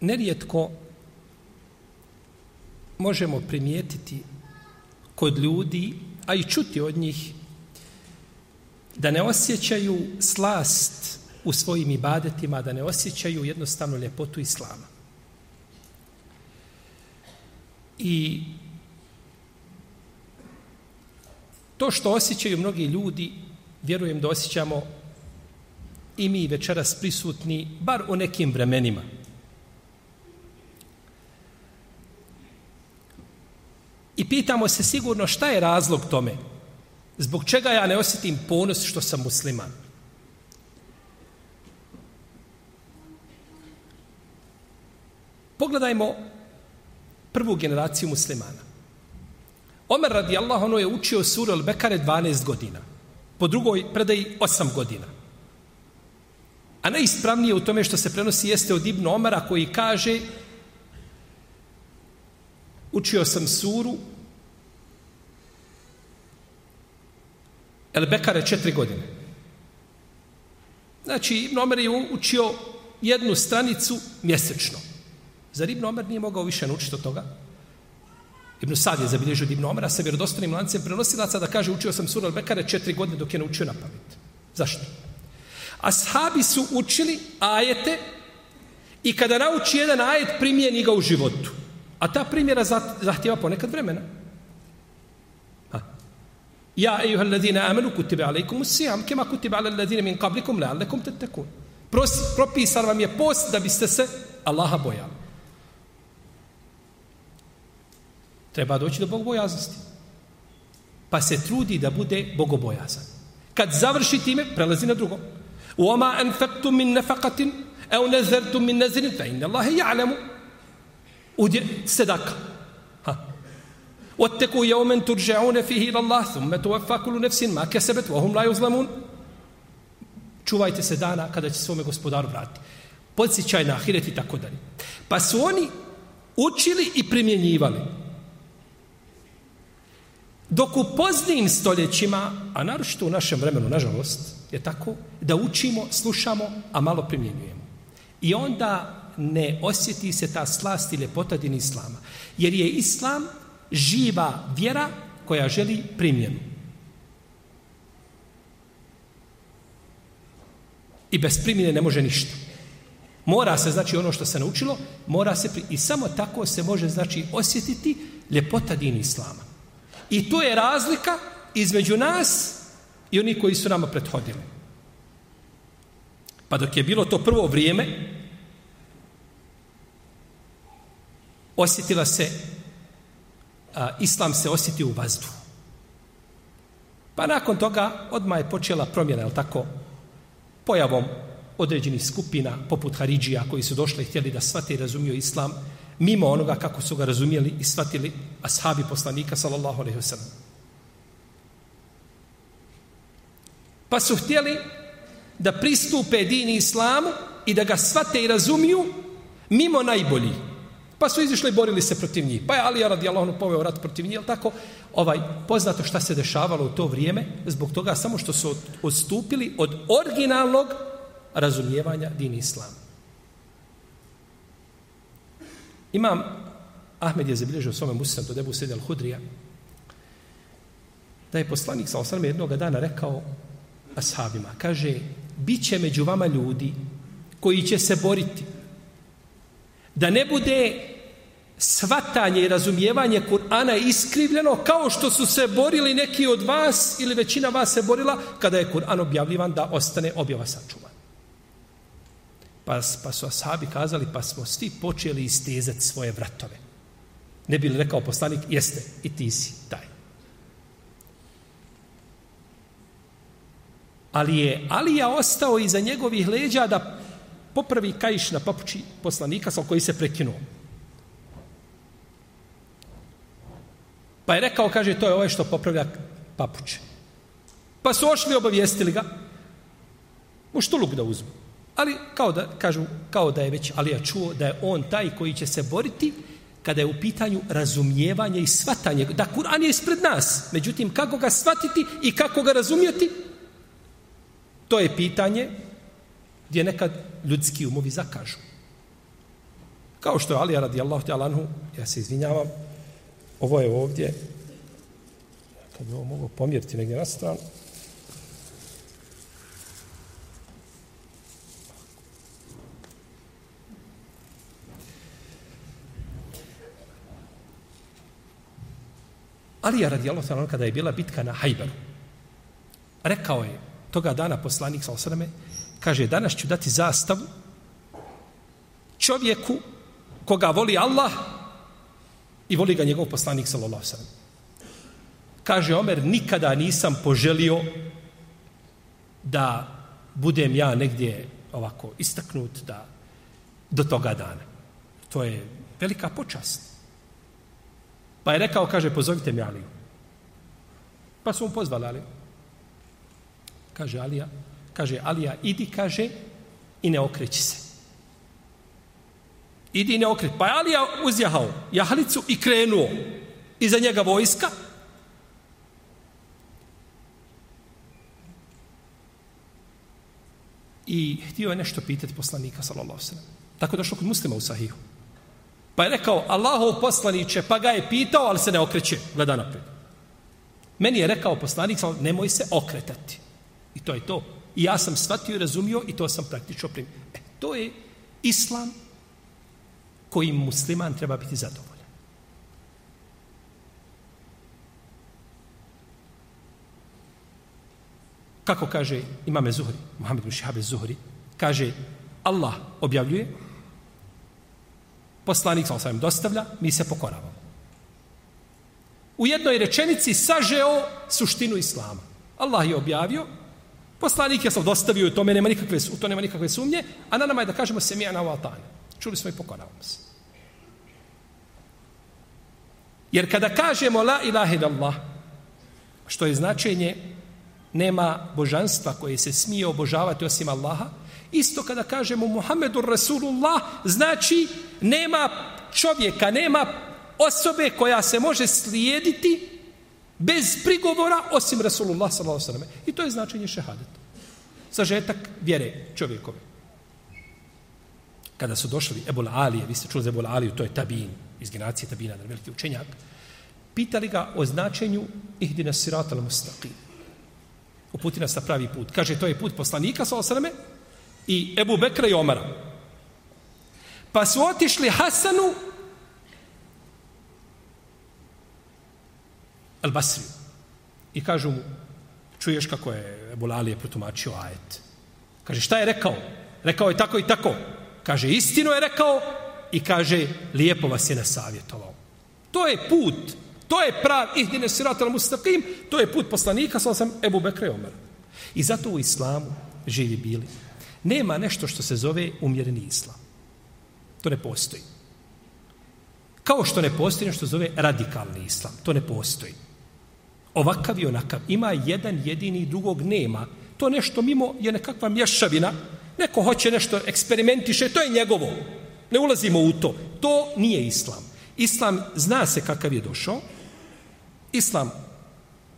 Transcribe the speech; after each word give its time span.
Nerijetko 0.00 0.70
možemo 2.98 3.40
primijetiti 3.40 4.22
kod 5.14 5.38
ljudi, 5.38 5.94
a 6.26 6.34
i 6.34 6.42
čuti 6.42 6.80
od 6.80 6.96
njih, 6.96 7.32
da 8.96 9.10
ne 9.10 9.22
osjećaju 9.22 9.98
slast 10.20 11.20
u 11.44 11.52
svojim 11.52 11.90
ibadetima, 11.90 12.62
da 12.62 12.72
ne 12.72 12.82
osjećaju 12.82 13.44
jednostavno 13.44 13.96
ljepotu 13.96 14.40
islama. 14.40 14.86
I 17.98 18.42
to 21.76 21.90
što 21.90 22.12
osjećaju 22.12 22.58
mnogi 22.58 22.84
ljudi, 22.84 23.32
vjerujem 23.82 24.20
da 24.20 24.28
osjećamo 24.28 24.82
i 26.16 26.28
mi 26.28 26.46
večeras 26.46 26.94
prisutni, 27.00 27.68
bar 27.80 28.02
u 28.08 28.16
nekim 28.16 28.52
vremenima– 28.52 29.02
I 34.20 34.28
pitamo 34.28 34.68
se 34.68 34.82
sigurno 34.82 35.26
šta 35.26 35.46
je 35.46 35.60
razlog 35.60 36.00
tome. 36.10 36.36
Zbog 37.18 37.44
čega 37.44 37.70
ja 37.70 37.86
ne 37.86 37.96
osjetim 37.98 38.38
ponos 38.48 38.84
što 38.84 39.00
sam 39.00 39.22
musliman? 39.22 39.72
Pogledajmo 45.56 46.14
prvu 47.32 47.54
generaciju 47.54 48.08
muslimana. 48.08 48.60
Omer 49.88 50.12
radijallahu 50.12 50.64
ono 50.64 50.78
je 50.78 50.86
učio 50.86 51.24
suru 51.24 51.52
Al-Bekare 51.52 52.04
12 52.04 52.44
godina. 52.44 52.80
Po 53.38 53.48
drugoj 53.48 53.84
predaji 53.94 54.36
8 54.40 54.74
godina. 54.74 55.06
A 56.82 56.90
najispravnije 56.90 57.54
u 57.54 57.60
tome 57.60 57.84
što 57.84 57.96
se 57.96 58.12
prenosi 58.12 58.48
jeste 58.48 58.74
od 58.74 58.86
Ibn 58.86 59.06
Omara 59.06 59.46
koji 59.48 59.72
kaže 59.72 60.20
učio 62.92 63.24
sam 63.24 63.48
suru 63.48 63.96
El 67.94 68.06
Bekare 68.06 68.46
četiri 68.46 68.72
godine. 68.72 69.02
Znači, 71.04 71.36
Ibn 71.36 71.58
Omer 71.58 71.78
je 71.78 71.90
učio 72.12 72.50
jednu 73.02 73.34
stranicu 73.34 73.98
mjesečno. 74.22 74.78
Zar 75.52 75.70
Ibn 75.70 75.84
Omer 75.84 76.08
nije 76.08 76.20
mogao 76.20 76.42
više 76.42 76.66
naučiti 76.66 76.94
od 76.94 77.02
toga? 77.02 77.24
Ibn 78.60 78.76
Sad 78.76 79.00
je 79.00 79.08
zabilježio 79.08 79.44
od 79.44 79.50
Ibn 79.50 79.64
Omera 79.64 79.88
sa 79.88 80.02
vjerodostanim 80.02 80.52
lancem 80.54 80.82
prenosilaca 80.84 81.38
da 81.38 81.46
kaže 81.46 81.72
učio 81.72 81.92
sam 81.92 82.08
suru 82.08 82.28
Al-Bekare 82.28 82.68
četiri 82.68 82.92
godine 82.92 83.18
dok 83.18 83.34
je 83.34 83.38
naučio 83.38 83.66
na 83.66 83.72
pamet. 83.72 84.18
Zašto? 84.54 84.84
Ashabi 85.80 86.42
su 86.42 86.66
učili 86.70 87.18
ajete 87.40 87.98
i 89.02 89.16
kada 89.16 89.38
nauči 89.38 89.78
jedan 89.78 90.00
ajet 90.00 90.28
primijeni 90.38 90.82
ga 90.82 90.92
u 90.92 91.00
životu. 91.00 91.50
A 91.98 92.12
ta 92.12 92.24
primjera 92.24 92.64
zahtjeva 93.02 93.36
ponekad 93.36 93.70
vremena. 93.70 94.00
Ja, 96.76 97.00
ejuha 97.04 97.22
alladhina 97.22 97.66
amanu, 97.68 97.90
kutiba 97.90 98.24
alaikum 98.24 98.60
usijam, 98.60 99.02
kema 99.06 99.24
kutiba 99.24 99.58
ala 99.58 99.70
alladhina 99.70 100.02
min 100.02 100.18
qablikum, 100.18 100.58
la'allakum 100.60 101.02
tettekun. 101.02 101.46
Propisan 102.36 102.86
vam 102.86 103.00
je 103.00 103.08
post 103.18 103.52
da 103.52 103.60
biste 103.60 103.88
se 103.88 104.06
Allaha 104.44 104.78
bojali. 104.78 105.12
Treba 108.52 108.78
doći 108.78 109.00
do 109.00 109.06
bogobojaznosti. 109.06 109.76
Pa 111.10 111.20
se 111.20 111.40
trudi 111.46 111.78
da 111.78 111.90
bude 111.90 112.34
bogobojazan. 112.36 113.02
Kad 113.54 113.72
završi 113.72 114.18
time, 114.18 114.46
prelazi 114.54 114.86
na 114.86 114.94
drugo. 114.94 115.18
Uoma 115.76 116.14
anfaktum 116.18 116.76
min 116.76 116.92
nefakatin, 116.92 117.52
au 117.90 118.08
nezertum 118.08 118.64
min 118.64 118.78
nezirin, 118.78 119.12
fa 119.18 119.26
inna 119.26 119.46
Allahe 119.46 119.70
ja'lamu. 119.70 120.14
Udje 121.36 121.62
sedaka. 121.86 122.32
Ha. 124.19 124.19
واتقوا 124.19 124.65
يوما 124.65 124.99
ترجعون 124.99 125.61
فيه 125.61 125.89
الى 125.89 125.99
الله 125.99 126.23
ثم 126.23 126.55
توفى 126.55 126.97
كل 126.97 127.21
نفس 127.21 127.43
ما 127.43 127.65
كسبت 127.65 128.11
وهم 128.11 128.35
لا 128.35 128.43
يظلمون 128.43 128.87
čuvajte 130.45 130.83
se 130.83 130.95
dana 130.95 131.31
kada 131.31 131.49
će 131.49 131.59
svome 131.59 131.83
gospodaru 131.83 132.27
vratiti. 132.27 132.59
Podsjećaj 133.15 133.63
na 133.63 133.73
ahiret 133.73 134.07
i 134.07 134.15
tako 134.15 134.37
dalje. 134.37 134.57
Pa 135.07 135.19
su 135.19 135.45
oni 135.45 135.67
učili 136.35 136.91
i 136.95 137.09
primjenjivali. 137.09 137.79
Dok 140.49 140.77
u 140.77 140.85
poznijim 140.97 141.49
stoljećima, 141.49 142.31
a 142.53 142.63
naročito 142.63 143.05
u 143.05 143.09
našem 143.09 143.39
vremenu, 143.39 143.69
nažalost, 143.69 144.19
je 144.51 144.63
tako, 144.63 144.95
da 145.21 145.35
učimo, 145.35 145.87
slušamo, 145.91 146.43
a 146.71 146.81
malo 146.81 147.05
primjenjujemo. 147.09 147.61
I 148.21 148.33
onda 148.33 149.01
ne 149.17 149.59
osjeti 149.63 150.13
se 150.13 150.33
ta 150.33 150.45
slast 150.45 150.93
i 150.93 150.95
ljepota 150.95 151.37
din 151.37 151.53
islama. 151.53 151.97
Jer 152.37 152.53
je 152.53 152.69
islam 152.69 153.23
živa 153.72 154.54
vjera 154.56 154.88
koja 155.24 155.48
želi 155.48 155.82
primjenu. 155.98 156.38
I 161.10 161.18
bez 161.18 161.42
primjene 161.44 161.72
ne 161.72 161.80
može 161.80 162.02
ništa. 162.02 162.34
Mora 163.24 163.58
se, 163.58 163.70
znači, 163.70 163.96
ono 163.96 164.12
što 164.12 164.24
se 164.26 164.38
naučilo, 164.38 164.78
mora 165.06 165.36
se, 165.36 165.52
pri... 165.52 165.62
i 165.70 165.76
samo 165.76 166.08
tako 166.08 166.46
se 166.46 166.62
može, 166.62 166.88
znači, 166.88 167.24
osjetiti 167.32 167.96
ljepota 168.30 168.76
din 168.76 168.96
Islama. 168.96 169.42
I 170.10 170.30
to 170.30 170.42
je 170.42 170.54
razlika 170.54 171.18
između 171.54 171.96
nas 171.96 172.60
i 173.10 173.20
oni 173.20 173.40
koji 173.40 173.54
su 173.54 173.68
nama 173.68 173.86
prethodili. 173.86 174.40
Pa 176.48 176.58
dok 176.58 176.76
je 176.76 176.82
bilo 176.82 177.04
to 177.04 177.18
prvo 177.24 177.46
vrijeme, 177.46 177.86
osjetila 181.56 182.04
se 182.04 182.30
a, 183.74 183.96
islam 184.00 184.34
se 184.34 184.50
osjeti 184.50 184.84
u 184.84 184.92
vazduhu. 184.92 185.34
Pa 187.14 187.26
nakon 187.26 187.56
toga 187.56 188.08
odmah 188.10 188.38
je 188.38 188.50
počela 188.50 188.86
promjena, 188.86 189.22
je 189.22 189.34
tako, 189.34 189.64
pojavom 190.64 191.04
određenih 191.58 192.06
skupina, 192.06 192.56
poput 192.68 192.96
Haridžija, 192.96 193.44
koji 193.50 193.62
su 193.62 193.74
došli 193.74 194.02
i 194.02 194.06
htjeli 194.06 194.30
da 194.30 194.40
shvate 194.40 194.74
i 194.74 194.76
razumiju 194.76 195.14
islam, 195.14 195.52
mimo 195.98 196.26
onoga 196.26 196.54
kako 196.54 196.82
su 196.82 196.96
ga 196.96 197.04
razumijeli 197.04 197.54
i 197.60 197.64
shvatili 197.64 198.12
ashabi 198.42 198.84
poslanika, 198.88 199.36
sallallahu 199.36 199.80
alaihi 199.80 199.98
wasallam. 199.98 200.30
Pa 203.88 204.00
su 204.00 204.16
htjeli 204.16 204.58
da 205.38 205.52
pristupe 205.52 206.24
dini 206.24 206.56
islamu 206.56 207.08
i 207.46 207.54
da 207.54 207.64
ga 207.64 207.76
shvate 207.76 208.24
i 208.24 208.26
razumiju 208.26 208.84
mimo 209.48 209.82
najboljih. 209.82 210.49
Pa 211.00 211.08
su 211.08 211.22
izišli 211.22 211.48
i 211.48 211.52
borili 211.52 211.82
se 211.82 211.98
protiv 211.98 212.26
njih. 212.26 212.42
Pa 212.46 212.54
je 212.54 212.60
Alija 212.60 212.88
radijallahu 212.88 213.26
anhu 213.26 213.38
poveo 213.38 213.62
rat 213.62 213.80
protiv 213.80 214.06
njih, 214.06 214.20
tako? 214.26 214.52
Ovaj, 214.94 215.18
poznato 215.48 215.82
šta 215.82 216.00
se 216.00 216.14
dešavalo 216.14 216.64
u 216.64 216.68
to 216.68 216.86
vrijeme, 216.86 217.24
zbog 217.46 217.72
toga 217.72 217.94
samo 217.94 218.18
što 218.18 218.32
su 218.32 218.54
odstupili 218.82 219.54
od 219.58 219.78
originalnog 219.88 220.66
razumijevanja 221.34 222.10
din 222.18 222.34
islama. 222.34 222.76
Imam 225.92 226.22
Ahmed 227.00 227.28
je 227.28 227.36
zabilježio 227.36 227.72
svome 227.72 227.92
muslimu 227.92 228.28
do 228.28 228.34
debu 228.34 228.52
Sidi 228.52 228.74
al-Hudrija 228.74 229.18
da 231.32 231.38
je 231.38 231.48
poslanik 231.48 231.88
sa 231.88 231.98
osrame 231.98 232.28
jednog 232.28 232.56
dana 232.56 232.78
rekao 232.78 233.22
ashabima, 233.96 234.48
kaže, 234.58 234.98
bit 235.36 235.64
će 235.64 235.78
među 235.78 236.04
vama 236.04 236.26
ljudi 236.26 236.74
koji 237.40 237.62
će 237.62 237.78
se 237.78 237.96
boriti 237.96 238.44
da 239.94 240.10
ne 240.10 240.24
bude 240.26 240.86
svatanje 241.58 242.40
i 242.40 242.48
razumijevanje 242.48 243.22
Kur'ana 243.30 243.88
iskrivljeno 243.88 244.56
kao 244.64 244.90
što 244.90 245.10
su 245.10 245.26
se 245.26 245.46
borili 245.46 245.94
neki 245.94 246.26
od 246.26 246.42
vas 246.42 246.96
ili 247.00 247.14
većina 247.14 247.48
vas 247.48 247.74
se 247.74 247.82
borila 247.82 248.18
kada 248.38 248.58
je 248.58 248.72
Kur'an 248.72 249.00
objavljivan 249.00 249.52
da 249.52 249.64
ostane 249.72 250.12
objava 250.16 250.46
sačuvan. 250.46 250.90
Pa, 252.64 252.80
pa 253.04 253.12
su 253.12 253.26
ashabi 253.26 253.66
kazali 253.72 254.06
pa 254.12 254.22
smo 254.22 254.44
svi 254.44 254.70
počeli 254.80 255.24
istezati 255.24 255.80
svoje 255.80 256.12
vratove. 256.12 256.56
Ne 257.48 257.58
bi 257.58 257.68
li 257.68 257.78
rekao 257.78 258.00
poslanik, 258.00 258.40
jeste, 258.48 258.82
i 259.02 259.16
ti 259.16 259.30
si 259.30 259.52
taj. 259.68 259.86
Ali 264.12 264.38
je 264.38 264.66
Alija 264.70 265.08
ostao 265.08 265.58
iza 265.58 265.80
njegovih 265.80 266.28
leđa 266.28 266.66
da 266.66 266.99
popravi 267.54 267.92
kajiš 267.92 268.30
na 268.30 268.40
papuči 268.40 268.80
poslanika 269.02 269.50
sa 269.50 269.62
koji 269.68 269.80
se 269.80 269.98
prekinuo. 269.98 270.34
Pa 274.26 274.34
je 274.34 274.40
rekao, 274.40 274.68
kaže, 274.68 274.94
to 274.94 275.06
je 275.06 275.14
ovaj 275.14 275.28
što 275.28 275.44
popravlja 275.44 275.84
papuče. 276.36 276.78
Pa 277.82 277.94
su 277.94 278.10
ošli, 278.10 278.34
obavijestili 278.34 278.92
ga, 278.92 279.02
što 280.60 280.76
luk 280.76 280.94
da 280.94 281.02
uzmu. 281.02 281.28
Ali, 281.76 281.96
kao 282.14 282.32
da, 282.32 282.46
kažu, 282.58 282.84
kao 283.10 283.30
da 283.30 283.42
je 283.42 283.50
već 283.50 283.72
Alija 283.76 283.98
čuo 284.04 284.34
da 284.34 284.46
je 284.46 284.58
on 284.62 284.82
taj 284.90 285.10
koji 285.18 285.34
će 285.34 285.46
se 285.46 285.62
boriti 285.62 286.12
kada 286.62 286.80
je 286.80 286.86
u 286.86 286.94
pitanju 287.00 287.40
razumijevanje 287.48 288.40
i 288.40 288.46
svatanje. 288.46 289.04
Da 289.04 289.26
Kur'an 289.36 289.62
je 289.62 289.68
ispred 289.68 290.02
nas. 290.02 290.52
Međutim, 290.52 290.94
kako 290.94 291.18
ga 291.18 291.30
svatiti 291.30 291.84
i 292.02 292.12
kako 292.16 292.42
ga 292.42 292.52
razumijeti, 292.52 293.10
to 294.68 294.78
je 294.78 294.96
pitanje 294.96 295.48
gdje 296.50 296.64
nekad 296.64 297.09
ljudski 297.24 297.66
umovi 297.66 297.90
zakažu. 297.90 298.36
Kao 300.00 300.18
što 300.18 300.34
je 300.34 300.38
Alija 300.40 300.60
radijallahu 300.60 301.06
ta'ala 301.06 301.26
anhu, 301.26 301.46
ja 301.78 301.86
se 301.86 302.00
izvinjavam, 302.00 302.46
ovo 303.40 303.60
je 303.60 303.70
ovdje, 303.70 304.14
kad 305.78 305.86
bi 305.86 305.92
ovo 305.92 306.04
mogo 306.04 306.28
pomjeriti 306.28 306.76
negdje 306.76 306.96
na 306.96 307.04
stranu, 307.04 307.38
Alija 319.62 319.88
radijallahu 319.88 320.28
ta'ala 320.28 320.46
kada 320.46 320.64
je 320.64 320.72
bila 320.72 320.92
bitka 320.92 321.22
na 321.22 321.32
Hajberu. 321.32 321.70
Rekao 323.02 323.44
je 323.44 323.58
toga 323.90 324.14
dana 324.14 324.36
poslanik 324.42 324.84
sa 324.84 324.92
osrame, 324.92 325.28
kaže 325.80 326.06
danas 326.06 326.36
ću 326.36 326.46
dati 326.46 326.70
zastavu 326.70 327.26
čovjeku 328.98 329.58
koga 330.24 330.50
voli 330.50 330.78
Allah 330.78 331.12
i 332.48 332.56
voli 332.56 332.74
ga 332.74 332.84
njegov 332.84 333.06
poslanik 333.06 333.46
sallallahu 333.46 333.82
alejhi 333.82 334.20
Kaže 335.44 335.74
Omer 335.74 336.04
nikada 336.04 336.54
nisam 336.54 336.96
poželio 337.04 337.60
da 339.22 339.66
budem 340.14 340.56
ja 340.56 340.74
negdje 340.74 341.28
ovako 341.52 341.92
istaknut 341.98 342.62
da 342.66 342.86
do 343.70 343.84
toga 343.84 344.14
dana. 344.14 344.44
To 345.08 345.24
je 345.24 345.46
velika 345.80 346.08
počast. 346.08 346.70
Pa 348.24 348.32
je 348.32 348.38
rekao, 348.38 348.66
kaže, 348.66 348.94
pozovite 348.94 349.32
mi 349.32 349.42
Aliju. 349.42 349.64
Pa 351.24 351.32
su 351.32 351.46
mu 351.48 351.54
pozvali 351.54 351.86
Aliju. 351.86 352.02
Kaže 353.72 353.98
Alija, 353.98 354.28
kaže 354.80 355.00
Alija, 355.04 355.36
idi, 355.42 355.66
kaže, 355.66 356.08
i 356.82 356.90
ne 356.90 357.00
okreći 357.00 357.42
se. 357.42 357.56
Idi 359.72 359.94
i 359.94 359.98
ne 359.98 360.06
okreći. 360.06 360.34
Pa 360.38 360.46
je 360.46 360.52
Alija 360.52 360.86
uzjahao 361.04 361.52
jahalicu 361.72 362.22
i 362.28 362.40
krenuo 362.40 362.88
iza 363.60 363.78
njega 363.78 364.02
vojska. 364.02 364.48
I 370.86 371.20
htio 371.28 371.50
je 371.50 371.56
nešto 371.56 371.80
pitati 371.80 372.14
poslanika, 372.14 372.62
sallallahu 372.62 372.98
sallam. 372.98 373.24
Tako 373.58 373.76
došlo 373.76 373.98
kod 373.98 374.06
muslima 374.06 374.36
u 374.36 374.40
sahihu. 374.40 374.76
Pa 375.74 375.84
je 375.84 375.90
rekao, 375.90 376.24
Allahov 376.28 376.80
poslaniće, 376.80 377.42
pa 377.42 377.58
ga 377.58 377.68
je 377.68 377.88
pitao, 377.88 378.24
ali 378.26 378.38
se 378.38 378.52
ne 378.52 378.58
okreće, 378.58 378.98
gleda 379.14 379.36
napred. 379.36 379.62
Meni 380.78 380.98
je 380.98 381.06
rekao 381.06 381.36
poslanik, 381.36 381.78
nemoj 382.00 382.28
se 382.28 382.48
okretati. 382.50 383.18
I 383.74 383.80
to 383.80 383.94
je 383.94 384.06
to. 384.06 384.39
I 384.60 384.64
ja 384.64 384.78
sam 384.78 384.96
shvatio 384.96 385.34
i 385.34 385.38
razumio 385.38 385.82
i 385.88 385.92
to 385.96 386.08
sam 386.08 386.24
praktično 386.30 386.68
primio. 386.68 386.92
E, 387.14 387.18
to 387.38 387.54
je 387.54 387.72
islam 388.22 388.70
kojim 390.10 390.36
musliman 390.36 390.94
treba 390.94 391.16
biti 391.16 391.36
zadovoljan. 391.36 391.86
Kako 398.44 398.66
kaže 398.66 399.02
imame 399.26 399.52
Zuhri, 399.52 399.76
Muhammed 399.98 400.24
Mušihabe 400.24 400.62
Zuhri, 400.62 400.96
kaže 401.36 401.72
Allah 402.22 402.54
objavljuje 402.80 403.32
poslanik 405.24 405.66
sa 405.66 405.74
osvijem 405.74 405.98
dostavlja, 405.98 406.44
mi 406.60 406.72
se 406.72 406.88
pokoravamo. 406.88 407.32
U 409.18 409.26
jednoj 409.26 409.58
rečenici 409.58 410.14
sažeo 410.14 410.82
suštinu 411.08 411.56
islama. 411.56 412.02
Allah 412.38 412.68
je 412.68 412.76
objavio, 412.76 413.26
poslanik 414.00 414.44
je 414.44 414.50
sam 414.50 414.64
dostavio 414.64 415.06
i 415.06 415.14
tome 415.14 415.34
nema 415.34 415.48
nikakve, 415.48 415.78
u 415.92 415.96
to 415.96 416.08
nema 416.08 416.20
nikakve 416.20 416.48
sumnje, 416.48 416.84
a 417.10 417.18
na 417.18 417.26
nama 417.26 417.42
je 417.42 417.46
da 417.46 417.52
kažemo 417.52 417.80
se 417.80 417.96
mijana 417.96 418.20
u. 418.20 418.62
Čuli 418.98 419.16
smo 419.16 419.30
i 419.30 419.36
pokoravamo 419.36 419.82
se. 419.82 419.98
Jer 423.12 423.30
kada 423.30 423.54
kažemo 423.54 424.02
la 424.02 424.22
ilaha 424.22 424.54
illallah, 424.54 424.94
što 426.06 426.26
je 426.26 426.34
značenje 426.34 426.96
nema 427.72 428.28
božanstva 428.36 428.92
koje 428.92 429.18
se 429.18 429.32
smije 429.32 429.66
obožavati 429.66 430.24
osim 430.24 430.48
Allaha, 430.48 430.90
Isto 431.32 431.62
kada 431.62 431.82
kažemo 431.82 432.26
Muhammedur 432.26 432.84
Rasulullah, 432.84 433.62
znači 433.84 434.48
nema 434.80 435.28
čovjeka, 435.74 436.30
nema 436.30 436.66
osobe 437.18 437.70
koja 437.70 438.02
se 438.02 438.20
može 438.20 438.46
slijediti 438.46 439.59
bez 440.20 440.64
prigovora 440.64 441.22
osim 441.32 441.60
Rasulullah 441.60 442.12
sallallahu 442.12 442.44
alejhi 442.48 442.66
I 442.86 442.92
to 442.92 443.02
je 443.02 443.10
značenje 443.10 443.48
šehadeta. 443.48 444.00
Sažetak 444.70 445.16
vjere 445.40 445.86
čovjekove. 445.94 446.38
Kada 448.36 448.56
su 448.56 448.68
došli 448.68 449.02
Ebul 449.08 449.28
Alije, 449.28 449.66
vi 449.68 449.74
ste 449.74 449.88
čuli 449.88 450.04
za 450.04 450.08
Ebul 450.08 450.26
Aliju, 450.26 450.54
to 450.56 450.62
je 450.62 450.74
Tabin, 450.74 451.10
iz 451.40 451.50
generacije 451.50 451.88
Tabina, 451.88 452.14
veliki 452.28 452.50
učenjak, 452.50 452.86
pitali 453.74 454.08
ga 454.08 454.32
o 454.36 454.44
značenju 454.44 455.02
ihdina 455.40 455.72
sirata 455.72 456.14
al-mustaqim. 456.14 456.72
Uputi 457.92 458.20
nas 458.20 458.34
na 458.34 458.40
pravi 458.40 458.68
put. 458.74 458.90
Kaže, 458.90 459.18
to 459.18 459.26
je 459.26 459.38
put 459.38 459.56
poslanika, 459.56 460.04
sallallahu 460.04 460.34
alejhi 460.34 460.56
i 461.26 461.56
Ebu 461.58 461.76
Bekra 461.76 462.08
i 462.08 462.14
Omara. 462.14 462.56
Pa 464.12 464.26
su 464.26 464.42
otišli 464.42 464.90
Hasanu 464.90 465.54
El 469.82 469.90
Basriju. 469.90 470.28
I 471.14 471.24
kažu 471.24 471.50
mu, 471.50 471.62
čuješ 472.38 472.66
kako 472.66 472.92
je 472.92 473.30
Ebu 473.32 473.46
Lalije 473.46 473.76
protumačio 473.76 474.32
ajet. 474.42 474.80
Kaže, 475.44 475.60
šta 475.60 475.78
je 475.78 475.86
rekao? 475.86 476.16
Rekao 476.62 476.88
je 476.88 476.96
tako 476.96 477.18
i 477.18 477.26
tako. 477.26 477.54
Kaže, 478.02 478.28
istinu 478.28 478.70
je 478.70 478.80
rekao 478.80 479.20
i 479.72 479.80
kaže, 479.80 480.26
lijepo 480.54 480.88
vas 480.88 481.10
je 481.10 481.16
nasavjetovao. 481.16 481.94
To 482.50 482.66
je 482.66 482.88
put, 482.88 483.36
to 483.68 483.82
je 483.82 484.02
prav, 484.02 484.28
ihdine 484.36 484.68
sirat 484.68 485.02
al 485.02 485.10
mustaqim, 485.10 485.62
to 485.90 486.00
je 486.00 486.12
put 486.12 486.30
poslanika, 486.30 486.78
sa 486.78 486.94
sam 486.94 487.12
Ebu 487.22 487.40
Bekre 487.40 487.70
Omer. 487.70 487.92
I 488.54 488.62
zato 488.62 488.90
u 488.90 488.98
islamu 488.98 489.46
živi 489.86 490.16
bili 490.16 490.46
Nema 491.02 491.38
nešto 491.38 491.66
što 491.66 491.82
se 491.82 491.96
zove 491.96 492.30
umjereni 492.40 492.80
islam. 492.80 493.16
To 494.22 494.30
ne 494.30 494.36
postoji. 494.36 494.82
Kao 496.44 496.64
što 496.64 496.80
ne 496.80 496.90
postoji 496.96 497.28
nešto 497.28 497.46
zove 497.46 497.70
radikalni 497.76 498.44
islam. 498.46 498.72
To 498.82 498.92
ne 498.92 499.00
postoji. 499.06 499.54
Ovakav 500.54 500.98
i 500.98 501.06
onakav. 501.06 501.40
Ima 501.48 501.72
jedan 501.72 502.22
jedini 502.24 502.66
drugog 502.66 503.02
nema. 503.02 503.46
To 503.76 503.88
nešto 503.88 504.22
mimo 504.22 504.54
je 504.60 504.72
nekakva 504.72 505.08
mješavina. 505.08 505.72
Neko 506.18 506.42
hoće 506.42 506.70
nešto 506.70 507.00
eksperimentiše. 507.06 507.88
To 507.88 508.00
je 508.00 508.10
njegovo. 508.10 508.50
Ne 509.10 509.18
ulazimo 509.18 509.60
u 509.60 509.72
to. 509.72 509.94
To 510.20 510.52
nije 510.56 510.86
islam. 510.86 511.24
Islam 511.56 512.04
zna 512.16 512.46
se 512.46 512.60
kakav 512.60 512.92
je 512.92 513.00
došao. 513.00 513.40
Islam 514.52 514.90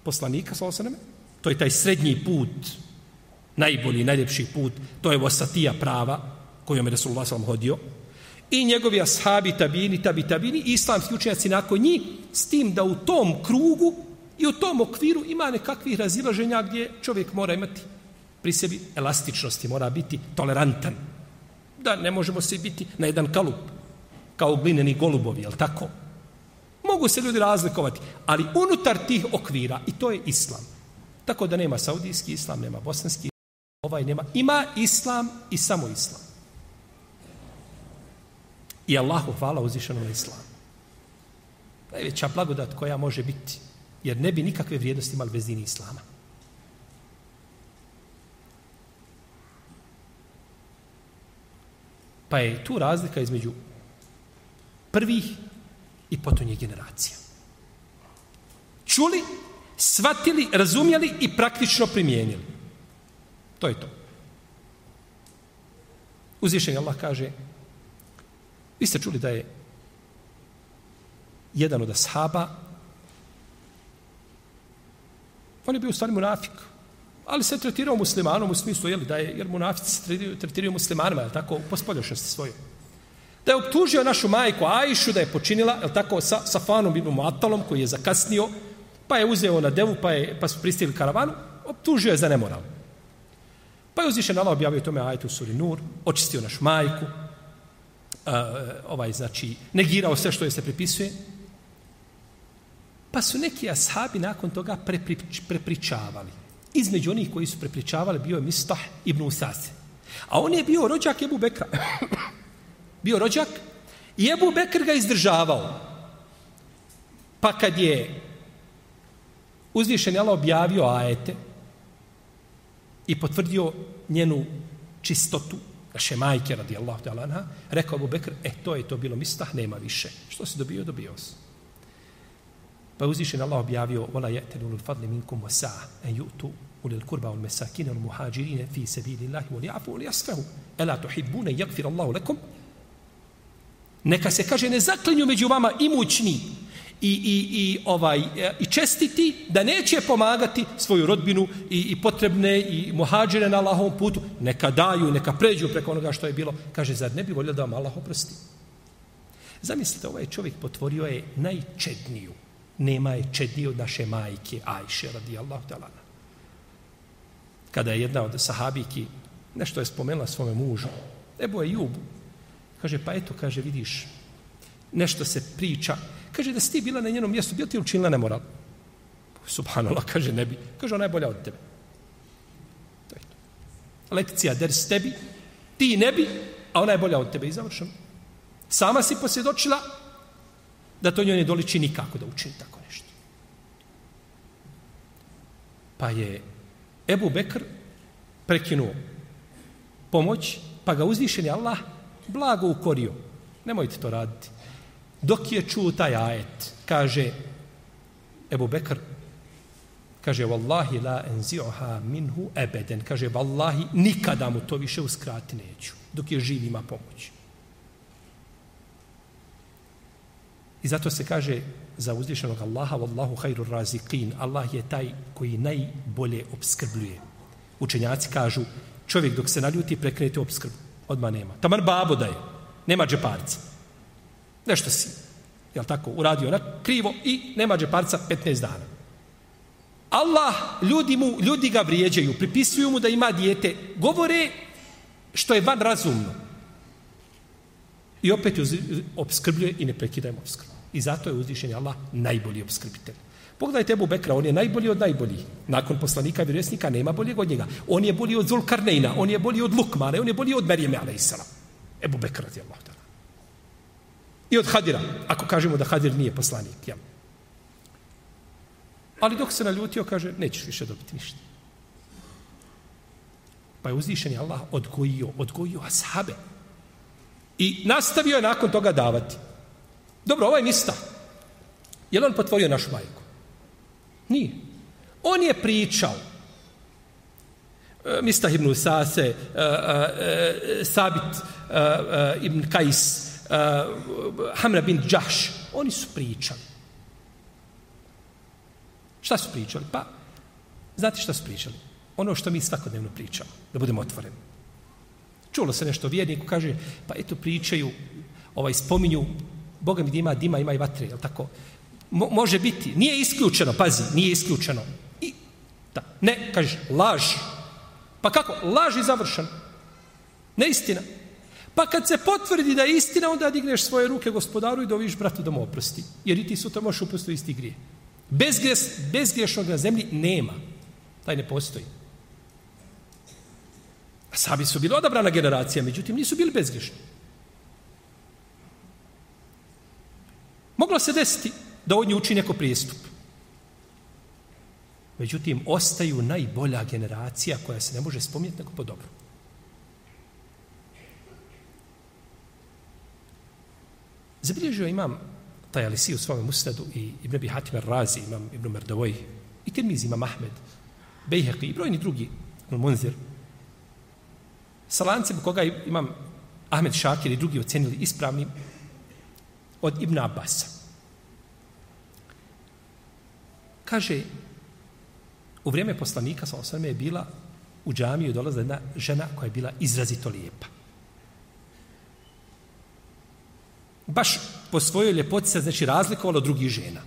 poslanika, 0.05 0.55
to 1.41 1.51
je 1.51 1.59
taj 1.59 1.71
srednji 1.71 2.25
put 2.25 2.49
najbolji, 3.57 4.05
najljepši 4.05 4.47
put, 4.55 4.73
to 5.01 5.13
je 5.13 5.19
vosatija 5.19 5.73
prava 5.81 6.21
kojom 6.65 6.87
je 6.87 6.91
Resulullah 6.91 7.29
s.a.v. 7.29 7.45
hodio. 7.45 7.79
I 8.51 8.65
njegovi 8.65 9.01
ashabi, 9.01 9.55
tabini, 9.59 10.03
tabi, 10.03 10.23
tabini, 10.29 10.63
islamski 10.67 11.15
učenjaci 11.15 11.49
nakon 11.49 11.81
njih, 11.81 12.03
s 12.33 12.47
tim 12.47 12.75
da 12.75 12.85
u 12.85 12.95
tom 12.95 13.43
krugu 13.43 13.95
i 14.43 14.47
u 14.47 14.53
tom 14.53 14.81
okviru 14.81 15.25
ima 15.27 15.51
nekakvih 15.51 15.99
razilaženja 15.99 16.63
gdje 16.63 16.91
čovjek 17.03 17.33
mora 17.33 17.55
imati 17.55 17.81
pri 18.43 18.53
sebi 18.53 18.81
elastičnosti, 18.97 19.69
mora 19.69 19.91
biti 19.91 20.19
tolerantan. 20.35 20.95
Da 21.79 21.97
ne 21.97 22.11
možemo 22.11 22.41
se 22.41 22.59
biti 22.59 22.87
na 22.99 23.07
jedan 23.07 23.33
kalup, 23.33 23.55
kao 24.37 24.57
glineni 24.57 24.95
golubovi, 24.95 25.43
jel 25.43 25.53
tako? 25.53 25.89
Mogu 26.85 27.09
se 27.09 27.21
ljudi 27.21 27.39
razlikovati, 27.39 28.01
ali 28.27 28.47
unutar 28.55 28.99
tih 29.07 29.27
okvira, 29.33 29.81
i 29.87 29.93
to 29.93 30.11
je 30.11 30.21
islam. 30.27 30.67
Tako 31.25 31.47
da 31.47 31.57
nema 31.57 31.79
saudijski 31.79 32.33
islam, 32.33 32.61
nema 32.61 32.81
bosanski 32.81 33.33
Ovaj 33.83 34.05
nema. 34.05 34.23
Ima 34.35 34.65
islam 34.77 35.29
i 35.51 35.57
samo 35.59 35.89
islam. 35.89 36.21
I 38.87 38.99
Allahu 38.99 39.33
hvala 39.39 39.61
uzvišenom 39.61 40.11
islam. 40.11 40.39
Najveća 41.93 42.29
blagodat 42.35 42.75
koja 42.75 42.97
može 42.97 43.23
biti 43.23 43.59
jer 44.05 44.21
ne 44.21 44.33
bi 44.33 44.43
nikakve 44.43 44.79
vrijednosti 44.79 45.15
imali 45.15 45.31
bez 45.31 45.47
dini 45.47 45.63
islama. 45.63 46.01
Pa 52.29 52.39
je 52.39 52.65
tu 52.65 52.79
razlika 52.79 53.21
između 53.21 53.53
prvih 54.91 55.25
i 56.11 56.23
potonjih 56.23 56.59
generacija. 56.59 57.17
Čuli, 58.87 59.23
svatili, 59.77 60.49
razumjeli 60.53 61.13
i 61.21 61.37
praktično 61.37 61.87
primijenili. 61.87 62.45
To 63.59 63.69
je 63.69 63.81
to. 63.81 63.89
Uzvišenje 66.41 66.79
Allah 66.79 66.97
kaže, 67.01 67.31
vi 68.81 68.87
ste 68.87 68.99
čuli 68.99 69.19
da 69.19 69.29
je 69.29 69.45
jedan 71.55 71.83
od 71.83 71.91
ashaba 71.91 72.72
on 75.67 75.75
je 75.75 75.81
bio 75.81 75.91
u 75.91 75.93
stvari 75.93 76.13
munafik, 76.13 76.51
ali 77.27 77.45
se 77.45 77.59
tretirao 77.59 77.97
muslimanom 77.97 78.51
u 78.51 78.55
smislu, 78.55 78.91
jeli, 78.91 79.05
da 79.05 79.17
je, 79.17 79.35
jer 79.37 79.49
munafici 79.49 79.91
se 79.91 80.37
tretiraju 80.39 80.73
muslimanima, 80.73 81.23
je 81.23 81.33
tako, 81.33 81.61
po 81.71 81.77
spoljašnosti 81.77 82.29
svoju. 82.29 82.53
Da 83.47 83.53
je 83.53 83.57
optužio 83.57 84.05
našu 84.05 84.29
majku 84.29 84.65
Ajšu 84.65 85.13
da 85.13 85.21
je 85.21 85.33
počinila, 85.33 85.73
je 85.83 85.95
tako, 85.95 86.21
sa 86.21 86.47
Safanom 86.47 86.97
ibn 86.97 87.09
Muatalom, 87.09 87.63
koji 87.69 87.81
je 87.81 87.87
zakasnio, 87.87 88.49
pa 89.09 89.19
je 89.19 89.27
uzeo 89.27 89.61
na 89.61 89.71
devu, 89.71 89.97
pa, 90.03 90.13
je, 90.13 90.41
pa 90.41 90.49
su 90.49 90.61
pristigli 90.63 90.95
karavanu, 90.95 91.33
optužio 91.65 92.11
je 92.11 92.17
za 92.17 92.29
nemoral. 92.29 92.61
Pa 93.95 94.03
je 94.03 94.09
uzvišen 94.09 94.39
Allah 94.39 94.53
objavio 94.53 94.81
tome 94.81 95.01
ajtu 95.01 95.29
suri 95.29 95.55
Nur, 95.55 95.79
očistio 96.05 96.41
našu 96.41 96.65
majku, 96.65 97.05
uh, 97.05 98.33
ovaj, 98.89 99.13
znači, 99.13 99.57
negirao 99.73 100.17
sve 100.17 100.33
što 100.33 100.45
je 100.45 100.51
se 100.51 100.63
pripisuje, 100.63 101.13
Pa 103.13 103.23
su 103.23 103.39
neki 103.39 103.71
ashabi 103.71 104.19
nakon 104.19 104.51
toga 104.51 104.77
preprič, 104.77 105.41
prepričavali. 105.49 106.31
Između 106.75 107.11
onih 107.11 107.31
koji 107.33 107.47
su 107.47 107.61
prepričavali 107.61 108.19
bio 108.19 108.37
je 108.37 108.43
Mistah 108.43 108.79
ibn 109.05 109.23
Usase. 109.23 109.71
A 110.29 110.41
on 110.41 110.55
je 110.55 110.65
bio 110.65 110.89
rođak 110.89 111.23
Ebu 111.23 111.39
Bekra. 111.39 111.67
bio 113.05 113.19
rođak 113.19 113.49
i 114.17 114.29
Ebu 114.29 114.53
Bekr 114.55 114.85
ga 114.85 114.93
izdržavao. 114.93 115.81
Pa 117.41 117.59
kad 117.59 117.79
je 117.79 118.21
uzvišen 119.75 120.19
Allah 120.19 120.39
objavio 120.39 120.85
ajete 120.85 121.35
i 123.07 123.21
potvrdio 123.21 123.73
njenu 124.09 124.45
čistotu, 125.03 125.57
naše 125.95 126.17
majke 126.17 126.57
radijallahu 126.57 127.05
ta'ala 127.05 127.45
rekao 127.71 127.97
Ebu 127.97 128.07
Bekr, 128.07 128.33
e 128.45 128.51
to 128.65 128.77
je 128.77 128.89
to 128.89 128.97
bilo 128.97 129.17
Mistah, 129.17 129.55
nema 129.55 129.77
više. 129.77 130.09
Što 130.29 130.47
si 130.47 130.59
dobio, 130.59 130.85
dobio 130.85 131.19
si. 131.19 131.42
Pa 132.98 133.06
uzvišen 133.06 133.42
Allah 133.42 133.60
objavio 133.60 134.08
وَلَا 134.14 134.30
يَأْتَلُوا 134.30 134.72
الْفَضْلِ 134.74 135.08
مِنْكُمْ 135.08 135.44
وَسَعَ 135.44 135.72
أَنْ 136.06 136.16
يُؤْتُوا 136.16 136.50
أُولِي 136.84 136.96
الْكُرْبَى 136.96 137.28
وَالْمَسَاكِينَ 137.28 137.90
وَالْمُهَاجِرِينَ 137.90 138.68
فِي 138.74 138.86
سَبِيلِ 138.86 139.20
اللَّهِ 139.22 139.44
وَلْيَعْفُوا 139.52 139.94
وَلْيَصْفَهُوا 139.94 140.44
أَلَا 140.82 140.96
تُحِبُّونَ 140.96 141.48
يَغْفِرَ 141.48 141.86
اللَّهُ 141.88 142.14
لَكُمْ 142.14 142.38
Neka 144.04 144.32
se 144.32 144.44
kaže 144.44 144.70
ne 144.70 144.80
zaklinju 144.80 145.26
među 145.26 145.48
vama 145.48 145.72
imućni 145.80 146.40
i, 147.02 147.12
i, 147.12 147.48
i, 147.52 147.80
ovaj, 147.86 148.22
i 148.60 148.66
čestiti 148.66 149.46
da 149.50 149.64
neće 149.64 150.02
pomagati 150.08 150.66
svoju 150.78 151.06
rodbinu 151.06 151.48
i, 151.70 151.80
i 151.80 152.02
potrebne 152.02 152.60
i 152.62 152.92
muhađire 152.94 153.50
na 153.50 153.58
Allahovom 153.58 153.98
putu. 153.98 154.22
Neka 154.40 154.72
daju, 154.72 155.12
neka 155.12 155.34
pređu 155.34 155.68
preko 155.68 155.92
onoga 155.92 156.12
što 156.12 156.28
je 156.28 156.34
bilo. 156.34 156.54
Kaže, 156.72 156.94
zar 156.94 157.16
ne 157.16 157.24
bi 157.24 157.34
volio 157.34 157.54
da 157.54 157.62
vam 157.62 157.74
Allah 157.74 157.98
oprosti? 157.98 158.34
Zamislite, 159.62 160.08
ovaj 160.08 160.26
čovjek 160.26 160.54
potvorio 160.62 161.06
je 161.06 161.24
najčedniju 161.36 162.32
nema 162.79 163.15
je 163.15 163.25
čedi 163.33 163.67
od 163.67 163.79
naše 163.79 164.07
majke 164.07 164.61
Ajše 164.65 165.13
radijallahu 165.13 165.69
ta'ala. 165.69 165.89
Kada 167.71 167.93
je 167.93 168.01
jedna 168.01 168.23
od 168.23 168.41
sahabiki 168.41 169.07
nešto 169.55 169.81
je 169.81 169.87
spomenula 169.87 170.27
svome 170.27 170.55
mužu, 170.55 170.89
Ebu 171.41 171.63
je 171.63 171.71
Jubu, 171.71 172.01
kaže, 172.83 172.99
pa 173.05 173.15
eto, 173.15 173.35
kaže, 173.41 173.61
vidiš, 173.61 174.07
nešto 174.93 175.25
se 175.25 175.43
priča, 175.57 175.97
kaže, 176.33 176.53
da 176.53 176.61
si 176.61 176.73
ti 176.73 176.81
bila 176.81 177.01
na 177.01 177.11
njenom 177.11 177.31
mjestu, 177.31 177.55
bio 177.55 177.67
ti 177.67 177.79
učinila 177.79 178.09
nemoral? 178.09 178.41
Subhanallah, 179.47 180.05
kaže, 180.05 180.33
ne 180.33 180.47
bi. 180.47 180.59
Kaže, 180.81 180.95
ona 180.95 181.05
je 181.05 181.09
bolja 181.09 181.29
od 181.29 181.43
tebe. 181.45 181.57
To 183.09 183.15
je 183.17 183.21
to. 183.21 184.15
Lekcija, 184.15 184.55
der 184.55 184.73
s 184.73 184.89
tebi, 184.89 185.13
ti 185.79 185.97
ne 185.97 186.13
bi, 186.13 186.29
a 186.73 186.83
ona 186.83 186.93
je 186.93 186.99
bolja 186.99 187.19
od 187.19 187.33
tebe. 187.33 187.49
I 187.49 187.53
završeno. 187.53 187.91
Sama 188.69 189.03
si 189.03 189.17
posvjedočila, 189.21 189.81
da 191.03 191.11
to 191.11 191.25
njoj 191.25 191.37
ne 191.37 191.45
doliči 191.45 191.79
nikako 191.79 192.19
da 192.19 192.27
učini 192.27 192.55
tako 192.59 192.79
nešto. 192.87 193.07
Pa 195.99 196.11
je 196.11 196.43
Ebu 197.09 197.31
Bekr 197.31 197.65
prekinuo 198.47 198.95
pomoć, 200.11 200.59
pa 200.85 200.95
ga 200.95 201.05
uzvišen 201.05 201.45
je 201.45 201.51
Allah 201.51 201.79
blago 202.29 202.71
ukorio. 202.71 203.13
Nemojte 203.65 203.97
to 203.97 204.11
raditi. 204.11 204.49
Dok 205.23 205.53
je 205.53 205.63
čuo 205.69 205.93
taj 205.93 206.17
ajet, 206.17 206.73
kaže 206.87 207.33
Ebu 208.51 208.67
Bekr, 208.67 208.99
kaže, 210.21 210.47
Wallahi 210.47 211.03
la 211.03 211.25
enzi'oha 211.27 212.01
minhu 212.05 212.51
ebeden. 212.55 213.03
Kaže, 213.03 213.29
Wallahi, 213.29 213.87
nikada 213.93 214.51
mu 214.51 214.61
to 214.61 214.77
više 214.77 215.01
uskrati 215.01 215.57
neću, 215.57 215.93
dok 216.13 216.33
je 216.33 216.41
živ 216.41 216.65
ima 216.65 216.83
pomoć. 216.83 217.31
I 220.83 220.89
zato 220.89 221.11
se 221.11 221.25
kaže 221.25 221.61
za 221.99 222.15
uzvišenog 222.15 222.63
Allaha, 222.63 222.97
Wallahu 222.97 223.37
hajru 223.43 223.65
raziqin, 223.65 224.33
Allah 224.39 224.75
je 224.75 224.83
taj 224.89 225.13
koji 225.35 225.59
najbolje 225.59 226.45
obskrbljuje. 226.53 227.21
Učenjaci 227.81 228.29
kažu, 228.29 228.63
čovjek 229.07 229.37
dok 229.37 229.49
se 229.49 229.61
naljuti, 229.61 229.97
prekrete 229.97 230.41
obskrbu. 230.41 230.75
Odma 231.09 231.31
nema. 231.31 231.55
Tamar 231.61 231.83
babo 231.83 232.17
daje. 232.17 232.35
Nema 232.87 233.07
džeparca. 233.07 233.59
Nešto 234.67 234.91
si. 234.91 235.09
Jel 235.75 235.85
tako? 235.85 236.11
Uradio 236.11 236.51
na 236.51 236.61
krivo 236.83 237.15
i 237.25 237.55
nema 237.57 237.77
džeparca 237.79 238.19
15 238.29 238.61
dana. 238.61 238.85
Allah, 240.11 240.55
ljudi, 240.83 241.17
mu, 241.17 241.39
ljudi 241.41 241.71
ga 241.71 241.81
vrijeđaju, 241.81 242.35
pripisuju 242.39 242.91
mu 242.91 243.01
da 243.01 243.09
ima 243.09 243.33
dijete, 243.33 243.77
govore 243.97 244.51
što 245.35 245.55
je 245.55 245.61
van 245.61 245.81
razumno. 245.81 246.35
I 248.23 248.33
opet 248.33 248.59
obskrbljuje 249.17 249.75
i 249.79 249.85
ne 249.85 249.95
prekidajmo 249.95 250.39
obskrbu. 250.39 250.72
I 250.93 251.01
zato 251.01 251.31
je 251.31 251.37
uzvišen 251.37 251.75
Allah 251.75 251.97
najbolji 252.13 252.63
obskrbitelj. 252.63 253.15
Pogledajte 253.59 253.93
Ebu 253.93 254.07
Bekra, 254.07 254.35
on 254.35 254.47
je 254.47 254.53
najbolji 254.53 254.89
od 254.89 254.99
najboljih. 254.99 255.41
Nakon 255.69 255.99
poslanika 255.99 256.43
i 256.43 256.45
vjerovjesnika 256.45 256.91
nema 256.91 257.13
boljeg 257.13 257.39
od 257.39 257.49
njega. 257.49 257.67
On 257.89 258.05
je 258.05 258.13
bolji 258.13 258.37
od 258.37 258.49
Zulkarnejna, 258.49 259.15
on 259.17 259.31
je 259.31 259.39
bolji 259.39 259.63
od 259.63 259.75
Lukmana, 259.75 260.21
on 260.21 260.29
je 260.29 260.35
bolji 260.35 260.55
od 260.55 260.67
Merijeme, 260.67 260.97
a.s. 260.97 261.35
Ebu 262.03 262.19
Bekra, 262.19 262.45
radi 262.45 262.61
Allah. 262.61 262.79
I 264.53 264.59
od 264.59 264.67
Hadira, 264.67 265.01
ako 265.29 265.47
kažemo 265.47 265.77
da 265.77 265.85
Hadir 265.85 266.15
nije 266.15 266.35
poslanik. 266.35 266.89
Ja. 266.89 266.97
Ali 269.21 269.37
dok 269.37 269.53
se 269.53 269.65
naljutio, 269.65 270.05
kaže, 270.05 270.33
nećeš 270.39 270.67
više 270.67 270.87
dobiti 270.87 271.15
ništa. 271.15 271.39
Pa 273.83 273.89
je 273.89 273.95
uzvišen 273.95 274.39
Allah 274.39 274.61
odgojio, 274.73 275.29
odgojio 275.39 275.81
ashabe. 275.81 276.35
I 277.59 277.83
nastavio 277.85 278.37
je 278.37 278.43
nakon 278.43 278.71
toga 278.71 278.93
davati. 278.93 279.37
Dobro, 280.25 280.47
ovaj 280.47 280.63
mista. 280.63 280.95
Je 282.11 282.21
li 282.21 282.27
on 282.27 282.33
potvorio 282.33 282.69
našu 282.69 282.91
majku? 282.93 283.23
Nije. 284.29 284.51
On 285.23 285.43
je 285.43 285.55
pričao. 285.55 286.15
E, 288.05 288.23
mista 288.23 288.49
ibn 288.49 288.67
Usase, 288.67 289.23
e, 289.23 289.35
e, 289.55 290.81
e 290.81 290.85
Sabit 290.85 291.23
e, 291.23 291.79
e, 291.79 292.39
ibn 292.43 292.71
Kajs, 292.71 293.33
Hamra 294.55 294.81
bin 294.81 295.03
Džaš. 295.07 295.51
Oni 295.73 295.91
su 295.91 296.07
pričali. 296.15 296.61
Šta 299.21 299.39
su 299.39 299.49
pričali? 299.53 299.85
Pa, 299.93 300.05
znate 300.97 301.21
šta 301.21 301.33
su 301.33 301.45
pričali? 301.45 301.75
Ono 302.17 302.35
što 302.35 302.51
mi 302.51 302.61
svakodnevno 302.61 303.09
pričamo, 303.15 303.51
da 303.73 303.79
budemo 303.79 304.01
otvoreni. 304.01 304.37
Čulo 305.53 305.73
se 305.73 305.85
nešto 305.85 306.09
vjerniku, 306.09 306.47
kaže, 306.47 306.77
pa 307.07 307.15
eto 307.19 307.37
pričaju, 307.37 307.91
ovaj, 308.55 308.75
spominju 308.75 309.25
Boga 309.83 310.03
mi 310.03 310.11
da 310.11 310.19
ima 310.19 310.35
dima, 310.35 310.59
ima 310.59 310.73
i 310.73 310.79
vatre, 310.79 311.07
je 311.07 311.19
tako? 311.21 311.47
Mo, 312.11 312.29
može 312.31 312.59
biti, 312.59 312.93
nije 312.97 313.21
isključeno, 313.21 313.73
pazi, 313.73 314.03
nije 314.15 314.33
isključeno. 314.33 314.83
I, 315.21 315.35
da, 315.95 316.03
ne, 316.21 316.53
kažeš, 316.55 316.79
laž. 316.91 317.23
Pa 318.21 318.31
kako? 318.31 318.67
Laž 318.67 318.97
je 318.97 319.03
završen. 319.03 319.47
Ne 320.57 320.69
istina. 320.69 321.01
Pa 321.75 321.87
kad 321.87 322.09
se 322.09 322.19
potvrdi 322.19 322.75
da 322.75 322.83
je 322.83 322.97
istina, 322.97 323.31
onda 323.31 323.51
digneš 323.51 323.83
svoje 323.83 324.09
ruke 324.09 324.31
gospodaru 324.31 324.83
i 324.83 324.87
doviš 324.87 325.17
bratu 325.17 325.43
da 325.43 325.51
mu 325.51 325.63
oprosti. 325.63 326.05
Jer 326.25 326.39
i 326.39 326.47
ti 326.47 326.57
sutra 326.57 326.83
možeš 326.83 327.03
upustiti 327.03 327.33
isti 327.33 327.53
grije. 327.53 327.75
Bezgres, 328.31 328.99
bezgrešnog 329.13 329.69
na 329.69 329.79
zemlji 329.79 330.07
nema. 330.13 330.53
Taj 331.25 331.37
ne 331.37 331.49
postoji. 331.49 331.85
A 334.33 334.37
sabi 334.37 334.67
su 334.67 334.81
bili 334.81 334.95
odabrana 334.95 335.31
generacija, 335.31 335.83
međutim 335.83 336.17
nisu 336.17 336.37
bili 336.37 336.51
bezgrešni. 336.51 336.97
Moglo 340.83 340.99
se 340.99 341.13
desiti 341.13 341.53
da 341.87 341.97
od 341.97 342.09
nje 342.09 342.15
uči 342.15 342.35
neko 342.35 342.53
prijestup. 342.53 342.97
Međutim, 345.19 345.61
ostaju 345.67 346.23
najbolja 346.23 346.85
generacija 346.85 347.59
koja 347.67 347.81
se 347.81 347.95
ne 347.95 348.01
može 348.01 348.21
spominjati 348.21 348.59
neko 348.59 348.73
po 348.77 348.85
dobru. 348.85 349.07
Zabilježio 354.43 354.89
imam 354.89 355.21
taj 355.71 355.87
Alisi 355.87 356.15
u 356.15 356.19
svome 356.19 356.43
musnadu 356.43 356.87
i 356.95 357.13
Ibn 357.23 357.37
Abi 357.37 357.49
Hatim 357.49 357.81
Razi, 357.81 358.21
imam 358.27 358.51
Ibn 358.53 358.69
Merdovoj, 358.69 359.15
i 359.67 359.71
Tirmiz, 359.71 360.05
imam 360.05 360.23
Ahmed, 360.23 360.53
Bejheqi 361.31 361.71
i 361.71 361.73
brojni 361.73 361.99
drugi, 361.99 362.29
Ibn 362.67 362.81
Munzir, 362.81 363.13
sa 364.89 365.05
lancem 365.05 365.39
koga 365.45 365.63
imam 365.63 366.09
Ahmed 366.71 366.93
Šakir 366.93 367.33
i 367.33 367.37
drugi 367.37 367.61
ocenili 367.61 367.97
ispravnim 368.01 368.49
od 369.83 370.03
Ibn 370.03 370.19
Abbasa. 370.19 370.72
Kaže, 373.93 374.23
u 375.65 375.71
vrijeme 375.71 375.99
poslanika, 375.99 376.47
sa 376.47 376.57
osvrme, 376.57 376.89
je 376.89 376.95
bila 376.95 377.27
u 377.85 377.93
džamiju 377.93 378.33
dolazila 378.33 378.63
jedna 378.63 378.79
žena 378.97 379.27
koja 379.37 379.47
je 379.47 379.51
bila 379.51 379.73
izrazito 379.81 380.29
lijepa. 380.29 380.67
Baš 384.07 384.39
po 384.71 384.81
svojoj 384.81 385.13
ljepoti 385.13 385.49
se 385.49 385.61
znači 385.61 385.87
razlikovalo 385.87 386.39
od 386.39 386.45
drugih 386.45 386.71
žena. 386.71 387.01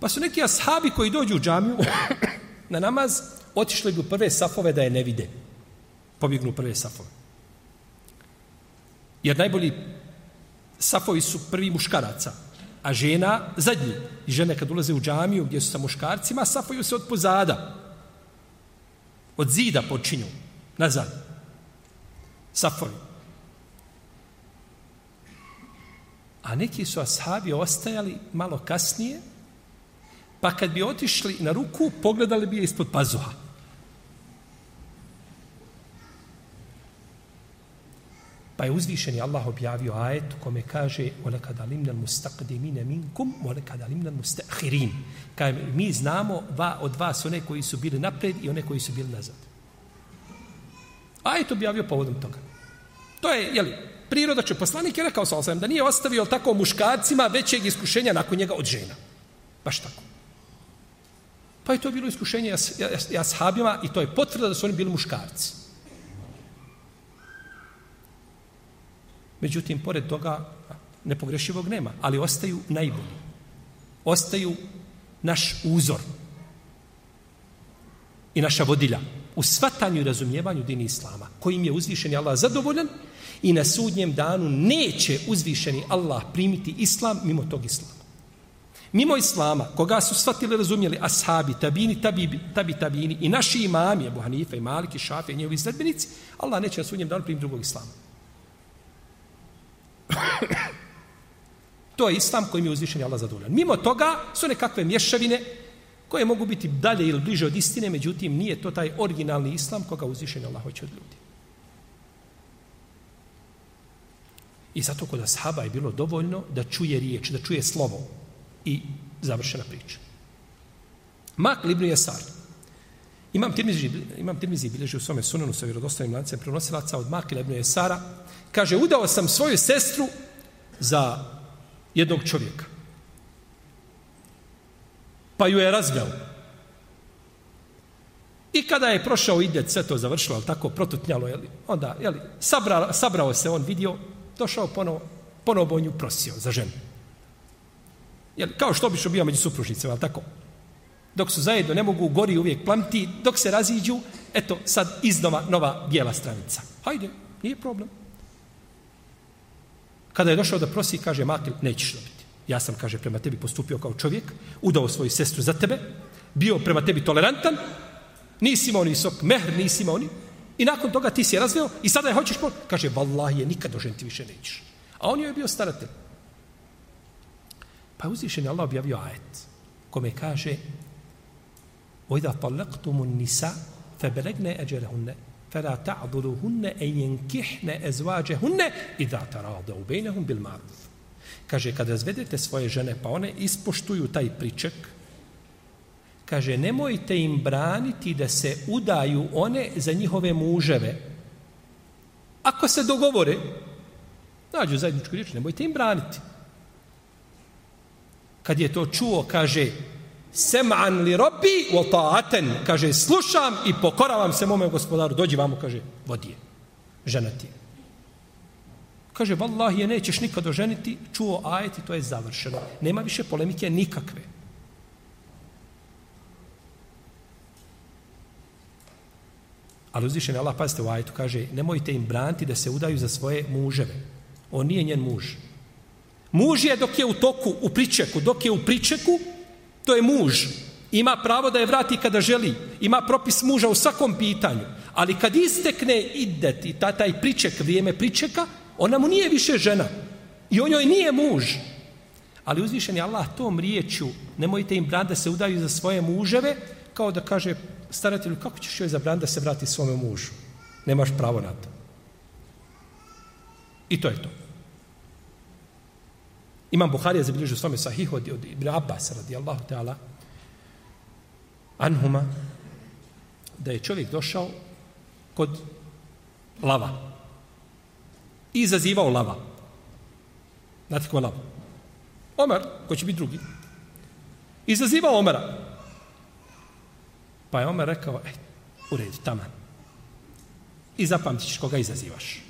Pa 0.00 0.08
su 0.08 0.20
neki 0.20 0.42
ashabi 0.42 0.90
koji 0.90 1.10
dođu 1.10 1.36
u 1.36 1.40
džamiju 1.40 1.76
na 2.68 2.80
namaz, 2.80 3.20
otišli 3.54 3.92
bi 3.92 4.00
u 4.00 4.08
prve 4.08 4.30
safove 4.30 4.72
da 4.72 4.82
je 4.82 4.90
ne 4.90 5.02
vide. 5.02 5.30
Pobjegnu 6.18 6.50
u 6.50 6.54
prve 6.54 6.74
safove. 6.74 7.08
Jer 9.22 9.38
najbolji 9.38 9.72
safovi 10.78 11.20
su 11.20 11.40
prvi 11.50 11.70
muškaraca, 11.70 12.32
a 12.86 12.94
žena 12.94 13.40
zadnji. 13.56 13.94
I 14.26 14.32
žene 14.32 14.54
kad 14.58 14.70
ulaze 14.70 14.94
u 14.94 15.00
džamiju 15.00 15.44
gdje 15.44 15.60
su 15.60 15.70
sa 15.70 15.78
muškarcima, 15.78 16.44
safaju 16.44 16.82
se 16.82 16.94
od 16.94 17.02
pozada. 17.08 17.74
Od 19.36 19.50
zida 19.50 19.82
počinju. 19.88 20.26
Nazad. 20.78 21.26
Safovi. 22.52 22.94
A 26.42 26.54
neki 26.54 26.84
su 26.84 27.00
ashabi 27.00 27.52
ostajali 27.52 28.18
malo 28.32 28.58
kasnije, 28.58 29.20
pa 30.40 30.56
kad 30.56 30.70
bi 30.70 30.82
otišli 30.82 31.36
na 31.40 31.52
ruku, 31.52 31.90
pogledali 32.02 32.46
bi 32.46 32.56
je 32.56 32.62
ispod 32.62 32.86
pazuha. 32.92 33.30
Pa 38.57 38.65
je 38.65 38.71
uzvišeni 38.71 39.21
Allah 39.21 39.47
objavio 39.47 39.93
ajet 39.93 40.23
u 40.39 40.43
kome 40.43 40.61
kaže 40.61 41.09
وَلَكَدْ 41.23 41.61
عَلِمْنَا 41.61 41.91
الْمُسْتَقْدِمِينَ 41.91 42.85
مِنْكُمْ 42.87 43.33
وَلَكَدْ 43.45 43.81
عَلِمْنَا 43.81 44.09
الْمُسْتَقْهِرِينَ 44.09 44.91
Kaže, 45.35 45.57
mi 45.73 45.93
znamo 45.93 46.43
va, 46.57 46.77
od 46.81 46.95
vas 46.95 47.25
one 47.25 47.41
koji 47.41 47.61
su 47.61 47.77
bili 47.77 47.99
napred 47.99 48.35
i 48.43 48.49
one 48.49 48.61
koji 48.61 48.79
su 48.79 48.91
bili 48.91 49.09
nazad. 49.09 49.35
Ajet 51.23 51.51
objavio 51.51 51.83
povodom 51.83 52.21
toga. 52.21 52.37
To 53.21 53.29
je, 53.33 53.49
jeli, 53.53 53.75
priroda 54.09 54.41
će 54.41 54.55
poslanik 54.55 54.97
je 54.97 55.03
rekao 55.03 55.25
sa 55.25 55.37
osam, 55.37 55.59
da 55.59 55.67
nije 55.67 55.83
ostavio 55.83 56.25
tako 56.25 56.53
muškarcima 56.53 57.27
većeg 57.27 57.65
iskušenja 57.65 58.13
nakon 58.13 58.37
njega 58.37 58.53
od 58.53 58.65
žena. 58.65 58.95
Baš 59.65 59.79
tako. 59.79 60.01
Pa 61.63 61.73
je 61.73 61.81
to 61.81 61.91
bilo 61.91 62.07
iskušenje 62.07 62.49
jas, 62.49 62.79
jas, 62.79 63.07
jashabima 63.11 63.79
i 63.83 63.93
to 63.93 64.01
je 64.01 64.15
potvrda 64.15 64.47
da 64.47 64.53
su 64.53 64.65
oni 64.65 64.75
bili 64.75 64.91
muškarci. 64.91 65.53
Međutim, 69.40 69.78
pored 69.78 70.08
toga, 70.08 70.52
nepogrešivog 71.04 71.68
nema, 71.68 71.92
ali 72.00 72.18
ostaju 72.18 72.58
najbolji. 72.68 73.16
Ostaju 74.04 74.56
naš 75.22 75.54
uzor 75.64 76.00
i 78.34 78.40
naša 78.40 78.64
vodilja 78.64 79.00
u 79.36 79.42
svatanju 79.42 80.00
i 80.00 80.04
razumijevanju 80.04 80.62
dini 80.62 80.84
Islama, 80.84 81.28
kojim 81.40 81.64
je 81.64 81.72
uzvišeni 81.72 82.16
Allah 82.16 82.38
zadovoljan 82.38 82.88
i 83.42 83.52
na 83.52 83.64
sudnjem 83.64 84.14
danu 84.14 84.50
neće 84.50 85.18
uzvišeni 85.28 85.82
Allah 85.88 86.22
primiti 86.32 86.74
Islam 86.78 87.20
mimo 87.24 87.44
tog 87.50 87.64
Islama. 87.64 87.96
Mimo 88.92 89.16
Islama, 89.16 89.64
koga 89.64 90.00
su 90.00 90.14
shvatili, 90.14 90.56
razumjeli, 90.56 90.98
ashabi, 91.00 91.54
tabini, 91.60 92.00
tabi, 92.02 92.40
tabi, 92.54 92.72
tabini 92.72 93.18
i 93.20 93.28
naši 93.28 93.64
imami, 93.64 94.06
Abu 94.06 94.20
Hanife, 94.20 94.56
i 94.56 94.60
Malik, 94.60 94.94
i 94.94 94.98
Šafe, 94.98 95.32
i 95.32 95.36
njegovi 95.36 95.58
sredbenici, 95.58 96.08
Allah 96.38 96.62
neće 96.62 96.80
na 96.80 96.84
sudnjem 96.84 97.08
danu 97.08 97.24
primiti 97.24 97.40
drugog 97.40 97.60
Islama 97.60 98.05
to 101.96 102.08
je 102.08 102.16
Islam 102.16 102.46
kojim 102.50 102.66
je 102.66 102.72
uzvišen 102.72 103.04
Allah 103.04 103.20
zadovoljan. 103.20 103.54
Mimo 103.54 103.76
toga 103.76 104.20
su 104.34 104.48
nekakve 104.48 104.84
mješavine 104.84 105.40
koje 106.08 106.24
mogu 106.24 106.46
biti 106.46 106.68
dalje 106.68 107.08
ili 107.08 107.20
bliže 107.20 107.46
od 107.46 107.56
istine, 107.56 107.90
međutim 107.90 108.36
nije 108.36 108.62
to 108.62 108.70
taj 108.70 108.92
originalni 108.98 109.54
Islam 109.54 109.84
koga 109.88 110.06
uzvišen 110.06 110.44
Allah 110.44 110.62
hoće 110.62 110.84
od 110.84 110.90
ljudi. 110.90 111.16
I 114.74 114.82
zato 114.82 115.06
kod 115.06 115.20
ashaba 115.20 115.62
je 115.62 115.70
bilo 115.70 115.90
dovoljno 115.90 116.42
da 116.54 116.64
čuje 116.64 117.00
riječ, 117.00 117.30
da 117.30 117.38
čuje 117.38 117.62
slovo 117.62 118.08
i 118.64 118.80
završena 119.22 119.64
priča. 119.64 119.98
Mak 121.36 121.58
Ibn 121.64 121.84
Jesar. 121.84 122.20
Imam 123.32 123.52
Tirmizi, 123.52 123.90
imam 124.18 124.40
Tirmizi 124.40 124.70
bilježi 124.70 124.96
u 124.96 125.00
svome 125.00 125.22
sunanu 125.22 125.52
sa 125.52 125.66
vjerodostavnim 125.66 126.14
lancem 126.14 126.38
prenosilaca 126.38 126.98
od 126.98 127.10
Mak 127.10 127.32
Ibn 127.32 127.52
Jesara. 127.52 128.00
Kaže, 128.52 128.76
udao 128.76 129.06
sam 129.06 129.28
svoju 129.28 129.58
sestru 129.58 130.08
za 130.80 131.18
jednog 131.94 132.24
čovjeka. 132.24 132.64
Pa 135.36 135.46
ju 135.46 135.58
je 135.58 135.70
razveo. 135.70 136.06
I 138.52 138.66
kada 138.66 138.86
je 138.86 139.04
prošao 139.04 139.42
idet, 139.42 139.70
sve 139.70 139.82
to 139.82 139.98
završilo, 139.98 140.36
ali 140.36 140.44
tako 140.44 140.68
protutnjalo, 140.68 141.28
jeli, 141.28 141.48
onda, 141.66 141.96
jeli, 142.00 142.20
sabrao, 142.40 142.92
sabrao 142.92 143.34
se, 143.34 143.50
on 143.50 143.62
vidio, 143.62 143.96
došao 144.38 144.66
ponovo, 144.66 145.00
ponovo 145.44 145.76
on 145.76 145.84
ju 145.84 145.92
prosio 145.92 146.34
za 146.36 146.50
ženu. 146.50 146.70
Jeli, 148.36 148.52
kao 148.58 148.74
što 148.74 148.90
bi 148.90 148.96
što 148.96 149.08
bio 149.08 149.24
među 149.24 149.38
supružnicama, 149.38 149.92
ali 149.92 150.00
tako? 150.00 150.22
Dok 151.14 151.30
su 151.30 151.42
zajedno, 151.42 151.74
ne 151.74 151.82
mogu 151.82 152.08
gori 152.08 152.38
uvijek 152.38 152.64
plamti, 152.64 153.08
dok 153.24 153.38
se 153.38 153.50
raziđu, 153.50 153.98
eto, 154.34 154.58
sad 154.64 154.98
iznova 155.02 155.44
nova 155.48 155.86
bijela 155.90 156.12
stranica. 156.12 156.62
Hajde, 156.84 157.08
nije 157.42 157.56
problem. 157.56 157.88
Kada 160.15 160.29
je 160.29 160.35
došao 160.35 160.59
da 160.59 160.67
prosi, 160.67 160.97
kaže, 160.97 161.25
Makil, 161.25 161.53
nećeš 161.61 161.93
dobiti. 161.93 162.23
Ja 162.47 162.59
sam, 162.59 162.75
kaže, 162.75 162.97
prema 162.97 163.19
tebi 163.19 163.37
postupio 163.37 163.77
kao 163.77 163.93
čovjek, 163.93 164.23
udao 164.61 164.87
svoju 164.87 165.09
sestru 165.09 165.41
za 165.41 165.53
tebe, 165.53 165.79
bio 166.33 166.59
prema 166.59 166.85
tebi 166.85 167.05
tolerantan, 167.05 167.57
nisi 168.39 168.69
imao 168.69 168.83
ni 168.83 168.89
visok 168.89 169.21
mehr, 169.21 169.57
nisi 169.57 169.83
imao 169.83 169.97
ni... 169.97 170.09
I 170.57 170.65
nakon 170.65 170.91
toga 170.91 171.09
ti 171.09 171.23
si 171.23 171.35
je 171.35 171.39
razveo 171.39 171.69
i 171.83 171.89
sada 171.89 172.07
je 172.07 172.13
hoćeš 172.13 172.37
po... 172.37 172.51
Kaže, 172.67 172.89
vallahi 172.89 173.39
je, 173.39 173.45
nikad 173.45 173.71
do 173.71 173.79
ženti 173.79 174.05
više 174.05 174.25
nećeš. 174.25 174.63
A 174.99 175.09
on 175.09 175.19
je 175.19 175.33
bio 175.33 175.47
staratelj. 175.47 175.89
Pa 177.97 178.07
je 178.07 178.11
uzvišen 178.11 178.43
je 178.43 178.49
Allah 178.49 178.63
objavio 178.63 178.97
ajet, 178.97 179.47
kome 179.89 180.11
kaže, 180.11 180.57
وَإِذَا 182.09 182.35
طَلَّقْتُمُ 182.41 182.97
النِّسَا 183.07 183.51
فَبَلَقْنَ 183.99 184.47
أَجَلَهُنَّ 184.59 185.13
فلا 185.55 185.75
تعذلوهن 185.75 186.65
أن 186.65 186.99
ينكحن 186.99 187.69
أزواجهن 187.69 188.61
إذا 188.99 189.27
تراضوا 189.31 189.83
بينهم 189.89 190.23
بالمعروف 190.23 190.81
kaže 191.47 191.75
kad 191.75 191.89
razvedete 191.89 192.37
svoje 192.37 192.69
žene 192.69 192.95
pa 193.03 193.09
one 193.09 193.31
ispoštuju 193.37 194.07
taj 194.07 194.29
priček 194.39 194.73
kaže 196.25 196.57
nemojte 196.57 197.17
im 197.19 197.37
braniti 197.43 198.13
da 198.13 198.27
se 198.27 198.57
udaju 198.67 199.27
one 199.33 199.69
za 199.75 199.93
njihove 199.93 200.33
muževe 200.33 200.95
ako 202.43 202.67
se 202.67 202.83
dogovore 202.83 203.37
nađu 204.53 204.77
zajedničku 204.77 205.15
riječ 205.15 205.33
nemojte 205.33 205.63
im 205.63 205.73
braniti 205.73 206.19
kad 208.43 208.59
je 208.59 208.73
to 208.73 208.85
čuo 208.85 209.25
kaže 209.27 209.71
sem'an 210.36 211.02
li 211.02 211.16
robbi 211.16 211.72
wa 211.72 211.84
ta'atan. 211.90 212.64
kaže, 212.66 212.92
slušam 212.92 213.56
i 213.66 213.72
pokoravam 213.82 214.32
se 214.32 214.46
mome 214.46 214.68
gospodaru, 214.68 215.14
dođi 215.14 215.36
vamo, 215.36 215.56
kaže, 215.60 215.80
vodi 216.06 216.28
je, 216.28 216.36
žena 217.06 217.30
ti 217.30 217.46
je. 217.46 217.52
Kaže, 219.12 219.34
vallahi 219.34 219.80
je 219.80 219.86
nećeš 219.86 220.20
nikad 220.20 220.46
oženiti, 220.46 220.98
čuo 221.12 221.40
ajet 221.44 221.78
i 221.78 221.82
to 221.86 221.94
je 221.94 222.02
završeno. 222.02 222.58
Nema 222.80 223.00
više 223.00 223.24
polemike 223.24 223.70
nikakve. 223.70 224.20
Ali 229.92 230.06
uzvišen 230.06 230.34
je 230.34 230.38
Allah, 230.38 230.54
pazite 230.58 230.82
u 230.82 230.88
ajetu, 230.88 231.12
kaže, 231.16 231.46
nemojte 231.52 231.92
im 231.92 232.04
branti 232.06 232.46
da 232.46 232.54
se 232.54 232.70
udaju 232.70 232.98
za 232.98 233.08
svoje 233.08 233.44
muževe. 233.48 233.94
On 234.50 234.66
nije 234.66 234.82
njen 234.82 235.00
muž. 235.00 235.24
Muž 236.32 236.64
je 236.64 236.76
dok 236.76 236.98
je 236.98 237.04
u 237.04 237.14
toku, 237.14 237.54
u 237.60 237.68
pričeku, 237.68 238.20
dok 238.20 238.44
je 238.44 238.50
u 238.50 238.58
pričeku, 238.64 239.18
To 239.86 239.94
je 239.94 240.02
muž. 240.02 240.46
Ima 240.92 241.16
pravo 241.22 241.50
da 241.50 241.58
je 241.58 241.66
vrati 241.66 241.96
kada 241.96 242.20
želi. 242.20 242.54
Ima 242.80 243.02
propis 243.06 243.42
muža 243.42 243.68
u 243.68 243.74
svakom 243.74 244.14
pitanju. 244.18 244.66
Ali 244.94 245.14
kad 245.14 245.36
istekne 245.36 246.02
idet 246.02 246.64
i 246.64 246.72
ta, 246.72 246.92
taj 246.92 247.20
priček, 247.20 247.60
vrijeme 247.60 247.92
pričeka, 247.92 248.46
ona 248.78 248.98
mu 248.98 249.08
nije 249.08 249.28
više 249.28 249.58
žena. 249.58 249.84
I 250.50 250.60
on 250.60 250.72
joj 250.72 250.84
nije 250.84 251.12
muž. 251.12 251.44
Ali 252.44 252.62
uzvišen 252.62 252.96
je 252.96 253.02
Allah 253.02 253.26
tom 253.36 253.60
riječu, 253.60 254.08
nemojte 254.38 254.74
im 254.74 254.84
branda 254.86 255.08
da 255.08 255.14
se 255.14 255.30
udaju 255.30 255.60
za 255.60 255.68
svoje 255.68 256.00
muževe, 256.00 256.56
kao 256.94 257.10
da 257.10 257.20
kaže 257.20 257.54
staratelju, 257.90 258.36
kako 258.42 258.58
ćeš 258.58 258.80
joj 258.80 258.88
zabrati 258.88 259.20
da 259.20 259.26
se 259.26 259.40
vrati 259.40 259.66
svome 259.66 259.96
mužu? 259.96 260.30
Nemaš 260.86 261.08
pravo 261.18 261.40
na 261.40 261.50
to. 261.50 261.68
I 263.88 264.00
to 264.00 264.08
je 264.08 264.22
to. 264.22 264.45
Imam 266.70 266.90
Buharija 266.90 267.24
zabilježio 267.24 267.56
svome 267.56 267.78
sahih 267.78 268.12
od, 268.12 268.28
od 268.28 268.44
Ibn 268.44 268.68
Abbas 268.68 269.12
radijallahu 269.16 269.60
ta'ala 269.68 269.94
anhuma 271.78 272.24
da 273.58 273.72
je 273.72 273.78
čovjek 273.78 274.10
došao 274.10 274.48
kod 275.34 275.60
lava 276.62 277.12
i 278.54 278.60
izazivao 278.60 279.10
lava. 279.10 279.36
Znate 280.88 281.08
ko 281.08 281.16
je 281.16 281.20
lava? 281.20 281.36
Omer, 282.36 282.62
ko 282.88 282.96
će 282.96 283.06
biti 283.06 283.16
drugi. 283.16 283.38
Izazivao 284.66 285.18
Omera. 285.18 285.58
Pa 287.50 287.60
je 287.60 287.66
Omer 287.66 287.88
rekao, 287.88 288.20
e, 288.24 288.32
u 288.90 288.96
redu, 288.96 289.16
taman. 289.24 289.50
I 290.96 291.06
zapamtit 291.06 291.48
ćeš 291.48 291.58
koga 291.58 291.78
izazivaš. 291.78 292.45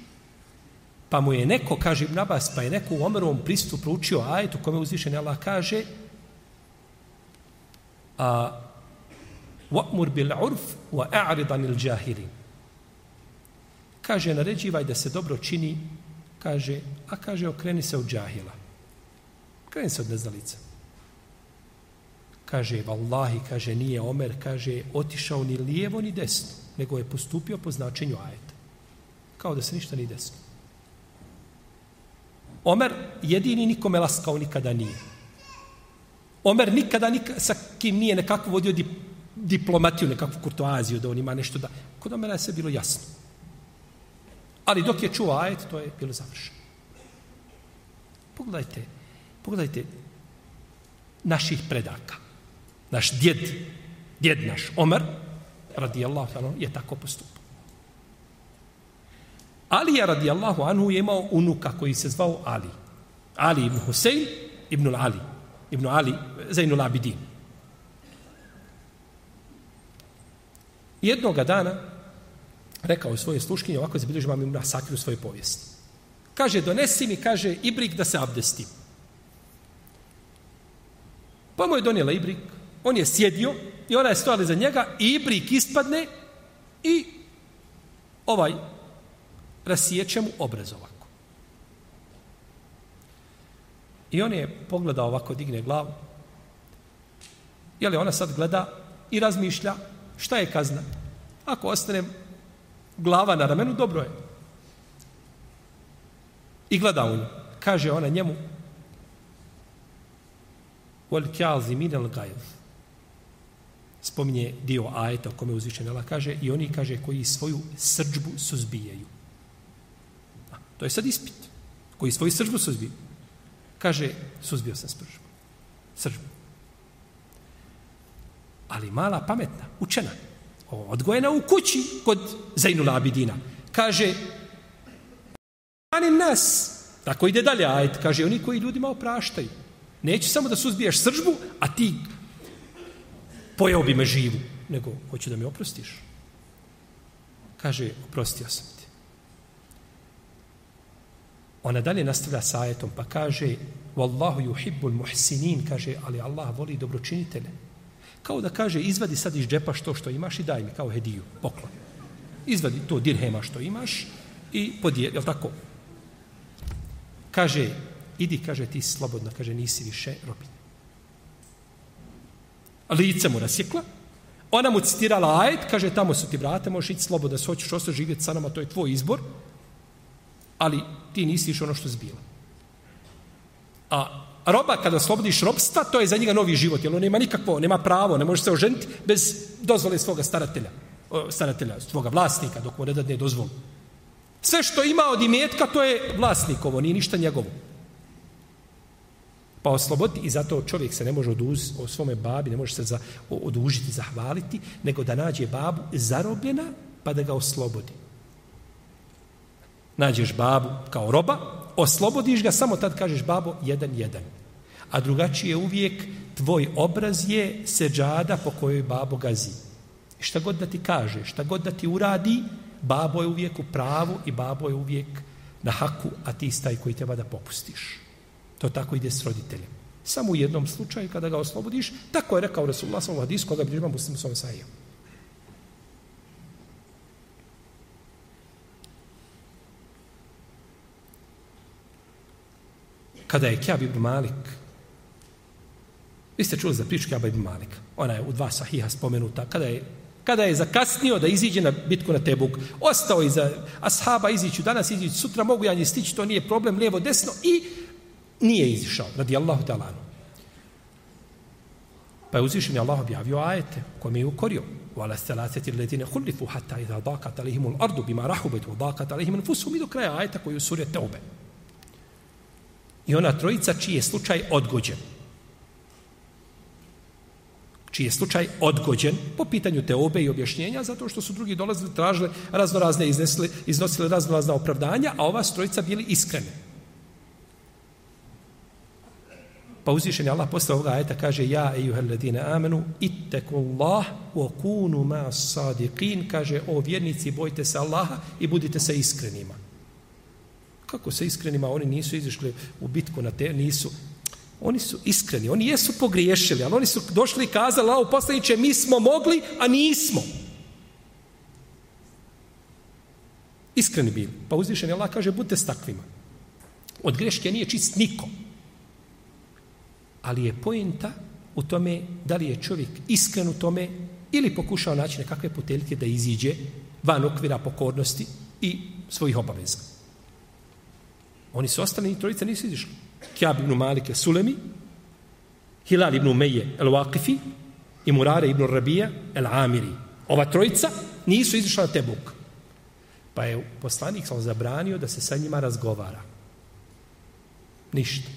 Pa 1.09 1.21
mu 1.21 1.33
je 1.33 1.47
neko, 1.47 1.77
kaže 1.77 2.05
Ibn 2.05 2.19
Abbas, 2.19 2.55
pa 2.55 2.62
je 2.62 2.71
neko 2.71 2.95
u 2.95 3.05
Omerovom 3.05 3.38
pristupu 3.45 3.83
proučio 3.83 4.21
ajet 4.21 4.55
u 4.55 4.59
kome 4.62 4.79
uzvišen 4.79 5.16
Allah 5.16 5.38
kaže 5.38 5.85
a 8.19 8.62
وَأْمُرْ 9.71 10.11
bil 10.11 10.33
urf 10.33 10.77
wa 10.92 11.09
a'rid. 11.11 12.27
Kaže, 14.03 14.35
naređivaj 14.35 14.85
da 14.85 14.95
se 14.95 15.11
dobro 15.11 15.37
čini, 15.37 15.79
kaže, 16.38 16.81
a 17.09 17.16
kaže, 17.16 17.49
okreni 17.49 17.83
se 17.83 17.97
od 17.97 18.07
džahila. 18.07 18.53
Okreni 19.66 19.90
se 19.90 20.03
od 20.03 20.11
neznalica. 20.11 20.57
Kaže, 22.45 22.83
vallahi, 22.87 23.40
kaže, 23.49 23.75
nije 23.75 24.01
Omer, 24.01 24.35
kaže, 24.42 24.83
otišao 24.95 25.45
ni 25.45 25.57
lijevo 25.57 26.01
ni 26.01 26.12
desno, 26.12 26.49
nego 26.77 26.99
je 26.99 27.05
postupio 27.05 27.59
po 27.59 27.71
značenju 27.71 28.16
ajeta. 28.27 28.55
Kao 29.38 29.55
da 29.55 29.62
se 29.62 29.75
ništa 29.75 29.97
ni 29.97 30.07
desno. 30.07 30.46
Omer 32.66 32.92
jedini 33.22 33.66
nikome 33.66 33.98
laskao 33.98 34.38
nikada 34.38 34.72
nije. 34.72 34.94
Omer 36.44 36.72
nikada 36.72 37.11
nik 37.11 37.31
sa 37.38 37.55
kim 37.79 37.96
nije 37.96 38.16
nekako 38.16 38.50
vodio 38.50 38.72
dip, 38.72 38.87
diplomatiju, 39.37 40.09
nekakvu 40.09 40.40
kurtoaziju, 40.42 41.00
da 41.00 41.11
on 41.11 41.18
ima 41.18 41.35
nešto 41.35 41.59
da... 41.59 41.68
Kod 41.98 42.12
Omera 42.12 42.35
je 42.35 42.38
sve 42.38 42.55
bilo 42.55 42.68
jasno. 42.68 43.02
Ali 44.64 44.83
dok 44.83 45.02
je 45.02 45.12
čuo 45.14 45.38
ajet, 45.38 45.66
to 45.70 45.79
je 45.79 45.92
bilo 46.00 46.12
završeno. 46.12 46.59
Pogledajte, 48.35 48.83
pogledajte 49.42 49.85
naših 51.24 51.62
predaka. 51.68 52.14
Naš 52.90 53.12
djed, 53.20 53.38
djed 54.20 54.46
naš, 54.46 54.70
Omer, 54.76 55.02
radijallahu 55.76 56.33
ta'ala, 56.35 56.52
je 56.59 56.72
tako 56.72 56.96
postupio. 56.96 57.36
Ali 59.68 59.94
je 59.94 60.07
radijallahu 60.07 60.62
anhu 60.62 60.90
je 60.90 60.98
imao 60.98 61.29
unuka 61.31 61.72
koji 61.79 61.94
se 61.94 62.09
zvao 62.09 62.40
Ali. 62.44 62.68
Ali 63.37 63.66
ibn 63.66 63.79
Husein 63.79 64.26
ibn 64.70 64.94
Ali. 64.94 65.20
Ibn 65.70 65.87
Ali, 65.87 66.14
Zainul 66.50 66.81
Abidin. 66.81 67.18
Jednoga 71.02 71.44
dana 71.44 71.74
rekao 72.83 73.11
je 73.11 73.18
svoje 73.18 73.40
sluškinje, 73.40 73.79
ovako 73.79 73.96
je 73.96 74.00
zabilježio 74.00 74.31
vam 74.31 74.52
na 74.52 74.62
u 74.92 74.96
svoje 74.96 75.16
povijesti. 75.16 75.76
Kaže, 76.35 76.61
donesi 76.61 77.07
mi, 77.07 77.16
kaže, 77.16 77.57
ibrik 77.62 77.94
da 77.94 78.05
se 78.05 78.18
abdestim. 78.18 78.66
Pa 81.57 81.66
mu 81.66 81.76
je 81.76 81.83
donijela 81.83 82.12
ibrik, 82.12 82.37
on 82.85 82.96
je 82.96 83.07
sjedio 83.07 83.55
i 83.88 83.96
ona 83.96 84.09
je 84.09 84.16
stojala 84.16 84.44
za 84.44 84.55
njega 84.55 84.87
i 84.98 85.14
ibrik 85.14 85.52
ispadne 85.52 86.07
i 86.83 87.07
ovaj 88.26 88.52
rasijeće 89.66 90.20
mu 90.20 90.29
obraz 90.38 90.72
ovako. 90.72 91.07
I 94.11 94.22
on 94.22 94.33
je 94.33 94.66
pogledao 94.70 95.07
ovako, 95.07 95.35
digne 95.35 95.62
glavu. 95.62 95.92
Jeli 97.81 97.96
ona 97.96 98.12
sad 98.12 98.37
gleda 98.37 98.68
i 99.11 99.20
razmišlja 99.20 99.74
šta 100.16 100.37
je 100.37 100.50
kazna? 100.50 100.83
Ako 101.44 101.68
ostane 101.68 102.02
glava 102.96 103.37
na 103.37 103.46
ramenu, 103.46 103.72
dobro 103.72 104.00
je. 104.00 104.11
I 106.70 106.79
gleda 106.79 107.05
u 107.05 107.16
nju. 107.16 107.24
Kaže 107.61 107.92
ona 107.92 108.09
njemu 108.09 108.35
Wal 111.11 111.33
kjazi 111.37 111.74
minel 111.74 112.09
gajv. 112.09 112.38
Spominje 114.02 114.55
dio 114.64 114.90
ajeta 114.94 115.29
o 115.29 115.33
kome 115.37 115.52
uzvišen 115.52 115.88
Allah 115.88 116.05
kaže 116.05 116.37
i 116.42 116.50
oni 116.50 116.72
kaže 116.72 116.98
koji 117.07 117.24
svoju 117.24 117.59
srđbu 117.76 118.38
suzbijaju. 118.38 119.07
To 120.79 120.85
je 120.85 120.91
sad 120.91 121.07
ispit. 121.07 121.35
Koji 121.99 122.12
svoju 122.12 122.33
sržbu 122.33 122.59
suzbio. 122.59 122.91
Kaže, 123.79 124.11
suzbio 124.43 124.77
sam 124.77 124.89
sržbu. 124.89 125.27
Sržbu. 125.97 126.25
Ali 128.69 128.91
mala, 128.91 129.21
pametna, 129.21 129.65
učena. 129.81 130.11
Odgojena 130.71 131.31
u 131.31 131.43
kući 131.49 131.85
kod 132.05 132.19
Zainula 132.57 132.97
Abidina. 132.97 133.35
Kaže, 133.73 134.15
ani 135.91 136.11
nas. 136.11 136.73
Tako 137.05 137.29
ide 137.29 137.43
dalje, 137.43 137.65
ajt. 137.65 137.97
Kaže, 138.03 138.25
oni 138.25 138.43
koji 138.43 138.59
ljudima 138.59 138.89
opraštaju. 138.89 139.49
Neću 140.03 140.29
samo 140.29 140.49
da 140.49 140.57
suzbiješ 140.57 141.03
sržbu, 141.03 141.35
a 141.61 141.75
ti 141.75 141.95
pojao 143.57 143.83
bi 143.83 143.95
me 143.95 144.05
živu. 144.05 144.39
Nego, 144.69 144.93
hoću 145.11 145.31
da 145.31 145.37
mi 145.37 145.45
oprostiš. 145.45 145.95
Kaže, 147.57 147.91
oprostio 148.09 148.49
sam 148.49 148.76
Ona 151.66 151.81
dalje 151.81 152.05
nastavlja 152.05 152.40
sa 152.42 152.61
ajetom 152.61 152.90
pa 152.96 153.05
kaže 153.05 153.57
Wallahu 153.96 154.38
yuhibbul 154.38 154.92
muhsinin 154.92 155.66
kaže 155.68 155.96
ali 156.07 156.20
Allah 156.20 156.59
voli 156.59 156.76
dobročinitelje. 156.76 157.50
Kao 158.22 158.40
da 158.40 158.48
kaže 158.48 158.81
izvadi 158.81 159.16
sad 159.16 159.37
iz 159.37 159.48
džepa 159.48 159.72
što 159.74 159.94
što 159.94 160.11
imaš 160.11 160.38
i 160.38 160.42
daj 160.42 160.62
mi 160.62 160.70
kao 160.76 160.90
hediju, 160.90 161.22
poklon. 161.42 161.70
Izvadi 162.46 162.81
to 162.88 163.00
dirhema 163.00 163.42
što 163.42 163.61
imaš 163.61 164.07
i 164.52 164.72
podijeli, 164.83 165.16
je 165.16 165.24
tako? 165.24 165.50
Kaže, 167.31 167.70
idi, 168.18 168.38
kaže 168.46 168.66
ti 168.66 168.83
slobodno, 168.83 169.31
kaže 169.37 169.55
nisi 169.55 169.85
više 169.85 170.14
robin. 170.26 170.48
Lice 172.90 173.29
mu 173.29 173.38
rasjekla, 173.38 173.83
ona 174.50 174.70
mu 174.70 174.81
citirala 174.81 175.40
ajet, 175.40 175.66
kaže 175.70 175.90
tamo 175.94 176.14
su 176.14 176.31
ti 176.31 176.38
brate, 176.38 176.70
možeš 176.70 176.90
ići 176.90 177.02
slobodno, 177.02 177.38
se 177.38 177.46
hoćeš 177.46 177.72
ostati 177.72 177.96
živjeti 177.96 178.22
sa 178.22 178.33
nama, 178.33 178.48
to 178.48 178.61
je 178.61 178.68
tvoj 178.68 178.92
izbor, 178.92 179.20
ali 180.59 180.81
ti 181.12 181.27
nisi 181.27 181.51
išao 181.51 181.64
ono 181.64 181.75
što 181.75 181.88
zbila. 181.88 182.19
A 183.90 184.53
roba, 184.53 184.77
kada 184.83 185.01
slobodiš 185.01 185.40
robstva, 185.40 185.85
to 185.85 186.01
je 186.01 186.07
za 186.07 186.16
njega 186.16 186.33
novi 186.33 186.57
život, 186.57 186.85
jer 186.85 186.95
on 186.95 187.03
nema 187.03 187.19
nikakvo, 187.19 187.61
nema 187.61 187.79
pravo, 187.79 188.19
ne 188.19 188.25
može 188.25 188.42
se 188.42 188.53
oženiti 188.53 188.87
bez 189.07 189.47
dozvole 189.62 189.99
svoga 189.99 190.23
staratelja, 190.23 190.71
staratelja, 191.31 191.81
svoga 191.81 192.09
vlasnika, 192.09 192.61
dok 192.61 192.79
mu 192.79 192.85
ne 192.87 192.92
dadne 192.92 193.16
dozvolu. 193.16 193.51
Sve 194.42 194.62
što 194.62 194.85
ima 194.85 195.03
od 195.12 195.23
imetka, 195.23 195.66
to 195.66 195.83
je 195.83 196.14
vlasnikovo, 196.19 196.81
nije 196.81 196.95
ništa 196.95 197.16
njegovo. 197.16 197.47
Pa 199.62 199.71
osloboditi, 199.71 200.27
i 200.27 200.31
zato 200.31 200.62
čovjek 200.62 200.95
se 200.95 201.05
ne 201.05 201.12
može 201.12 201.31
oduz, 201.31 201.73
o 201.81 201.88
svome 201.88 202.14
babi, 202.14 202.51
ne 202.51 202.57
može 202.57 202.75
se 202.75 202.83
za, 202.83 202.99
odužiti, 203.31 203.92
zahvaliti, 203.92 204.61
nego 204.83 205.05
da 205.05 205.14
nađe 205.14 205.47
babu 205.47 205.83
zarobljena, 205.92 206.64
pa 207.03 207.12
da 207.12 207.23
ga 207.23 207.35
oslobodi 207.35 208.06
nađeš 209.97 210.35
babu 210.35 210.69
kao 210.91 211.11
roba, 211.11 211.39
oslobodiš 211.77 212.43
ga, 212.43 212.53
samo 212.53 212.77
tad 212.77 212.99
kažeš 212.99 213.25
babo, 213.25 213.55
jedan, 213.63 213.91
jedan. 213.95 214.23
A 214.91 215.01
drugačije 215.01 215.57
uvijek, 215.57 216.03
tvoj 216.35 216.69
obraz 216.77 217.31
je 217.31 217.63
seđada 217.67 218.37
po 218.37 218.51
kojoj 218.61 218.83
babo 218.83 219.17
gazi. 219.17 219.51
I 220.21 220.23
šta 220.23 220.39
god 220.39 220.57
da 220.57 220.67
ti 220.67 220.79
kaže, 220.79 221.25
šta 221.25 221.43
god 221.43 221.63
da 221.63 221.71
ti 221.71 221.87
uradi, 221.87 222.43
babo 222.83 223.23
je 223.23 223.29
uvijek 223.29 223.59
u 223.59 223.65
pravu 223.73 224.19
i 224.27 224.33
babo 224.33 224.69
je 224.69 224.75
uvijek 224.75 225.07
na 225.63 225.73
haku, 225.73 226.09
a 226.25 226.33
ti 226.33 226.51
staj 226.51 226.77
koji 226.77 226.95
treba 226.95 227.17
da 227.17 227.25
popustiš. 227.25 227.99
To 228.59 228.69
tako 228.69 228.97
ide 228.97 229.11
s 229.11 229.25
roditeljem. 229.25 229.69
Samo 230.05 230.33
u 230.33 230.37
jednom 230.37 230.67
slučaju, 230.67 231.09
kada 231.13 231.29
ga 231.29 231.39
oslobodiš, 231.39 231.93
tako 232.13 232.37
je 232.37 232.41
rekao 232.41 232.67
Rasulullah 232.67 233.03
ve 233.03 233.07
sellem 233.07 233.49
koga 233.49 233.65
bi 233.65 233.73
ljubam 233.73 233.93
muslimu 233.93 234.19
svome 234.19 234.37
sajijom. 234.37 234.69
Kada 243.27 243.47
je 243.47 243.61
Kjab 243.61 243.83
ibn 243.83 243.99
Malik, 243.99 244.57
vi 246.39 246.45
ste 246.45 246.57
čuli 246.57 246.75
za 246.75 246.85
priču 246.85 247.09
Kjaba 247.09 247.29
ibn 247.29 247.43
Malik, 247.43 247.69
ona 247.97 248.12
je 248.12 248.23
u 248.23 248.33
dva 248.33 248.51
sahiha 248.51 248.89
spomenuta, 248.91 249.47
kada 249.49 249.65
je, 249.65 249.83
kada 250.25 250.45
je 250.45 250.55
zakasnio 250.55 251.19
da 251.19 251.27
iziđe 251.27 251.61
na 251.61 251.73
bitku 251.89 252.12
na 252.12 252.19
Tebuk, 252.19 252.59
ostao 252.81 253.23
iza 253.23 253.51
ashaba 253.81 254.31
iziću, 254.31 254.62
danas 254.62 254.91
iziću, 254.91 255.15
sutra 255.15 255.45
mogu 255.45 255.65
ja 255.65 255.75
nje 255.75 255.85
stići, 255.85 256.17
to 256.17 256.25
nije 256.25 256.49
problem, 256.49 256.79
lijevo, 256.79 257.01
desno, 257.01 257.33
i 257.43 257.62
nije 258.41 258.71
izišao, 258.73 259.07
radi 259.17 259.37
Allahu 259.37 259.67
talanu. 259.67 260.07
Pa 262.31 262.39
je 262.39 262.45
uzvišen 262.45 262.75
je 262.75 262.81
Allah 262.81 263.01
objavio 263.01 263.39
ajete 263.39 263.83
koje 263.99 264.19
je 264.19 264.27
ukorio. 264.27 264.62
Vala 264.97 265.17
stelaceti 265.17 265.73
ledine 265.73 266.05
hullifu 266.05 266.47
hatta 266.47 266.79
idha 266.79 267.01
dakat 267.01 267.39
alihimul 267.39 267.75
ardu 267.81 268.03
bima 268.03 268.27
rahubet 268.27 268.67
u 268.67 268.75
dakat 268.75 269.12
alihimul 269.12 269.43
fusu 269.43 269.71
mi 269.71 269.79
do 269.79 269.87
kraja 269.87 270.17
ajeta 270.19 270.39
koji 270.39 270.57
u 270.57 270.61
surje 270.61 270.85
Teube. 270.93 271.21
I 273.07 273.14
ona 273.14 273.33
trojica 273.38 273.75
čiji 273.75 273.95
je 273.95 274.03
slučaj 274.03 274.42
odgođen. 274.51 274.97
Čiji 277.90 278.05
je 278.05 278.11
slučaj 278.11 278.49
odgođen 278.61 279.16
po 279.37 279.45
pitanju 279.45 279.87
teobe 279.87 280.23
i 280.23 280.29
objašnjenja, 280.29 280.83
zato 280.83 281.09
što 281.09 281.21
su 281.21 281.33
drugi 281.33 281.55
dolazili, 281.55 281.95
tražili 281.95 282.31
razno 282.53 282.81
razne 282.81 283.09
iznesli, 283.09 283.51
iznosili 283.66 284.09
razno 284.09 284.33
razne 284.33 284.53
opravdanja, 284.53 285.12
a 285.16 285.25
ova 285.25 285.42
trojica 285.42 285.83
bili 285.83 286.05
iskreni. 286.09 286.47
Pa 289.85 289.92
uzvišen 289.92 290.27
je 290.27 290.33
Allah 290.33 290.49
posle 290.51 290.75
ovoga 290.75 290.90
ajeta 290.90 291.14
kaže 291.14 291.49
Ja, 291.49 291.73
ejuhel 291.77 292.11
ladine 292.11 292.40
amenu, 292.40 292.85
itteku 293.01 293.57
Allah, 293.57 294.07
wa 294.35 294.51
kunu 294.62 295.05
ma 295.05 295.33
sadiqin, 295.33 296.29
kaže 296.31 296.61
o 296.66 296.81
vjernici, 296.81 297.31
bojte 297.31 297.64
se 297.64 297.79
Allaha 297.79 298.16
i 298.40 298.47
budite 298.47 298.81
se 298.81 298.99
iskrenima. 298.99 299.65
Kako 300.87 301.11
se 301.11 301.27
iskrenima? 301.27 301.70
Oni 301.70 301.85
nisu 301.85 302.16
izišli 302.16 302.55
u 302.81 302.88
bitku 302.88 303.22
na 303.22 303.31
te, 303.31 303.53
nisu. 303.53 303.90
Oni 304.61 304.79
su 304.79 304.99
iskreni, 305.05 305.49
oni 305.49 305.66
jesu 305.66 305.92
pogriješili, 305.99 306.64
ali 306.64 306.75
oni 306.75 306.87
su 306.87 307.01
došli 307.12 307.44
i 307.44 307.49
kazali, 307.49 307.88
lao 307.88 308.11
poslaniće, 308.11 308.57
mi 308.57 308.75
smo 308.75 308.99
mogli, 308.99 309.42
a 309.61 309.68
nismo. 309.68 310.22
Iskreni 313.75 314.11
bili. 314.11 314.33
Pa 314.49 314.57
uzvišen 314.57 314.88
je 314.88 314.94
Allah 314.94 315.11
kaže, 315.11 315.33
budite 315.33 315.57
s 315.57 315.66
takvima. 315.66 316.03
Od 317.03 317.16
greške 317.16 317.53
nije 317.53 317.64
čist 317.64 317.96
niko. 317.96 318.29
ali 320.22 320.44
je 320.44 320.61
pojenta 320.62 321.12
u 321.55 321.62
tome 321.62 322.03
da 322.25 322.37
li 322.37 322.46
je 322.46 322.62
čovjek 322.62 322.88
iskren 323.09 323.49
u 323.49 323.55
tome 323.55 323.88
ili 324.33 324.55
pokušao 324.55 324.94
naći 324.94 325.18
nekakve 325.18 325.49
puteljke 325.55 325.96
da 325.96 326.07
iziđe 326.07 326.55
van 327.03 327.25
okvira 327.25 327.59
pokornosti 327.59 328.27
i 328.61 328.79
svojih 329.09 329.37
obaveza. 329.37 329.96
Oni 331.57 331.69
su 331.69 331.83
ostali, 331.83 332.11
i 332.11 332.19
trojica 332.19 332.45
nisu 332.45 332.66
izišli. 332.66 332.90
Kjab 333.38 333.61
ibn 333.61 333.73
Malik 333.75 334.11
Sulemi, 334.14 334.57
Hilal 335.88 336.14
ibn 336.14 336.29
Umeje 336.29 336.77
el 336.79 336.87
Waqifi 336.87 337.38
i 338.07 338.12
Murare 338.12 338.49
ibn 338.49 338.66
Rabija 338.66 339.11
el 339.35 339.47
Amiri. 339.47 339.92
Ova 340.29 340.45
trojica 340.45 340.90
nisu 341.27 341.57
izišla 341.57 341.87
na 341.87 341.92
Tebuk. 341.92 342.33
Pa 343.35 343.45
je 343.45 343.64
poslanik 343.83 344.27
sam 344.27 344.40
zabranio 344.40 344.99
da 344.99 345.09
se 345.09 345.21
sa 345.21 345.37
njima 345.37 345.61
razgovara. 345.61 346.21
Ništa 347.92 348.29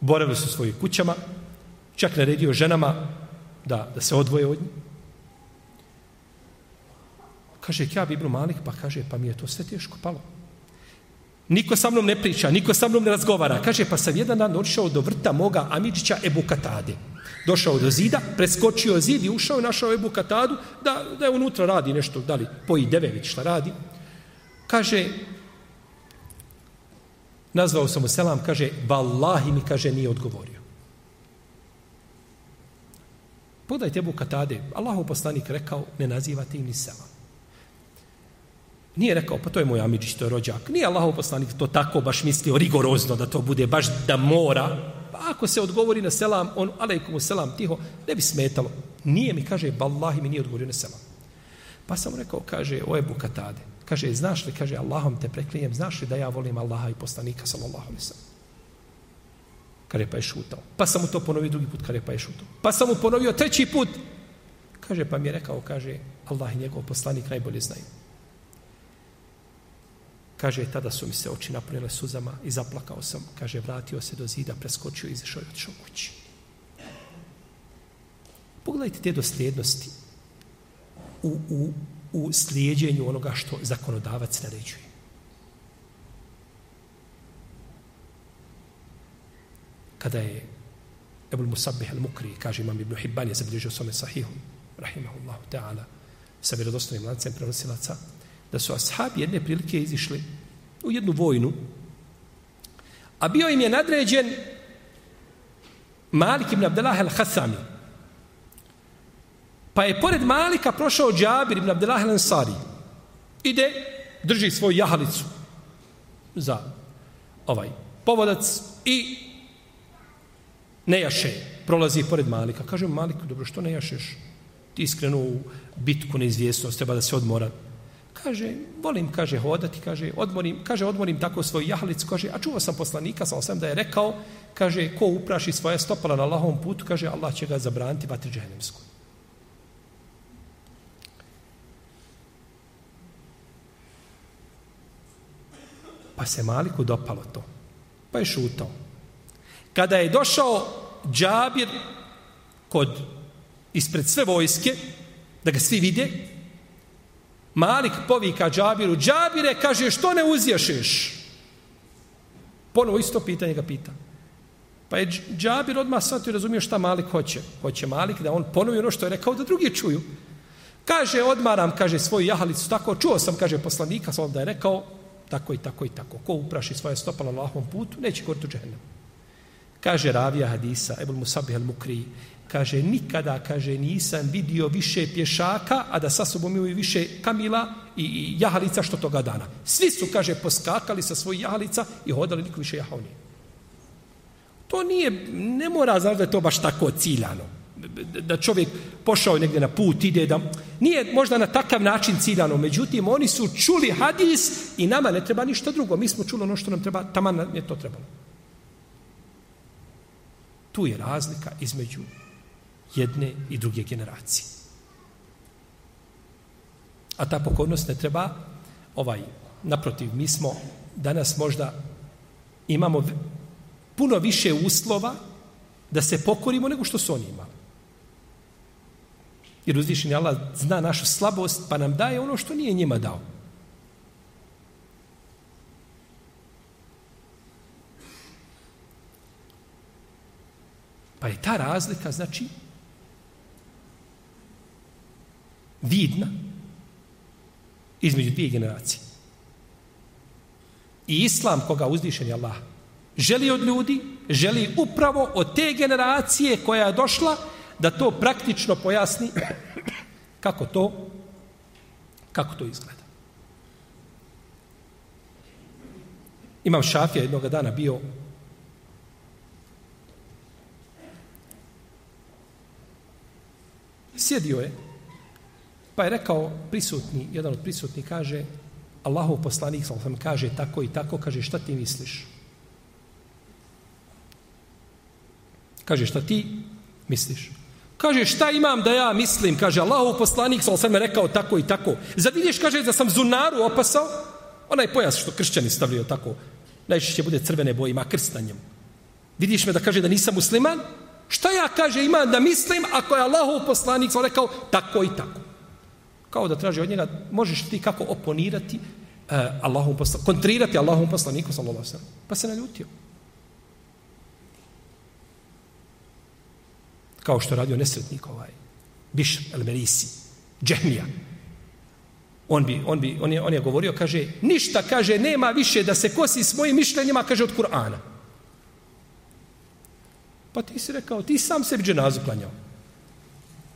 boravili 0.00 0.36
su 0.36 0.48
svojim 0.48 0.74
kućama, 0.80 1.14
čak 1.96 2.16
naredio 2.16 2.52
ženama 2.52 3.08
da, 3.64 3.90
da 3.94 4.00
se 4.00 4.14
odvoje 4.14 4.46
od 4.46 4.58
njih. 4.62 4.70
Kaže, 7.60 7.88
Kjab 7.88 8.10
ibn 8.10 8.26
Malik, 8.26 8.56
pa 8.64 8.72
kaže, 8.72 9.04
pa 9.10 9.18
mi 9.18 9.26
je 9.26 9.36
to 9.36 9.46
sve 9.46 9.64
teško 9.64 9.98
palo. 10.02 10.35
Niko 11.48 11.76
sa 11.76 11.90
mnom 11.90 12.06
ne 12.06 12.16
priča, 12.22 12.50
niko 12.50 12.74
sa 12.74 12.88
mnom 12.88 13.04
ne 13.04 13.10
razgovara. 13.10 13.62
Kaže, 13.62 13.84
pa 13.84 13.96
sam 13.96 14.16
jedan 14.16 14.38
dan 14.38 14.52
došao 14.52 14.88
do 14.88 15.00
vrta 15.00 15.32
moga 15.32 15.68
Amidžića 15.70 16.16
Ebu 16.24 16.42
Katade. 16.46 16.96
Došao 17.46 17.78
do 17.78 17.90
zida, 17.90 18.20
preskočio 18.36 19.00
zid 19.00 19.24
i 19.24 19.30
ušao 19.30 19.58
i 19.58 19.62
našao 19.62 19.92
Ebu 19.92 20.10
Katadu 20.10 20.56
da, 20.84 21.04
da 21.18 21.24
je 21.24 21.30
unutra 21.30 21.66
radi 21.66 21.92
nešto, 21.92 22.20
da 22.20 22.34
li 22.34 22.46
poji 22.66 22.86
deve 22.86 23.08
već 23.08 23.30
šta 23.32 23.42
radi. 23.42 23.72
Kaže, 24.66 25.06
Nazvao 27.56 27.88
sam 27.88 28.02
mu 28.02 28.08
selam, 28.08 28.42
kaže, 28.46 28.68
vallahi 28.86 29.52
mi, 29.52 29.60
kaže, 29.68 29.92
nije 29.92 30.08
odgovorio. 30.08 30.60
Podajte 33.66 33.98
Ebu 33.98 34.12
Katade, 34.12 34.60
Allahu 34.74 35.06
poslanik 35.06 35.48
rekao, 35.48 35.86
ne 35.98 36.06
nazivate 36.06 36.58
im 36.58 36.66
ni 36.66 36.74
selam. 36.74 37.15
Nije 38.96 39.14
rekao, 39.14 39.38
pa 39.44 39.50
to 39.50 39.58
je 39.58 39.64
moj 39.64 39.80
Amidžić, 39.80 40.14
to 40.14 40.24
je 40.24 40.28
rođak. 40.28 40.68
Nije 40.68 40.86
Allahov 40.86 41.12
poslanik 41.12 41.48
to 41.58 41.66
tako 41.66 42.00
baš 42.00 42.24
mislio 42.24 42.58
rigorozno 42.58 43.16
da 43.16 43.26
to 43.26 43.40
bude, 43.40 43.66
baš 43.66 43.86
da 44.06 44.16
mora. 44.16 44.92
Pa 45.12 45.18
ako 45.30 45.46
se 45.46 45.60
odgovori 45.60 46.02
na 46.02 46.10
selam, 46.10 46.50
on, 46.56 46.70
alejkum 46.78 47.20
selam, 47.20 47.56
tiho, 47.56 47.78
ne 48.08 48.14
bi 48.14 48.22
smetalo. 48.22 48.70
Nije 49.04 49.32
mi, 49.32 49.44
kaže, 49.44 49.72
vallahi 49.78 50.20
mi 50.20 50.28
nije 50.28 50.40
odgovorio 50.40 50.66
na 50.66 50.72
selam. 50.72 51.00
Pa 51.86 51.96
sam 51.96 52.14
rekao, 52.14 52.40
kaže, 52.40 52.80
o 52.86 52.96
Ebu 52.96 53.14
Katade, 53.14 53.60
Kaže, 53.86 54.10
znaš 54.14 54.46
li, 54.46 54.52
kaže, 54.52 54.76
Allahom 54.76 55.16
te 55.16 55.28
preklijem, 55.28 55.74
znaš 55.74 56.02
li 56.02 56.06
da 56.10 56.16
ja 56.16 56.28
volim 56.28 56.58
Allaha 56.58 56.90
i 56.90 56.94
poslanika, 56.94 57.46
sallallahu 57.46 57.86
alaihi 57.86 58.02
sallam. 58.02 58.26
Kaže, 59.88 60.06
pa 60.06 60.16
je 60.16 60.22
šutao. 60.22 60.58
Pa 60.76 60.86
sam 60.86 61.02
mu 61.02 61.08
to 61.08 61.20
ponovio 61.20 61.50
drugi 61.50 61.66
put, 61.66 61.86
kaže, 61.86 62.00
pa 62.00 62.12
je 62.12 62.18
šutao. 62.18 62.46
Pa 62.62 62.72
sam 62.72 62.88
mu 62.88 62.94
ponovio 63.02 63.32
treći 63.32 63.66
put. 63.66 63.88
Kaže, 64.80 65.04
pa 65.04 65.18
mi 65.18 65.28
je 65.28 65.32
rekao, 65.32 65.60
kaže, 65.60 65.98
Allah 66.26 66.52
i 66.52 66.58
njegov 66.58 66.82
poslanik 66.82 67.30
najbolje 67.30 67.60
znaju. 67.60 67.82
Kaže, 70.36 70.66
tada 70.72 70.90
su 70.90 71.06
mi 71.06 71.12
se 71.12 71.30
oči 71.30 71.52
napunile 71.52 71.90
suzama 71.90 72.32
i 72.44 72.50
zaplakao 72.50 73.02
sam. 73.02 73.24
Kaže, 73.38 73.60
vratio 73.60 74.00
se 74.00 74.16
do 74.16 74.26
zida, 74.26 74.54
preskočio, 74.60 75.08
izašao 75.10 75.42
i 75.42 75.50
odšao 75.52 75.74
kući. 75.84 76.12
Pogledajte 78.64 79.02
te 79.02 79.12
dosljednosti 79.12 79.90
u, 81.22 81.38
u 81.48 81.72
u 82.16 82.32
slijedjenju 82.32 83.08
onoga 83.08 83.34
što 83.34 83.58
zakonodavac 83.62 84.42
naređuje. 84.42 84.82
Kada 89.98 90.18
je 90.18 90.46
Ebul 91.32 91.46
Musabih 91.46 91.92
al-Mukri, 91.92 92.38
kaže 92.38 92.62
imam 92.62 92.80
Ibn 92.80 92.96
Hibban, 92.96 93.28
je 93.28 93.34
zabilježio 93.34 93.70
svome 93.70 93.92
sahihu, 93.92 94.30
rahimahullahu 94.78 95.42
ta'ala, 95.50 95.84
sa 96.40 96.56
vjerodostojnim 96.56 97.06
lancem 97.06 97.32
prenosilaca, 97.32 97.96
da 98.56 98.60
su 98.60 98.72
ashabi 98.72 99.20
jedne 99.20 99.44
prilike 99.44 99.80
izišli 99.82 100.22
u 100.84 100.92
jednu 100.92 101.12
vojnu, 101.12 101.52
a 103.20 103.28
bio 103.28 103.48
im 103.48 103.60
je 103.60 103.68
nadređen 103.68 104.30
Malik 106.12 106.52
ibn 106.52 106.64
Abdullah 106.64 107.00
al-Hasami. 107.00 107.56
Pa 109.74 109.84
je 109.84 110.00
pored 110.00 110.22
Malika 110.22 110.72
prošao 110.72 111.12
Džabir 111.12 111.58
ibn 111.58 111.70
Abdullah 111.70 112.04
al-Ansari. 112.04 112.54
Ide, 113.42 113.70
drži 114.22 114.50
svoju 114.50 114.76
jahalicu 114.76 115.24
za 116.34 116.58
ovaj 117.46 117.68
povodac 118.04 118.60
i 118.84 119.18
ne 120.86 121.00
jaše, 121.00 121.32
prolazi 121.66 122.04
pored 122.10 122.28
Malika. 122.28 122.64
Kaže 122.64 122.86
mu 122.86 122.94
Malik, 122.94 123.16
dobro, 123.28 123.44
što 123.44 123.60
ne 123.60 123.72
jašeš? 123.72 124.16
Ti 124.74 124.82
iskreno 124.82 125.18
u 125.18 125.40
bitku 125.76 126.18
neizvjesnost, 126.18 126.78
treba 126.78 126.94
da 126.94 127.02
se 127.02 127.16
odmora. 127.16 127.50
Kaže, 128.22 128.54
volim, 128.82 129.12
kaže, 129.12 129.38
hodati, 129.38 129.80
kaže, 129.80 130.10
odmorim, 130.16 130.64
kaže, 130.64 130.86
odmorim 130.86 131.20
tako 131.20 131.42
svoj 131.42 131.68
jahlic, 131.68 132.04
kaže, 132.04 132.30
a 132.32 132.38
čuo 132.38 132.60
sam 132.60 132.74
poslanika, 132.74 133.26
sam 133.26 133.42
sam 133.42 133.58
da 133.58 133.68
je 133.68 133.74
rekao, 133.74 134.14
kaže, 134.54 134.96
ko 134.98 135.06
upraši 135.06 135.52
svoje 135.52 135.78
stopala 135.78 136.16
na 136.16 136.24
lahom 136.24 136.58
putu, 136.62 136.84
kaže, 136.84 137.06
Allah 137.06 137.34
će 137.34 137.46
ga 137.46 137.58
zabraniti 137.58 138.06
vatri 138.06 138.30
džehennemsku. 138.30 138.80
Pa 146.16 146.26
se 146.26 146.42
Maliku 146.42 146.84
dopalo 146.84 147.22
to. 147.32 147.44
Pa 148.12 148.18
je 148.18 148.24
šutao. 148.24 148.70
Kada 149.72 149.96
je 149.96 150.08
došao 150.08 150.66
Džabir 151.12 151.68
kod 152.68 152.98
ispred 153.72 154.08
sve 154.08 154.24
vojske, 154.24 154.72
da 155.44 155.50
ga 155.50 155.60
svi 155.60 155.80
vide, 155.80 156.08
Malik 157.56 157.92
povika 158.08 158.50
Džabiru, 158.50 158.96
Džabire, 158.96 159.54
kaže, 159.60 159.90
što 159.90 160.14
ne 160.14 160.24
uzješeš? 160.24 161.12
Ponovo 162.72 162.98
isto 162.98 163.20
pitanje 163.20 163.54
ga 163.54 163.62
pita. 163.62 163.92
Pa 164.88 164.98
je 164.98 165.06
Džabir 165.36 165.78
odmah 165.78 166.02
sad 166.02 166.26
i 166.26 166.32
razumio 166.32 166.60
šta 166.60 166.78
Malik 166.78 167.06
hoće. 167.10 167.40
Hoće 167.62 167.86
Malik 167.86 168.20
da 168.20 168.32
on 168.32 168.44
ponovi 168.54 168.78
ono 168.78 168.90
što 168.90 169.06
je 169.06 169.10
rekao 169.10 169.34
da 169.34 169.44
drugi 169.44 169.74
čuju. 169.74 170.00
Kaže, 170.84 171.22
odmaram, 171.22 171.72
kaže, 171.76 171.98
svoju 171.98 172.26
jahalicu 172.26 172.68
tako. 172.68 172.94
Čuo 172.94 173.18
sam, 173.18 173.36
kaže, 173.36 173.58
poslanika, 173.58 174.12
sam 174.12 174.32
da 174.32 174.38
je 174.38 174.44
rekao, 174.44 174.84
tako 175.28 175.54
i 175.54 175.58
tako 175.58 175.84
i 175.84 175.88
tako. 175.88 176.18
Ko 176.26 176.32
upraši 176.32 176.74
svoje 176.74 176.96
stopalo 176.96 177.32
na 177.32 177.42
lahom 177.42 177.64
putu, 177.72 178.00
neće 178.00 178.24
goriti 178.24 178.46
u 178.46 178.50
džehennem. 178.50 178.80
Kaže 179.80 180.12
Ravija 180.12 180.48
Hadisa, 180.48 180.94
Ebul 181.00 181.16
Musabih 181.16 181.56
al-Mukri, 181.56 182.02
kaže, 182.48 182.82
nikada, 182.82 183.38
kaže, 183.38 183.78
nisam 183.78 184.28
vidio 184.32 184.68
više 184.68 185.06
pješaka, 185.14 185.84
a 185.90 185.98
da 185.98 186.10
sa 186.10 186.24
sobom 186.24 186.56
imaju 186.56 186.76
više 186.76 187.06
kamila 187.22 187.74
i, 187.96 188.04
i 188.04 188.36
jahalica 188.38 188.82
što 188.82 188.96
toga 188.96 189.22
dana. 189.22 189.46
Svi 189.64 189.90
su, 189.90 190.06
kaže, 190.12 190.34
poskakali 190.34 191.02
sa 191.02 191.14
svojih 191.14 191.40
jahalica 191.40 191.84
i 192.06 192.12
hodali 192.12 192.42
niko 192.42 192.60
više 192.60 192.76
jahao 192.76 193.00
nije. 193.00 193.14
To 194.68 194.82
nije, 194.82 195.10
ne 195.32 195.68
mora 195.68 196.00
znači 196.00 196.16
da 196.16 196.22
je 196.22 196.30
to 196.30 196.40
baš 196.40 196.62
tako 196.62 196.90
ciljano 196.90 197.56
da 198.20 198.36
čovjek 198.36 198.68
pošao 199.04 199.38
negdje 199.38 199.60
na 199.60 199.68
put, 199.68 200.04
ide 200.04 200.26
da... 200.26 200.40
Nije 200.80 201.12
možda 201.12 201.38
na 201.38 201.46
takav 201.46 201.82
način 201.82 202.16
ciljano, 202.20 202.56
međutim, 202.56 203.08
oni 203.08 203.28
su 203.28 203.48
čuli 203.56 203.90
hadis 203.90 204.50
i 204.76 204.86
nama 204.86 205.10
ne 205.10 205.24
treba 205.24 205.44
ništa 205.44 205.70
drugo. 205.70 205.96
Mi 205.96 206.08
smo 206.08 206.24
čuli 206.24 206.42
ono 206.42 206.56
što 206.56 206.70
nam 206.70 206.82
treba, 206.82 207.04
tamo 207.04 207.32
nam 207.32 207.56
je 207.56 207.66
to 207.66 207.76
trebalo. 207.76 208.04
Tu 210.72 210.86
je 210.86 210.96
razlika 210.96 211.50
između 211.60 212.00
jedne 212.96 213.32
i 213.50 213.58
druge 213.58 213.82
generacije. 213.82 214.44
A 217.16 217.28
ta 217.28 217.38
pokornost 217.38 217.88
ne 217.88 217.94
treba, 217.94 218.34
ovaj, 218.94 219.20
naprotiv, 219.62 220.14
mi 220.14 220.28
smo 220.28 220.52
danas 220.96 221.38
možda 221.38 221.74
imamo 222.68 223.02
puno 223.96 224.18
više 224.18 224.52
uslova 224.52 225.14
da 225.90 226.02
se 226.02 226.24
pokorimo 226.24 226.68
nego 226.68 226.84
što 226.84 226.98
su 226.98 227.14
oni 227.14 227.24
imali. 227.24 227.50
Jer 229.66 229.78
uzvišeni 229.78 230.14
Allah 230.14 230.36
zna 230.54 230.80
našu 230.80 231.06
slabost 231.06 231.62
pa 231.68 231.78
nam 231.78 231.96
daje 231.96 232.20
ono 232.20 232.36
što 232.36 232.54
nije 232.54 232.72
njima 232.72 232.98
dao. 232.98 233.20
Pa 241.18 241.28
je 241.28 241.42
ta 241.42 241.56
razlika, 241.56 242.12
znači, 242.12 242.48
vidna 245.82 246.26
između 248.00 248.30
dvije 248.30 248.48
generacije. 248.50 249.00
I 251.06 251.24
islam 251.24 251.62
koga 251.66 251.86
uzdišen 251.86 252.26
je 252.26 252.34
Allah 252.34 252.56
želi 253.16 253.50
od 253.50 253.62
ljudi, 253.62 254.00
želi 254.28 254.74
upravo 254.76 255.30
od 255.34 255.54
te 255.54 255.72
generacije 255.72 256.56
koja 256.56 256.86
je 256.86 256.92
došla 256.92 257.36
da 257.78 257.90
to 257.90 258.10
praktično 258.10 258.76
pojasni 258.76 259.30
kako 260.40 260.66
to 260.66 261.08
kako 262.32 262.54
to 262.54 262.64
izgleda. 262.64 263.02
Imam 266.64 266.82
šafija 266.82 267.22
jednog 267.22 267.48
dana 267.48 267.70
bio 267.70 268.00
sjedio 274.16 274.60
je 274.60 274.85
pa 275.96 276.04
je 276.04 276.10
rekao 276.10 276.50
prisutni, 276.70 277.28
jedan 277.32 277.52
od 277.52 277.58
prisutnih 277.62 278.04
kaže 278.08 278.44
Allahov 279.02 279.42
poslanik 279.42 279.86
sam 279.86 280.16
kaže 280.22 280.50
tako 280.56 280.82
i 280.82 280.88
tako, 280.88 281.18
kaže 281.18 281.42
šta 281.42 281.58
ti 281.58 281.74
misliš? 281.74 282.26
Kaže 285.84 286.06
šta 286.06 286.20
ti 286.20 286.46
misliš? 287.08 287.50
Kaže 287.96 288.24
šta 288.24 288.50
imam 288.50 288.82
da 288.82 288.90
ja 288.90 289.12
mislim? 289.12 289.58
Kaže 289.58 289.80
Allahov 289.80 290.18
poslanik 290.18 290.62
sam 290.62 290.76
sam 290.76 290.96
rekao 290.96 291.28
tako 291.28 291.58
i 291.58 291.62
tako. 291.62 291.96
Zad 292.16 292.34
vidiš 292.34 292.58
kaže 292.58 292.82
da 292.82 292.92
sam 292.92 293.10
zunaru 293.10 293.62
opasao? 293.62 294.08
Onaj 294.68 294.92
pojas 294.92 295.16
što 295.16 295.30
kršćani 295.30 295.70
stavljaju 295.70 296.04
tako. 296.04 296.34
Najčešće 296.88 297.22
bude 297.22 297.38
crvene 297.38 297.74
boje, 297.74 297.90
ima 297.90 298.04
krst 298.04 298.34
na 298.34 298.40
njemu. 298.40 298.60
Vidiš 299.38 299.66
me 299.66 299.72
da 299.72 299.80
kaže 299.80 300.00
da 300.00 300.08
nisam 300.08 300.34
musliman? 300.34 300.80
Šta 301.28 301.50
ja 301.50 301.68
kaže 301.68 302.04
imam 302.04 302.30
da 302.30 302.40
mislim 302.40 302.84
ako 302.92 303.16
je 303.16 303.22
Allahov 303.22 303.66
poslanik 303.66 304.12
sam 304.12 304.22
rekao 304.22 304.48
tako 304.70 305.04
i 305.04 305.08
tako? 305.16 305.45
Kao 306.36 306.48
da 306.48 306.58
traži 306.58 306.80
od 306.80 306.88
njega, 306.88 307.06
možeš 307.32 307.62
ti 307.68 307.78
kako 307.80 308.04
oponirati 308.08 308.76
uh, 308.76 309.36
Allahom 309.62 309.96
posla, 309.96 310.20
kontrirati 310.24 310.78
Allahom 310.78 311.10
poslaniku, 311.10 311.52
sallallahu 311.52 311.84
sallam. 311.84 312.06
Pa 312.28 312.34
se 312.34 312.48
naljutio. 312.48 312.86
Kao 317.22 317.40
što 317.40 317.56
radio 317.56 317.76
nesretnik 317.76 318.26
ovaj, 318.26 318.48
Bišr 319.12 319.54
el 319.54 319.64
Merisi, 319.64 320.06
Džehmija. 320.64 321.04
On, 322.48 322.64
bi, 322.64 322.82
on, 322.86 323.00
bi, 323.00 323.18
on, 323.20 323.32
je, 323.32 323.42
on 323.42 323.54
je 323.54 323.60
govorio, 323.60 323.94
kaže, 323.98 324.26
ništa, 324.42 324.82
kaže, 324.82 325.18
nema 325.18 325.50
više 325.50 325.82
da 325.82 325.94
se 325.94 326.14
kosi 326.14 326.44
s 326.44 326.54
mojim 326.56 326.76
mišljenjima, 326.76 327.22
kaže, 327.22 327.44
od 327.44 327.56
Kur'ana. 327.56 327.98
Pa 330.52 330.62
ti 330.62 330.78
si 330.78 330.92
rekao, 330.92 331.22
ti 331.22 331.38
sam 331.38 331.64
sebi 331.64 331.82
dženazu 331.82 332.20
klanjao. 332.24 332.65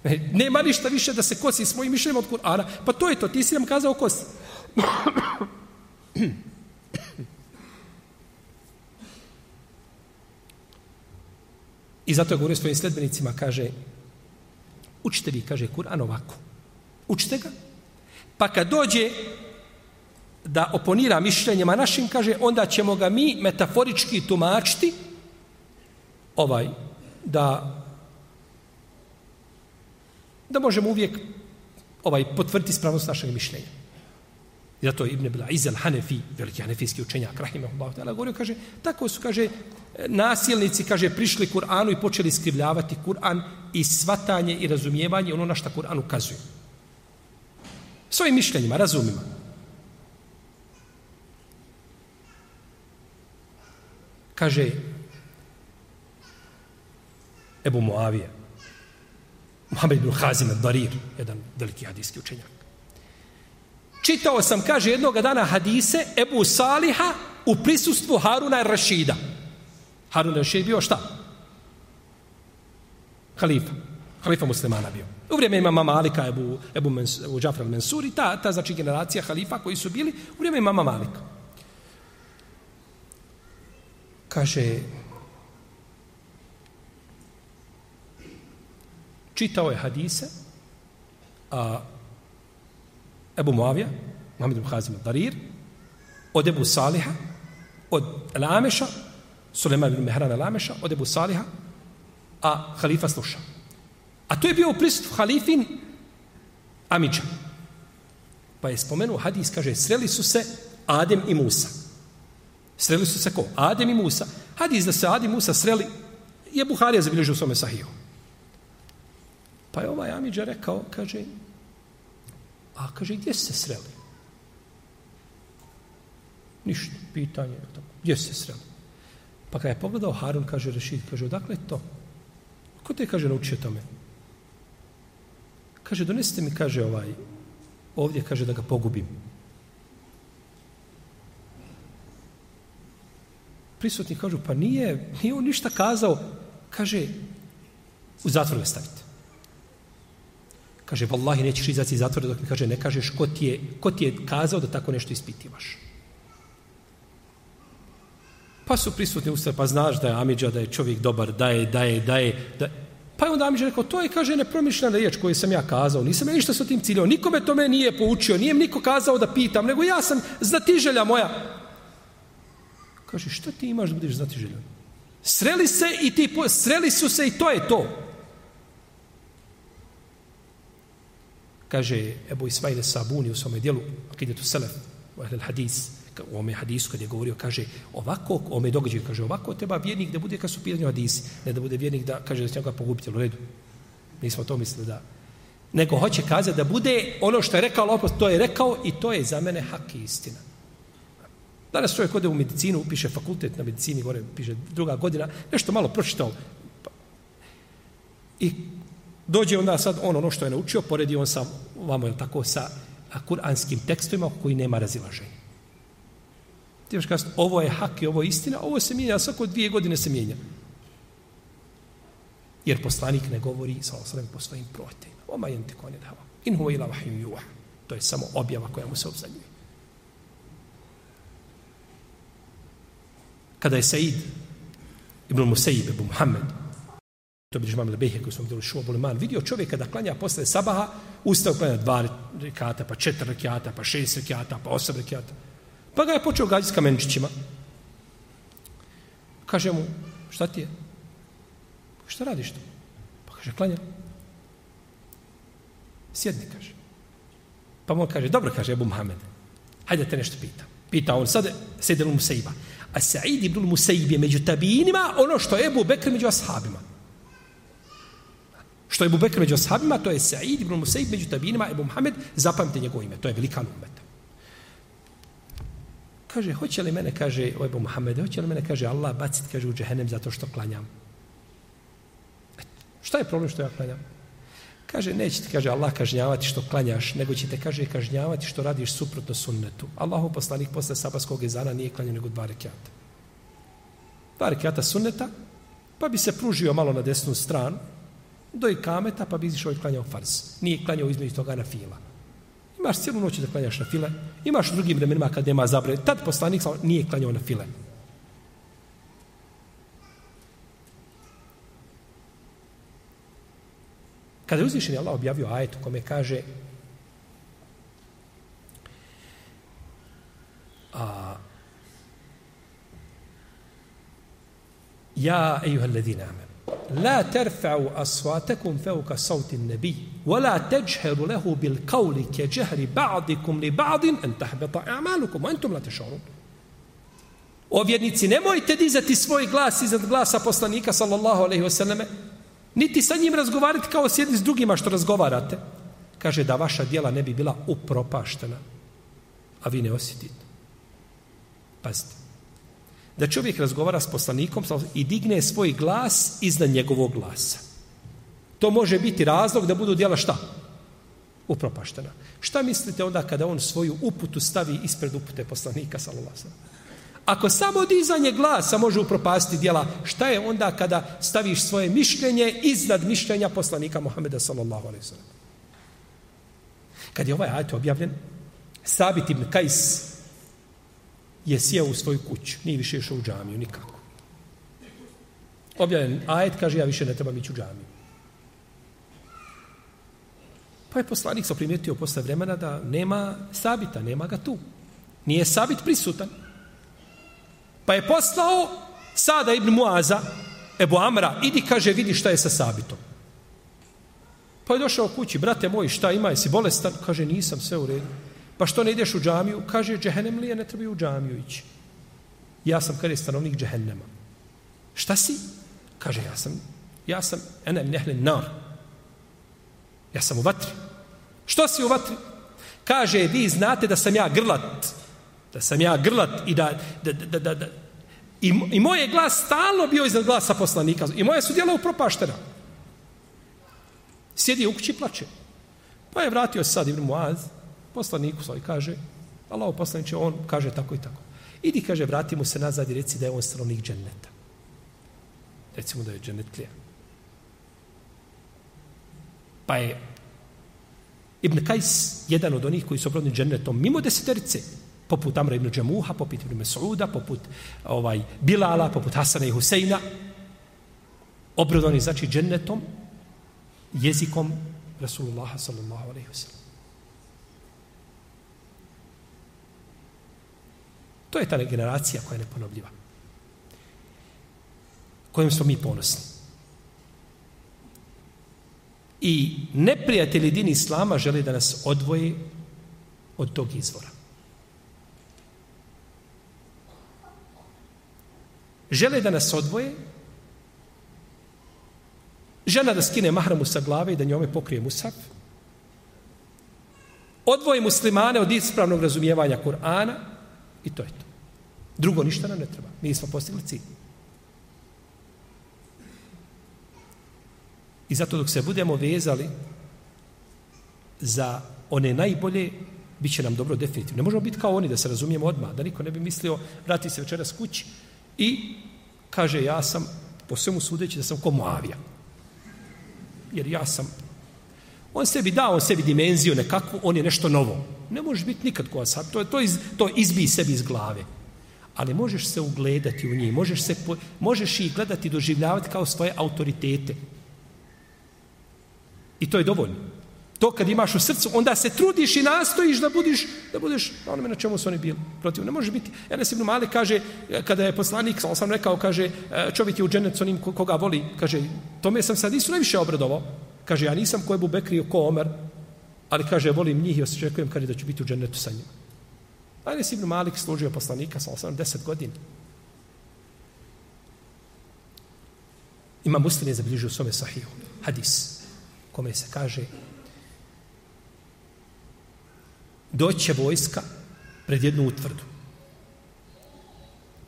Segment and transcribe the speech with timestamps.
[0.04, 2.64] E, nema ništa više da se kosi s mojim od Kur'ana.
[2.84, 4.24] Pa to je to, ti si nam kazao kosi.
[12.06, 13.68] I zato je govorio svojim sledbenicima, kaže,
[15.02, 16.34] učite vi, kaže, Kur'an ovako.
[17.08, 17.50] Učite ga.
[18.38, 19.10] Pa kad dođe
[20.44, 24.92] da oponira mišljenjima našim, kaže, onda ćemo ga mi metaforički tumačiti
[26.36, 26.68] ovaj,
[27.24, 27.76] da
[30.50, 31.18] da možemo uvijek
[32.04, 33.66] ovaj potvrditi spravnost našeg mišljenja.
[34.82, 39.20] I zato Ibn Bila Izel Hanefi, veliki hanefijski učenjak, rahimahullahu ta'ala, govorio, kaže, tako su,
[39.20, 39.48] kaže,
[40.08, 45.70] nasilnici, kaže, prišli Kur'anu i počeli skrivljavati Kur'an i svatanje i razumijevanje ono na što
[45.70, 46.38] Kur'an ukazuje.
[48.10, 49.20] Svojim mišljenjima, razumima.
[54.34, 54.70] Kaže,
[57.64, 58.39] Ebu Moavija,
[59.70, 62.46] Muhammed ibn Hazim al-Darir, jedan veliki hadijski učenjak.
[64.02, 67.12] Čitao sam, kaže, jednog dana hadise Ebu Saliha
[67.46, 69.14] u prisustvu Haruna Rašida.
[70.10, 70.98] Harun Rašid bio šta?
[73.36, 73.72] Halifa.
[74.22, 75.04] Halifa muslimana bio.
[75.30, 79.58] U vrijeme imama Malika, Ebu, Ebu, Mens, Ebu Džafra Mensuri, ta, ta znači generacija halifa
[79.58, 81.20] koji su bili u vrijeme imama Malika.
[84.28, 84.78] Kaže,
[89.40, 90.28] čitao je hadise
[91.50, 91.80] a
[93.36, 93.88] Ebu Muavija,
[94.38, 95.34] Muhammed ibn Hazim al-Darir,
[96.34, 97.12] od Ebu Saliha,
[97.90, 98.86] od Al-Ameša,
[99.66, 101.44] ibn Mehran Al-Ameša, od Ebu Saliha,
[102.42, 103.38] a halifa sluša.
[104.28, 105.64] A to je bio prisut halifin
[106.88, 107.22] Amidža.
[108.60, 110.44] Pa je spomenuo hadis, kaže, sreli su se
[110.86, 111.68] Adem i Musa.
[112.76, 113.44] Sreli su se ko?
[113.56, 114.26] Adem i Musa.
[114.58, 115.86] Hadis da se Adem i Musa sreli
[116.52, 117.86] je Buharija zabilježio u svome sahiju.
[119.72, 121.24] Pa je ovaj Amidža rekao, kaže,
[122.80, 123.92] A kaže, gdje se sreli?
[126.64, 127.56] Ništa, pitanje.
[127.74, 127.86] Tako.
[128.02, 128.60] Gdje se sreli?
[129.50, 131.80] Pa kada je pogledao Harun, kaže Rešid, kaže, odakle je to?
[132.82, 133.82] Ko te, kaže, naučio tome?
[135.82, 137.12] Kaže, donesite mi, kaže, ovaj,
[137.96, 139.06] ovdje, kaže, da ga pogubim.
[143.78, 146.18] Prisutni kažu, pa nije, nije on ništa kazao.
[146.70, 147.06] Kaže,
[148.24, 148.99] u zatvor ga stavite.
[150.90, 153.90] Kaže, vallahi, nećeš izaći iz zatvora dok mi kaže, ne kažeš ko ti, je, ko
[153.90, 155.76] ti je kazao da tako nešto ispitivaš.
[158.66, 161.66] Pa su prisutni ustavi, pa znaš da je Amidža, da je čovjek dobar, da je,
[161.66, 162.54] da je, da je.
[162.58, 162.68] Da...
[163.16, 166.02] Pa je onda Amidža rekao, to je, kaže, nepromišljena riječ koju sam ja kazao.
[166.02, 167.08] Nisam ja ništa sa tim ciljom.
[167.08, 168.38] Nikome to me nije poučio.
[168.38, 171.30] Nije mi niko kazao da pitam, nego ja sam znatiželja moja.
[173.06, 174.58] Kaže, šta ti imaš da budeš znatiželja?
[175.22, 178.09] Sreli se i ti, sreli su se i to je to.
[181.70, 183.80] Kaže Ebu Ismail Sabuni u svome dijelu
[184.12, 184.70] Akidetu Selef
[185.16, 185.90] u Ahlel Hadis
[186.30, 190.18] u ome hadisu kad je govorio, kaže, ovako, ome događaju, kaže, ovako treba vjernik da
[190.18, 193.10] bude kad su pitanju hadisi, ne da bude vjernik da kaže da će njega pogubiti,
[193.10, 193.36] u redu.
[194.22, 195.02] Nismo to mislili da...
[195.72, 199.12] Nego hoće kazati da bude ono što je rekao Lopos, to je rekao i to
[199.12, 200.38] je za mene hak i istina.
[201.72, 205.88] Danas čovjek ode u medicinu, piše fakultet na medicini, gore piše druga godina, nešto malo
[205.88, 206.32] pročitao.
[206.82, 206.90] Pa-
[208.40, 208.52] I
[209.30, 211.44] dođe onda sad on ono što je naučio, poredi on sa,
[211.76, 212.68] vamo je tako, sa
[213.26, 215.40] kuranskim tekstovima koji nema razilaženja.
[216.88, 219.68] Ti još kazati, ovo je hak i ovo je istina, ovo se mijenja, svako dvije
[219.68, 220.36] godine se mijenja.
[222.64, 225.20] Jer poslanik ne govori sa osrem po svojim protejima.
[225.28, 226.22] Oma jenti kone dava.
[226.44, 227.42] In huva ila vahim juha.
[227.86, 229.44] To je samo objava koja mu se obzadnjuje.
[233.58, 234.14] Kada je Said
[235.28, 236.59] ibn Musaib ibn Muhammed
[237.50, 240.88] to bi žmam lebehe koji smo vidjeli šuo boliman, vidio čovjeka da klanja posle sabaha,
[241.24, 242.04] ustao klanja dva
[242.40, 245.34] rekata, pa četiri rekata, pa šest rekata, pa osam rekata.
[245.94, 247.28] Pa ga je počeo gađati s kamenčićima.
[249.46, 249.82] Kaže mu,
[250.30, 250.68] šta ti je?
[252.06, 252.60] Šta radiš tu?
[253.26, 253.76] Pa kaže, klanja.
[256.14, 256.70] Sjedni, kaže.
[257.86, 259.18] Pa mu kaže, dobro, kaže Ebu Muhammed,
[259.86, 260.64] hajde te nešto pita.
[260.90, 262.52] Pita on, sad sedi mu Musaiba.
[262.92, 266.89] A Sa'id ibn Musaib je među tabinima ono što je Ebu Bekr među ashabima.
[268.90, 272.80] Što je Bubekr među ashabima, to je Sa'id ibn Musaib među tabinima, Ebu Muhammed, zapamte
[272.80, 273.90] njegovo ime, to je velikan umet.
[276.26, 279.68] Kaže, hoće li mene, kaže, o Ebu Muhammed, hoće li mene, kaže, Allah bacit, kaže,
[279.68, 280.88] u džehennem zato što klanjam.
[283.02, 283.98] Šta je problem što ja klanjam?
[284.86, 288.92] Kaže, neće ti, kaže, Allah kažnjavati što klanjaš, nego će te, kaže, kažnjavati što radiš
[288.92, 289.86] suprotno sunnetu.
[289.96, 292.90] Allahu poslanik posle sabaskog ezana nije klanjao nego dva rekiata.
[294.38, 295.28] Dva rekiata sunneta,
[295.98, 297.78] pa bi se pružio malo na desnu stranu,
[298.52, 300.60] do ikameta, pa bi izišao i klanjao fars.
[300.60, 301.98] Nije klanjao između toga na fila.
[302.78, 304.10] Imaš cijelu noć da klanjaš na file,
[304.44, 305.96] imaš u drugim vremenima kad nema zabre.
[305.96, 307.66] Tad poslanik nije klanjao na file.
[314.46, 316.42] Kada je uzvišen Allah objavio ajet u kome kaže
[320.92, 321.36] a
[325.16, 326.49] Ja, ejuha ledina amen,
[327.02, 329.94] la terfa'u aswatakum fawqa sawti an-nabi
[330.26, 335.50] wa la tajharu lahu bil qawli ka jahri ba'dikum li ba'din an tahbata a'malukum wa
[335.50, 335.80] antum la
[337.70, 342.06] O vjernici, nemojte dizati svoj glas iznad glasa poslanika sallallahu alejhi ve selleme
[342.74, 345.58] Niti sa njim razgovarati kao s jednim s drugima što razgovarate.
[346.18, 348.56] Kaže da vaša dijela ne bi bila upropaštena.
[349.62, 350.44] A vi ne osjetite.
[351.82, 352.19] Pazite.
[353.20, 354.64] Da čovjek razgovara s poslanikom
[354.94, 357.58] i digne svoj glas iznad njegovog glasa.
[358.58, 360.36] To može biti razlog da budu djela šta?
[361.48, 362.10] Upropaštena.
[362.40, 366.36] Šta mislite onda kada on svoju uputu stavi ispred upute poslanika sallallahu
[367.24, 373.04] Ako samo dizanje glasa može upropasti djela, šta je onda kada staviš svoje mišljenje iznad
[373.04, 375.24] mišljenja poslanika Muhammeda sallallahu alaihi sallam?
[377.12, 378.10] Kad je ovaj ajet objavljen,
[378.84, 380.09] Sabit ibn Kajs
[381.46, 383.94] je sjeo u svoju kuću, nije više išao u džamiju, nikako.
[385.78, 387.84] Objavljen ajet, kaže, ja više ne trebam ići u džamiju.
[390.92, 394.58] Pa je poslanik sa primijetio posle vremena da nema Sabita, nema ga tu.
[395.26, 396.28] Nije Sabit prisutan.
[397.86, 398.68] Pa je poslao
[399.14, 400.20] Sada ibn Muaza,
[400.78, 402.98] Ebu Amra, idi kaže vidi šta je sa Sabitom.
[404.66, 406.92] Pa je došao kući, brate moj, šta ima, jesi bolestan?
[407.06, 408.06] Kaže, nisam, sve u redu.
[408.60, 409.62] Pa što ne ideš u džamiju?
[409.66, 411.62] Kaže, džehennem li je, ne treba u džamiju ići.
[412.64, 414.04] Ja sam, kada je stanovnik džehennema.
[414.94, 415.38] Šta si?
[415.98, 416.60] Kaže, ja sam,
[417.06, 418.44] ja sam, enem nehlin nar.
[420.14, 420.70] Ja sam u vatri.
[421.46, 422.16] Što si u vatri?
[422.84, 424.86] Kaže, vi znate da sam ja grlat
[425.52, 427.66] da sam ja grlat i da, da, da, da, da
[428.40, 432.34] i, i moj je glas stalno bio iznad glasa poslanika i moje su djela upropaštena
[434.36, 435.24] sjedi u kući plače
[436.12, 437.38] pa je vratio se sad Ibn Muaz
[437.94, 438.96] poslaniku svoj kaže
[439.50, 441.22] Allah poslaniče on kaže tako i tako.
[441.62, 444.28] Idi kaže vrati mu se nazad i reci da je on stanovnik dženneta.
[445.76, 446.68] Recimo da je džennetlija.
[449.66, 450.00] Pa je
[451.42, 454.60] Ibn Kajs jedan od onih koji su obrodni džennetom mimo deseterice
[455.08, 457.40] poput Amra ibn Džemuha, poput ibn Mesuda, poput
[457.84, 459.98] ovaj, Bilala, poput Hasana i Huseina,
[461.56, 462.82] obrodoni znači džennetom,
[463.92, 464.52] jezikom
[465.00, 466.69] Rasulullaha sallallahu alaihi wa
[471.30, 472.88] To je ta generacija koja je neponovljiva.
[475.32, 476.24] Kojim smo mi ponosni.
[479.20, 482.34] I neprijatelji din Islama žele da nas odvoje
[483.36, 484.20] od tog izvora.
[488.90, 489.92] žele da nas odvoje,
[492.66, 495.14] žena da skine mahramu sa glave i da njome pokrije musaf,
[497.46, 500.14] odvoje muslimane od ispravnog razumijevanja Kur'ana
[500.84, 501.24] i to je to.
[501.98, 502.88] Drugo ništa nam ne treba.
[503.02, 503.80] Mi smo postigli cilj.
[508.08, 509.48] I zato dok se budemo vezali
[511.20, 511.60] za
[511.90, 512.70] one najbolje,
[513.18, 514.16] bit će nam dobro definitivno.
[514.16, 517.10] Ne možemo biti kao oni da se razumijemo odmah, da niko ne bi mislio vrati
[517.10, 517.86] se večeras kući
[518.38, 518.74] i
[519.30, 520.06] kaže ja sam
[520.48, 521.96] po svemu sudeći da sam ko Moavija.
[523.52, 524.06] Jer ja sam
[525.14, 527.84] on sebi dao, on sebi dimenziju nekakvu, on je nešto novo.
[528.10, 531.24] Ne možeš biti nikad ko ashab, to, to, iz, to izbi sebi iz glave.
[531.94, 533.94] Ali možeš se ugledati u njih, možeš, se,
[534.40, 537.14] možeš ih gledati i doživljavati kao svoje autoritete.
[539.40, 539.96] I to je dovoljno.
[540.60, 544.32] To kad imaš u srcu, onda se trudiš i nastojiš da budiš, da budeš na
[544.32, 545.64] onome na čemu su oni bili protiv.
[545.64, 546.10] Ne može biti.
[546.30, 547.20] Enes ibn Mali kaže,
[547.64, 550.94] kada je poslanik, sam sam rekao, kaže, e, čovjek je u dženet s onim koga
[550.94, 551.62] voli, kaže,
[552.02, 553.42] tome sam sad nisu najviše obradovao.
[553.84, 555.48] Kaže, ja nisam ko je Bubekrio, ko Omer,
[556.30, 558.88] ali kaže, volim njih i očekujem, kada da ću biti u džennetu sa njima.
[559.84, 562.32] Anas ibn Malik služio poslanika, sa sam deset godina.
[566.24, 567.66] Ima muslim je zabilježio u svome sahiju.
[568.02, 568.60] Hadis
[569.12, 569.82] kome se kaže
[573.12, 574.02] doće vojska
[574.66, 575.42] pred jednu utvrdu.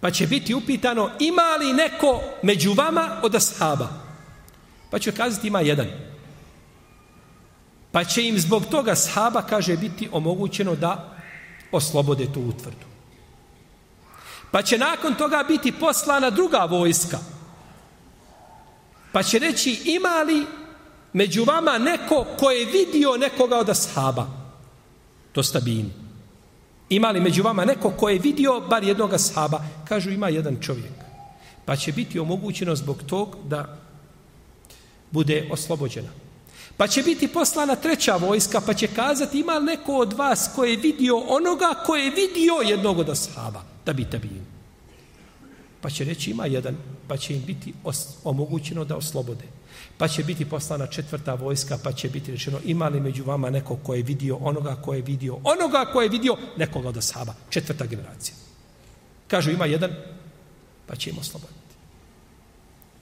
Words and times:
Pa 0.00 0.10
će 0.10 0.26
biti 0.26 0.54
upitano 0.54 1.10
ima 1.20 1.56
li 1.60 1.72
neko 1.72 2.22
među 2.42 2.72
vama 2.72 3.20
od 3.22 3.34
ashaba? 3.34 3.88
Pa 4.90 4.98
će 4.98 5.12
kazati 5.12 5.46
ima 5.46 5.60
jedan. 5.60 6.11
Pa 7.92 8.04
će 8.04 8.22
im 8.28 8.38
zbog 8.38 8.64
toga 8.70 8.94
sahaba, 8.94 9.42
kaže, 9.42 9.76
biti 9.76 10.08
omogućeno 10.12 10.74
da 10.74 11.18
oslobode 11.72 12.32
tu 12.32 12.40
utvrdu. 12.40 12.86
Pa 14.50 14.62
će 14.62 14.78
nakon 14.78 15.14
toga 15.14 15.44
biti 15.48 15.72
poslana 15.72 16.30
druga 16.30 16.58
vojska. 16.70 17.18
Pa 19.12 19.22
će 19.22 19.38
reći 19.38 19.82
ima 19.84 20.22
li 20.22 20.46
među 21.12 21.44
vama 21.44 21.78
neko 21.78 22.26
ko 22.38 22.50
je 22.50 22.64
vidio 22.64 23.16
nekoga 23.16 23.58
od 23.58 23.68
ashaba. 23.68 24.26
To 25.32 25.42
stabini. 25.42 25.92
Ima 26.88 27.10
li 27.10 27.20
među 27.20 27.42
vama 27.42 27.64
neko 27.64 27.90
ko 27.90 28.08
je 28.08 28.18
vidio 28.18 28.60
bar 28.60 28.84
jednog 28.84 29.14
ashaba? 29.14 29.64
Kažu 29.88 30.10
ima 30.10 30.28
jedan 30.28 30.56
čovjek. 30.60 30.92
Pa 31.64 31.76
će 31.76 31.92
biti 31.92 32.18
omogućeno 32.18 32.76
zbog 32.76 33.02
tog 33.06 33.36
da 33.44 33.78
bude 35.10 35.48
oslobođena. 35.50 36.21
Pa 36.82 36.88
će 36.88 37.02
biti 37.02 37.28
poslana 37.28 37.76
treća 37.76 38.16
vojska, 38.16 38.60
pa 38.66 38.74
će 38.74 38.86
kazati 38.86 39.40
ima 39.40 39.52
li 39.52 39.64
neko 39.64 39.96
od 39.96 40.12
vas 40.12 40.50
koji 40.54 40.70
je 40.70 40.76
vidio 40.76 41.18
onoga 41.18 41.74
koji 41.86 42.04
je 42.04 42.10
vidio 42.10 42.54
jednog 42.64 42.98
od 42.98 43.08
ashaba, 43.08 43.62
da 43.86 43.92
bi 43.92 44.04
tabin. 44.04 44.44
Pa 45.80 45.90
će 45.90 46.04
reći 46.04 46.30
ima 46.30 46.46
jedan, 46.46 46.76
pa 47.08 47.16
će 47.16 47.34
im 47.34 47.42
biti 47.46 47.74
omogućeno 48.24 48.84
da 48.84 48.96
oslobode. 48.96 49.44
Pa 49.98 50.08
će 50.08 50.24
biti 50.24 50.44
poslana 50.44 50.86
četvrta 50.86 51.34
vojska, 51.34 51.78
pa 51.84 51.92
će 51.92 52.08
biti 52.08 52.32
rečeno 52.32 52.58
ima 52.64 52.88
li 52.88 53.00
među 53.00 53.24
vama 53.24 53.50
neko 53.50 53.76
ko 53.76 53.94
je 53.94 54.02
vidio 54.02 54.36
onoga 54.36 54.74
ko 54.74 54.94
je 54.94 55.02
vidio 55.02 55.38
onoga 55.44 55.84
ko 55.92 56.02
je 56.02 56.08
vidio 56.08 56.36
nekoga 56.56 56.88
od 56.88 56.96
ashaba. 56.96 57.34
Četvrta 57.50 57.86
generacija. 57.86 58.34
Kažu 59.28 59.50
ima 59.50 59.66
jedan, 59.66 59.90
pa 60.86 60.96
će 60.96 61.10
im 61.10 61.18
osloboditi. 61.18 61.74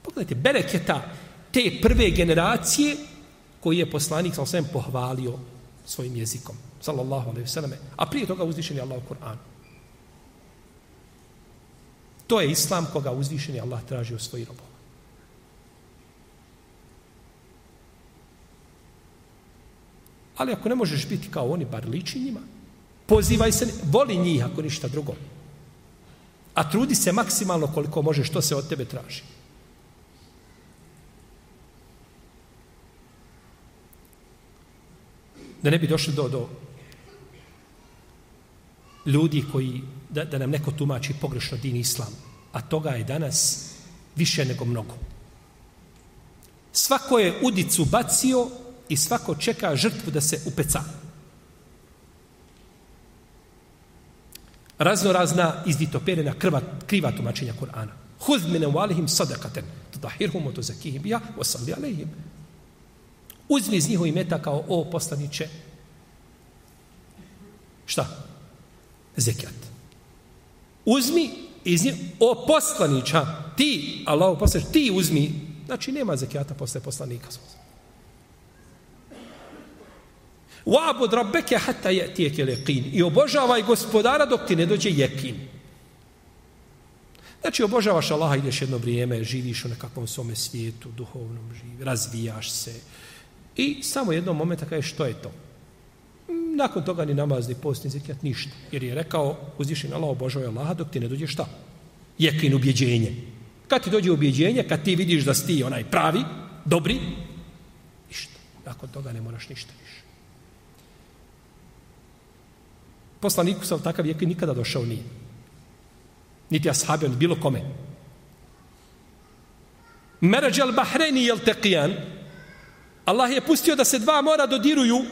Pogledajte, 0.02 0.34
bereketa 0.34 0.84
ta, 0.86 1.12
te 1.52 1.78
prve 1.82 2.10
generacije 2.10 2.96
koji 3.60 3.78
je 3.78 3.90
poslanik 3.90 4.34
sa 4.34 4.42
osvijem 4.42 4.68
pohvalio 4.72 5.38
svojim 5.86 6.16
jezikom. 6.16 6.56
Sallallahu 6.80 7.30
alaihi 7.30 7.44
vseleme, 7.44 7.78
A 7.96 8.06
prije 8.06 8.26
toga 8.26 8.44
uzvišen 8.44 8.76
je 8.76 8.82
Allah 8.82 8.98
u 8.98 9.14
Kur'anu. 9.14 9.38
To 12.26 12.40
je 12.40 12.50
islam 12.50 12.86
koga 12.92 13.12
uzvišen 13.12 13.54
je 13.54 13.60
Allah 13.60 13.82
traži 13.88 14.14
u 14.14 14.18
svojih 14.18 14.48
robova. 14.48 14.70
Ali 20.36 20.52
ako 20.52 20.68
ne 20.68 20.74
možeš 20.74 21.08
biti 21.08 21.28
kao 21.30 21.50
oni, 21.50 21.64
bar 21.64 21.88
liči 21.88 22.20
njima, 22.20 22.40
pozivaj 23.06 23.52
se, 23.52 23.66
voli 23.84 24.16
njih 24.16 24.44
ako 24.44 24.62
ništa 24.62 24.88
drugo. 24.88 25.14
A 26.54 26.70
trudi 26.70 26.94
se 26.94 27.12
maksimalno 27.12 27.66
koliko 27.66 28.02
možeš, 28.02 28.28
što 28.28 28.40
se 28.42 28.56
od 28.56 28.68
tebe 28.68 28.84
traži. 28.84 29.22
Da 35.62 35.70
ne 35.70 35.78
bi 35.78 35.86
došli 35.86 36.12
do, 36.14 36.28
do 36.28 36.48
ljudi 39.06 39.44
koji, 39.52 39.82
da, 40.08 40.24
da 40.24 40.38
nam 40.38 40.50
neko 40.50 40.70
tumači 40.70 41.14
pogrešno 41.20 41.58
din 41.58 41.76
islam. 41.76 42.08
A 42.52 42.60
toga 42.60 42.90
je 42.90 43.04
danas 43.04 43.70
više 44.16 44.44
nego 44.44 44.64
mnogo. 44.64 44.94
Svako 46.72 47.18
je 47.18 47.40
udicu 47.42 47.84
bacio 47.84 48.48
i 48.88 48.96
svako 48.96 49.34
čeka 49.34 49.76
žrtvu 49.76 50.10
da 50.10 50.20
se 50.20 50.40
upeca. 50.46 50.80
Razno 54.78 55.12
razna 55.12 55.62
izditoperena 55.66 56.32
krva, 56.38 56.60
kriva 56.86 57.12
tumačenja 57.12 57.52
Kur'ana. 57.60 57.92
Huz 58.20 58.46
mine 58.46 58.66
walihim 58.66 59.08
sadakaten, 59.08 59.64
tudahirhum 59.92 60.46
od 60.46 60.62
zakihim 60.62 61.06
ja, 61.06 61.20
osalli 61.36 61.72
alejim. 61.72 62.08
Uzmi 63.50 63.76
iz 63.76 63.88
njihovi 63.88 64.12
meta 64.12 64.42
kao 64.42 64.64
o 64.68 64.84
poslaniće. 64.84 65.48
Šta? 67.86 68.06
Zekijat. 69.16 69.54
Uzmi 70.84 71.30
iz 71.64 71.84
njih, 71.84 71.94
o 72.20 72.44
poslanića, 72.46 73.26
ti, 73.56 74.04
Allah 74.06 74.38
poslanić, 74.38 74.68
ti 74.72 74.90
uzmi, 74.94 75.32
znači 75.66 75.92
nema 75.92 76.16
zekijata 76.16 76.54
posle 76.54 76.80
poslanika. 76.80 77.28
Wa'bud 80.66 81.14
rabbeke 81.14 81.58
hatta 81.58 81.90
ya'tiyaka 81.90 82.44
al-yaqin. 82.44 82.84
I 82.92 83.02
obožavaj 83.02 83.62
gospodara 83.62 84.26
dok 84.26 84.46
ti 84.46 84.56
ne 84.56 84.66
dođe 84.66 84.90
jekin. 84.90 85.48
Znači, 87.40 87.62
obožavaš 87.62 88.10
Allaha, 88.10 88.36
ideš 88.36 88.60
jedno 88.62 88.78
vrijeme, 88.78 89.24
živiš 89.24 89.64
u 89.64 89.68
nekakvom 89.68 90.06
svome 90.06 90.36
svijetu, 90.36 90.90
duhovnom 90.96 91.54
živi, 91.54 91.84
razvijaš 91.84 92.50
se. 92.50 92.74
I 93.56 93.82
samo 93.82 94.12
jednom 94.12 94.36
momenta 94.36 94.66
kaže 94.66 94.88
što 94.88 95.06
je 95.06 95.14
to? 95.14 95.30
Mm, 96.28 96.56
nakon 96.56 96.84
toga 96.84 97.04
ni 97.04 97.14
namaz, 97.14 97.48
ni 97.48 97.54
post, 97.54 97.84
ni 97.84 97.90
zikjat, 97.90 98.22
ništa. 98.22 98.50
Jer 98.72 98.82
je 98.82 98.94
rekao, 98.94 99.36
uzvišen 99.58 99.92
Allah, 99.92 100.10
obožavaj 100.10 100.48
Allaha, 100.48 100.74
dok 100.74 100.90
ti 100.90 101.00
ne 101.00 101.08
dođe 101.08 101.26
šta? 101.26 101.46
Jekin, 102.18 102.54
ubjeđenje. 102.54 103.14
Kad 103.68 103.82
ti 103.84 103.90
dođe 103.90 104.10
ubjeđenje, 104.10 104.64
kad 104.68 104.84
ti 104.84 104.96
vidiš 104.96 105.24
da 105.24 105.34
si 105.34 105.46
ti 105.46 105.62
onaj 105.62 105.84
pravi, 105.84 106.24
dobri, 106.64 107.00
ništa. 108.08 108.34
Nakon 108.66 108.88
toga 108.88 109.12
ne 109.12 109.20
moraš 109.20 109.48
ništa 109.48 109.72
više. 109.82 110.00
Poslaniku 113.20 113.64
sam 113.64 113.82
takav 113.82 114.06
je 114.06 114.14
nikada 114.20 114.54
došao 114.54 114.84
nije. 114.84 115.02
Niti 116.50 116.70
ashabi, 116.70 117.08
bilo 117.08 117.36
kome. 117.40 117.62
Merađ 120.20 120.60
al 120.60 120.72
Bahreni 120.72 121.24
jel 121.24 121.38
teqijan. 121.38 121.94
Allah 123.04 123.32
je 123.32 123.40
pustio 123.40 123.76
da 123.76 123.84
se 123.84 123.98
dva 123.98 124.22
mora 124.22 124.46
dodiruju. 124.46 125.04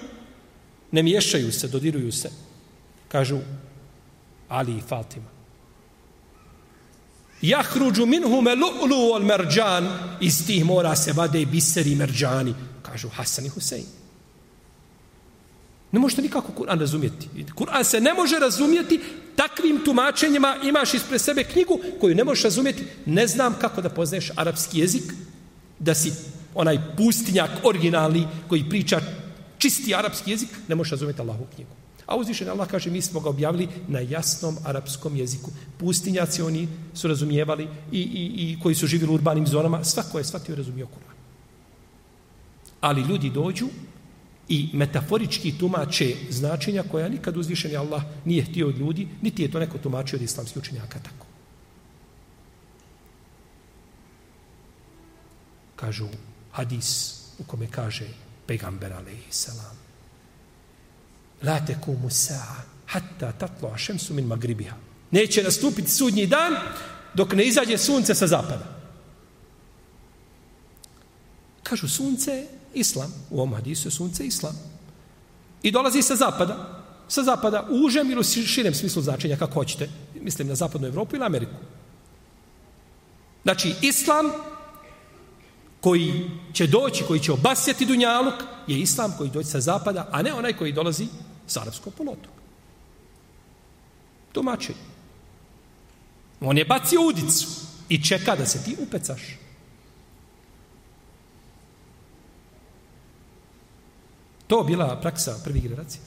Ne 0.91 1.03
miješaju 1.03 1.53
se, 1.53 1.69
dodiruju 1.69 2.13
se. 2.13 2.31
Kažu 3.09 3.39
Ali 4.49 4.77
i 4.77 4.81
Fatima. 4.89 5.27
Jahruđu 7.43 8.07
minhume 8.07 8.55
lu'lu 8.55 9.13
ol 9.15 9.23
merđan. 9.23 9.89
Iz 10.21 10.47
tih 10.47 10.65
mora 10.65 10.97
se 10.97 11.13
vade 11.13 11.47
biseri 11.47 11.95
merđani. 11.95 12.55
Kažu 12.83 13.09
Hasan 13.09 13.47
i 13.47 13.49
Husein. 13.49 13.87
Ne 15.93 15.99
možete 16.01 16.23
nikako 16.23 16.53
Kur'an 16.53 16.81
razumjeti. 16.81 17.29
Kur'an 17.55 17.85
se 17.85 18.01
ne 18.01 18.15
može 18.15 18.39
razumjeti 18.39 19.01
takvim 19.37 19.85
tumačenjima 19.85 20.57
imaš 20.65 20.95
ispred 20.95 21.21
sebe 21.21 21.45
knjigu 21.45 21.81
koju 22.01 22.15
ne 22.15 22.25
možeš 22.25 22.45
razumjeti. 22.45 22.85
Ne 23.07 23.27
znam 23.27 23.55
kako 23.61 23.83
da 23.83 23.89
poznaješ 23.89 24.31
arapski 24.37 24.79
jezik, 24.79 25.13
da 25.79 25.95
si 25.95 26.13
onaj 26.55 26.79
pustinjak 26.97 27.51
originalni 27.65 28.27
koji 28.49 28.69
priča 28.69 29.01
čisti 29.59 29.95
arapski 29.95 30.31
jezik, 30.31 30.49
ne 30.69 30.75
može 30.75 30.91
razumjeti 30.91 31.21
Allahu 31.21 31.47
knjigu. 31.55 31.71
A 32.07 32.17
uzvišen 32.17 32.49
Allah 32.49 32.69
kaže, 32.69 32.91
mi 32.91 33.03
smo 33.03 33.21
ga 33.21 33.29
objavili 33.29 33.69
na 33.89 34.01
jasnom 34.01 34.57
arapskom 34.65 35.17
jeziku. 35.17 35.51
Pustinjaci 35.79 36.43
oni 36.43 36.69
su 36.95 37.09
razumijevali 37.09 37.69
i, 37.93 38.01
i, 38.01 38.25
i 38.37 38.59
koji 38.63 38.75
su 38.75 38.87
živjeli 38.87 39.13
u 39.13 39.15
urbanim 39.15 39.47
zonama, 39.47 39.85
svako 39.85 40.19
je 40.19 40.25
shvatio 40.25 40.53
i 40.53 40.57
razumio 40.57 40.87
Kur'an. 40.87 41.17
Ali 42.81 43.03
ljudi 43.03 43.31
dođu 43.31 43.69
i 44.49 44.71
metaforički 44.73 45.59
tumače 45.59 46.15
značenja 46.31 46.83
koja 46.83 47.09
nikad 47.09 47.37
uzvišeni 47.37 47.77
Allah 47.77 48.03
nije 48.25 48.45
htio 48.45 48.69
od 48.69 48.79
ljudi, 48.79 49.09
niti 49.23 49.43
je 49.43 49.51
to 49.51 49.59
neko 49.59 49.79
tumačio 49.79 50.17
od 50.17 50.23
islamskih 50.23 50.63
učenjaka 50.63 50.99
tako. 50.99 51.27
Kažu 55.77 56.09
hadis 56.59 57.15
u 57.39 57.45
kome 57.47 57.71
kaže 57.71 58.09
pegamber 58.47 58.93
alaihi 58.93 59.31
salam 59.31 59.79
La 61.43 61.61
tekumu 61.67 62.11
sa'a 62.11 62.63
hatta 62.87 63.33
tatlo 63.33 63.71
ašemsu 63.75 64.15
min 64.15 64.27
magribiha. 64.27 64.77
Neće 65.11 65.43
nastupiti 65.43 65.91
sudnji 65.91 66.27
dan 66.27 66.57
dok 67.15 67.33
ne 67.33 67.45
izađe 67.47 67.79
sunce 67.79 68.15
sa 68.15 68.27
zapada. 68.27 68.79
Kažu 71.63 71.89
sunce 71.89 72.47
islam. 72.75 73.13
U 73.31 73.37
ovom 73.37 73.55
hadisu 73.55 73.91
sunce 73.91 74.27
islam. 74.27 74.57
I 75.63 75.71
dolazi 75.71 76.03
sa 76.03 76.17
zapada. 76.17 76.85
Sa 77.09 77.23
zapada 77.23 77.67
u 77.71 77.87
užem 77.87 78.11
ili 78.11 78.21
u 78.21 78.25
širem 78.25 78.75
smislu 78.75 79.03
značenja 79.03 79.37
kako 79.37 79.55
hoćete. 79.55 79.89
Mislim 80.21 80.49
na 80.49 80.55
zapadnu 80.55 80.87
Evropu 80.87 81.17
ili 81.17 81.25
Ameriku. 81.25 81.55
Znači, 83.43 83.75
islam 83.83 84.27
koji 85.81 86.31
će 86.53 86.67
doći, 86.67 87.05
koji 87.05 87.21
će 87.21 87.33
obasjeti 87.33 87.87
Dunjaluk, 87.87 88.35
je 88.67 88.79
islam 88.79 89.15
koji 89.19 89.31
doći 89.31 89.49
sa 89.49 89.61
zapada, 89.61 90.09
a 90.13 90.23
ne 90.23 90.33
onaj 90.33 90.53
koji 90.53 90.73
dolazi 90.73 91.07
sa 91.47 91.61
arapskog 91.61 91.95
polotoga. 91.95 92.39
Tumači. 94.33 94.75
On 96.41 96.59
je 96.59 96.65
bacio 96.65 97.01
udicu 97.03 97.49
i 97.89 98.05
čeka 98.05 98.37
da 98.37 98.47
se 98.47 98.63
ti 98.65 98.77
upecaš. 98.79 99.23
To 104.47 104.63
bila 104.63 105.01
praksa 105.01 105.41
prvih 105.45 105.63
generacija. 105.63 106.03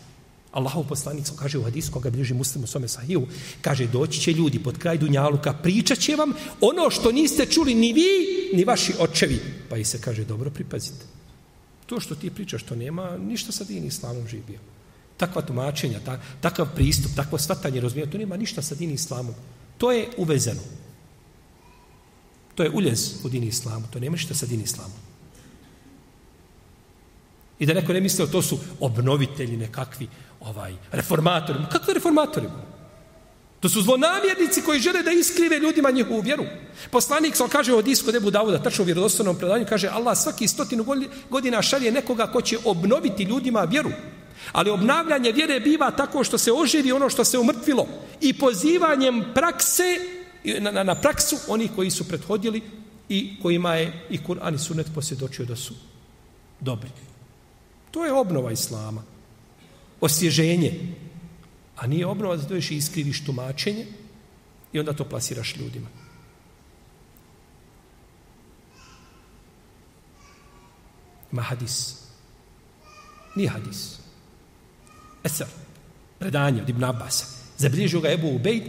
Allahov 0.52 0.84
poslanik 0.88 1.26
kaže 1.40 1.58
u 1.58 1.64
hadisu 1.64 1.92
koga 1.92 2.10
bliži 2.10 2.34
muslimu 2.34 2.68
svome 2.68 2.88
sahiju, 2.88 3.28
kaže 3.62 3.88
doći 3.88 4.20
će 4.20 4.34
ljudi 4.34 4.60
pod 4.60 4.78
kraj 4.78 4.98
Dunjaluka, 4.98 5.54
pričat 5.54 6.00
će 6.00 6.16
vam 6.16 6.34
ono 6.62 6.90
što 6.90 7.12
niste 7.12 7.46
čuli 7.46 7.76
ni 7.76 7.94
vi, 7.94 8.10
ni 8.54 8.64
vaši 8.64 8.94
očevi. 9.00 9.40
Pa 9.70 9.78
i 9.78 9.86
se 9.86 10.02
kaže, 10.02 10.26
dobro 10.26 10.50
pripazite. 10.50 11.06
To 11.86 12.00
što 12.00 12.16
ti 12.16 12.30
pričaš, 12.30 12.64
to 12.64 12.76
nema 12.76 13.18
ništa 13.18 13.52
sa 13.52 13.64
dini 13.64 13.88
islamom 13.88 14.28
živio. 14.28 14.60
Takva 15.18 15.42
tumačenja, 15.42 16.00
ta, 16.06 16.20
takav 16.42 16.76
pristup, 16.76 17.12
takvo 17.16 17.38
svatanje, 17.38 17.82
razumije, 17.82 18.12
to 18.12 18.18
nema 18.18 18.38
ništa 18.38 18.62
sa 18.62 18.76
dini 18.76 18.94
islamom. 18.94 19.36
To 19.78 19.92
je 19.92 20.10
uvezeno. 20.18 20.62
To 22.56 22.64
je 22.64 22.70
uljez 22.70 23.16
u 23.24 23.30
din 23.30 23.44
islamu, 23.44 23.88
to 23.92 24.00
nema 24.00 24.12
ništa 24.12 24.36
sa 24.36 24.46
dini 24.46 24.64
islamom. 24.64 24.98
I 27.60 27.66
da 27.66 27.74
neko 27.74 27.94
ne 27.94 28.02
misle, 28.02 28.28
to 28.32 28.42
su 28.42 28.60
obnovitelji 28.80 29.58
nekakvi, 29.58 30.08
ovaj, 30.42 30.76
reformatorima. 30.92 31.70
Kakvi 31.70 31.94
reformatori? 31.94 32.48
To 33.60 33.70
su 33.70 33.82
zlonamjernici 33.82 34.62
koji 34.62 34.80
žele 34.80 35.04
da 35.04 35.12
iskrive 35.12 35.60
ljudima 35.60 35.92
njihovu 35.92 36.22
vjeru. 36.22 36.44
Poslanik 36.92 37.36
sam 37.36 37.50
kaže 37.50 37.74
od 37.74 37.88
isko 37.88 38.12
debu 38.12 38.32
Davuda, 38.32 38.64
tačno 38.64 38.84
u 38.84 38.86
vjerodostanom 38.86 39.38
predanju, 39.38 39.66
kaže 39.70 39.88
Allah 39.88 40.18
svaki 40.18 40.48
stotinu 40.48 40.86
godina 41.30 41.62
šalje 41.62 41.92
nekoga 41.92 42.28
ko 42.28 42.42
će 42.42 42.58
obnoviti 42.66 43.24
ljudima 43.24 43.62
vjeru. 43.62 43.92
Ali 44.52 44.70
obnavljanje 44.70 45.32
vjere 45.32 45.60
biva 45.60 45.92
tako 45.92 46.24
što 46.24 46.38
se 46.38 46.52
oživi 46.52 46.92
ono 46.92 47.10
što 47.10 47.24
se 47.24 47.38
umrtvilo 47.38 47.88
i 48.22 48.34
pozivanjem 48.34 49.24
prakse 49.34 50.00
na, 50.60 50.72
na, 50.72 50.84
na 50.84 50.96
praksu 50.96 51.38
onih 51.48 51.72
koji 51.76 51.92
su 51.92 52.08
prethodili 52.08 52.62
i 53.10 53.42
kojima 53.42 53.76
je 53.76 54.06
i 54.10 54.18
Kur'an 54.18 54.56
i 54.56 54.60
Sunnet 54.60 54.88
posvjedočio 54.96 55.46
da 55.46 55.56
su 55.56 55.74
dobri. 56.60 56.90
To 57.92 58.06
je 58.06 58.14
obnova 58.14 58.52
Islama. 58.52 59.04
Osvježenje. 60.02 60.96
A 61.76 61.88
nije 61.88 62.06
obnova 62.06 62.36
da 62.36 62.44
doješ 62.44 62.72
i 62.72 62.76
iskriviš 62.76 63.26
tumačenje 63.26 63.86
i 64.74 64.80
onda 64.80 64.94
to 64.94 65.06
plasiraš 65.06 65.56
ljudima. 65.56 65.88
Ima 71.32 71.42
hadis. 71.42 71.96
Nije 73.36 73.50
hadis. 73.50 74.00
Eser. 75.24 75.48
Predanje 76.20 76.62
od 76.62 76.70
Ibn 76.70 76.84
Abasa. 76.84 77.26
Zabilježio 77.58 78.02
ga 78.02 78.12
Ebu 78.12 78.28
Ubejd 78.36 78.64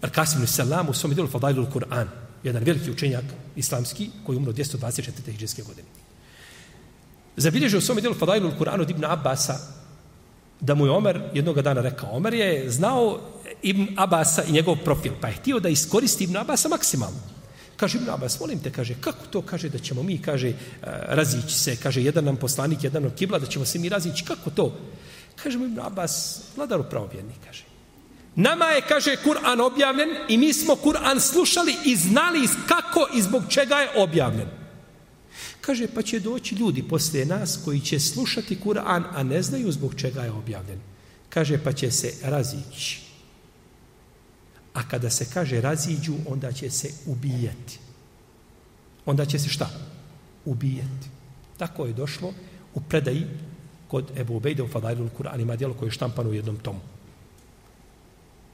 Arkasim 0.00 0.46
Salam 0.46 0.88
u 0.88 0.94
svom 0.94 1.14
djelu 1.14 1.28
Fadailu 1.28 1.66
Kur'an. 1.74 2.06
Jedan 2.42 2.64
veliki 2.64 2.90
učenjak 2.90 3.24
islamski 3.56 4.10
koji 4.26 4.36
umro 4.36 4.52
224. 4.52 5.10
hijđarske 5.26 5.62
godine. 5.62 5.88
Zabilježio 7.36 7.78
u 7.78 7.82
svom 7.82 8.00
dijelu 8.00 8.14
Fadailu 8.14 8.52
Kur'an 8.58 8.80
od 8.80 8.90
Ibn 8.90 9.04
Abbasa 9.04 9.79
da 10.60 10.74
mu 10.74 10.86
je 10.86 10.90
Omer 10.90 11.20
jednog 11.34 11.62
dana 11.62 11.80
rekao. 11.80 12.08
Omer 12.12 12.34
je 12.34 12.70
znao 12.70 13.20
Ibn 13.62 13.86
Abbasa 13.96 14.42
i 14.44 14.52
njegov 14.52 14.76
profil, 14.84 15.12
pa 15.20 15.28
je 15.28 15.34
htio 15.34 15.60
da 15.60 15.68
iskoristi 15.68 16.24
Ibn 16.24 16.36
Abbasa 16.36 16.68
maksimalno. 16.68 17.18
Kaže 17.76 17.98
Ibn 17.98 18.10
Abbas, 18.10 18.40
molim 18.40 18.60
te, 18.60 18.70
kaže, 18.70 18.94
kako 19.00 19.26
to 19.30 19.42
kaže 19.42 19.68
da 19.68 19.78
ćemo 19.78 20.02
mi, 20.02 20.18
kaže, 20.22 20.48
eh, 20.48 20.54
razići 21.08 21.54
se, 21.54 21.76
kaže, 21.76 22.02
jedan 22.02 22.24
nam 22.24 22.36
poslanik, 22.36 22.84
jedan 22.84 23.02
nam 23.02 23.12
kibla, 23.16 23.38
da 23.38 23.46
ćemo 23.46 23.64
se 23.64 23.78
mi 23.78 23.88
razići, 23.88 24.24
kako 24.24 24.50
to? 24.50 24.72
Kaže 25.42 25.58
mu 25.58 25.64
Ibn 25.64 25.80
Abbas, 25.80 26.42
vladaru 26.56 26.84
pravovjerni, 26.90 27.32
kaže. 27.46 27.64
Nama 28.36 28.64
je, 28.64 28.82
kaže, 28.88 29.16
Kur'an 29.24 29.60
objavljen 29.60 30.08
i 30.28 30.38
mi 30.38 30.52
smo 30.52 30.74
Kur'an 30.74 31.20
slušali 31.20 31.74
i 31.84 31.96
znali 31.96 32.48
kako 32.68 33.08
i 33.14 33.22
zbog 33.22 33.42
čega 33.48 33.76
je 33.76 33.90
objavljen. 33.96 34.59
Kaže, 35.60 35.88
pa 35.94 36.02
će 36.02 36.20
doći 36.20 36.54
ljudi 36.54 36.82
poslije 36.82 37.26
nas 37.26 37.58
koji 37.64 37.80
će 37.80 38.00
slušati 38.00 38.58
Kur'an, 38.64 39.04
a 39.12 39.22
ne 39.22 39.42
znaju 39.42 39.72
zbog 39.72 39.94
čega 39.94 40.22
je 40.22 40.30
objavljen. 40.30 40.80
Kaže, 41.28 41.64
pa 41.64 41.72
će 41.72 41.90
se 41.90 42.14
razići. 42.22 43.00
A 44.74 44.88
kada 44.88 45.10
se 45.10 45.26
kaže 45.34 45.60
raziđu, 45.60 46.14
onda 46.28 46.52
će 46.52 46.70
se 46.70 46.90
ubijati. 47.06 47.78
Onda 49.06 49.26
će 49.26 49.38
se 49.38 49.48
šta? 49.48 49.70
Ubijati. 50.44 51.08
Tako 51.58 51.86
je 51.86 51.92
došlo 51.92 52.32
u 52.74 52.80
predaji 52.80 53.26
kod 53.88 54.10
Ebu 54.16 54.36
Ubejde 54.36 54.62
u 54.62 54.68
Fadailu 54.68 55.10
Kur'an. 55.18 55.40
Ima 55.40 55.56
dijelo 55.56 55.74
koje 55.74 55.86
je 55.86 55.92
štampano 55.92 56.30
u 56.30 56.34
jednom 56.34 56.56
tomu. 56.56 56.80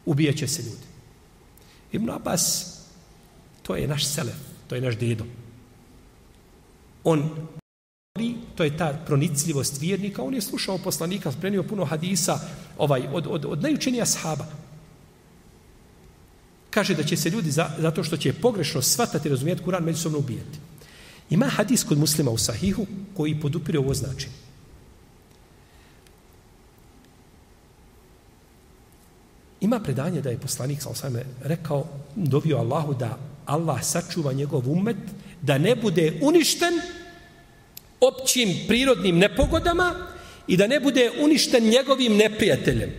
Ubijeće 0.06 0.48
se 0.48 0.62
ljudi. 0.62 0.86
Ibn 1.92 2.10
Abbas, 2.10 2.74
to 3.62 3.76
je 3.76 3.88
naš 3.88 4.06
selef, 4.06 4.36
to 4.68 4.74
je 4.74 4.80
naš 4.80 4.98
dedo 4.98 5.24
on 7.06 7.22
to 8.54 8.64
je 8.64 8.76
ta 8.76 8.92
pronicljivost 9.06 9.80
vjernika, 9.80 10.22
on 10.22 10.34
je 10.34 10.40
slušao 10.40 10.78
poslanika, 10.78 11.32
sprenio 11.32 11.62
puno 11.62 11.84
hadisa 11.84 12.40
ovaj, 12.78 13.06
od, 13.12 13.26
od, 13.30 13.44
od 13.44 13.62
najučenija 13.62 14.06
sahaba. 14.06 14.46
Kaže 16.70 16.94
da 16.94 17.04
će 17.04 17.16
se 17.16 17.30
ljudi, 17.30 17.50
za, 17.50 17.70
zato 17.78 18.04
što 18.04 18.16
će 18.16 18.32
pogrešno 18.32 18.82
shvatati, 18.82 19.28
razumijeti 19.28 19.62
Kur'an, 19.62 19.84
međusobno 19.84 20.18
ubijati. 20.18 20.58
Ima 21.30 21.46
hadis 21.46 21.84
kod 21.84 21.98
muslima 21.98 22.30
u 22.30 22.38
sahihu 22.38 22.86
koji 23.16 23.40
podupire 23.40 23.78
ovo 23.78 23.94
značenje. 23.94 24.34
Ima 29.60 29.80
predanje 29.80 30.20
da 30.20 30.30
je 30.30 30.40
poslanik 30.40 30.82
sa 30.82 30.88
osame 30.88 31.24
rekao, 31.42 31.86
dovio 32.16 32.58
Allahu 32.58 32.94
da 32.94 33.18
Allah 33.46 33.84
sačuva 33.84 34.32
njegov 34.32 34.70
umet, 34.70 34.96
da 35.42 35.58
ne 35.58 35.76
bude 35.76 36.18
uništen 36.22 36.74
općim 38.00 38.48
prirodnim 38.68 39.18
nepogodama 39.18 39.94
i 40.46 40.56
da 40.56 40.66
ne 40.66 40.80
bude 40.80 41.10
uništen 41.20 41.64
njegovim 41.64 42.16
neprijateljem. 42.16 42.90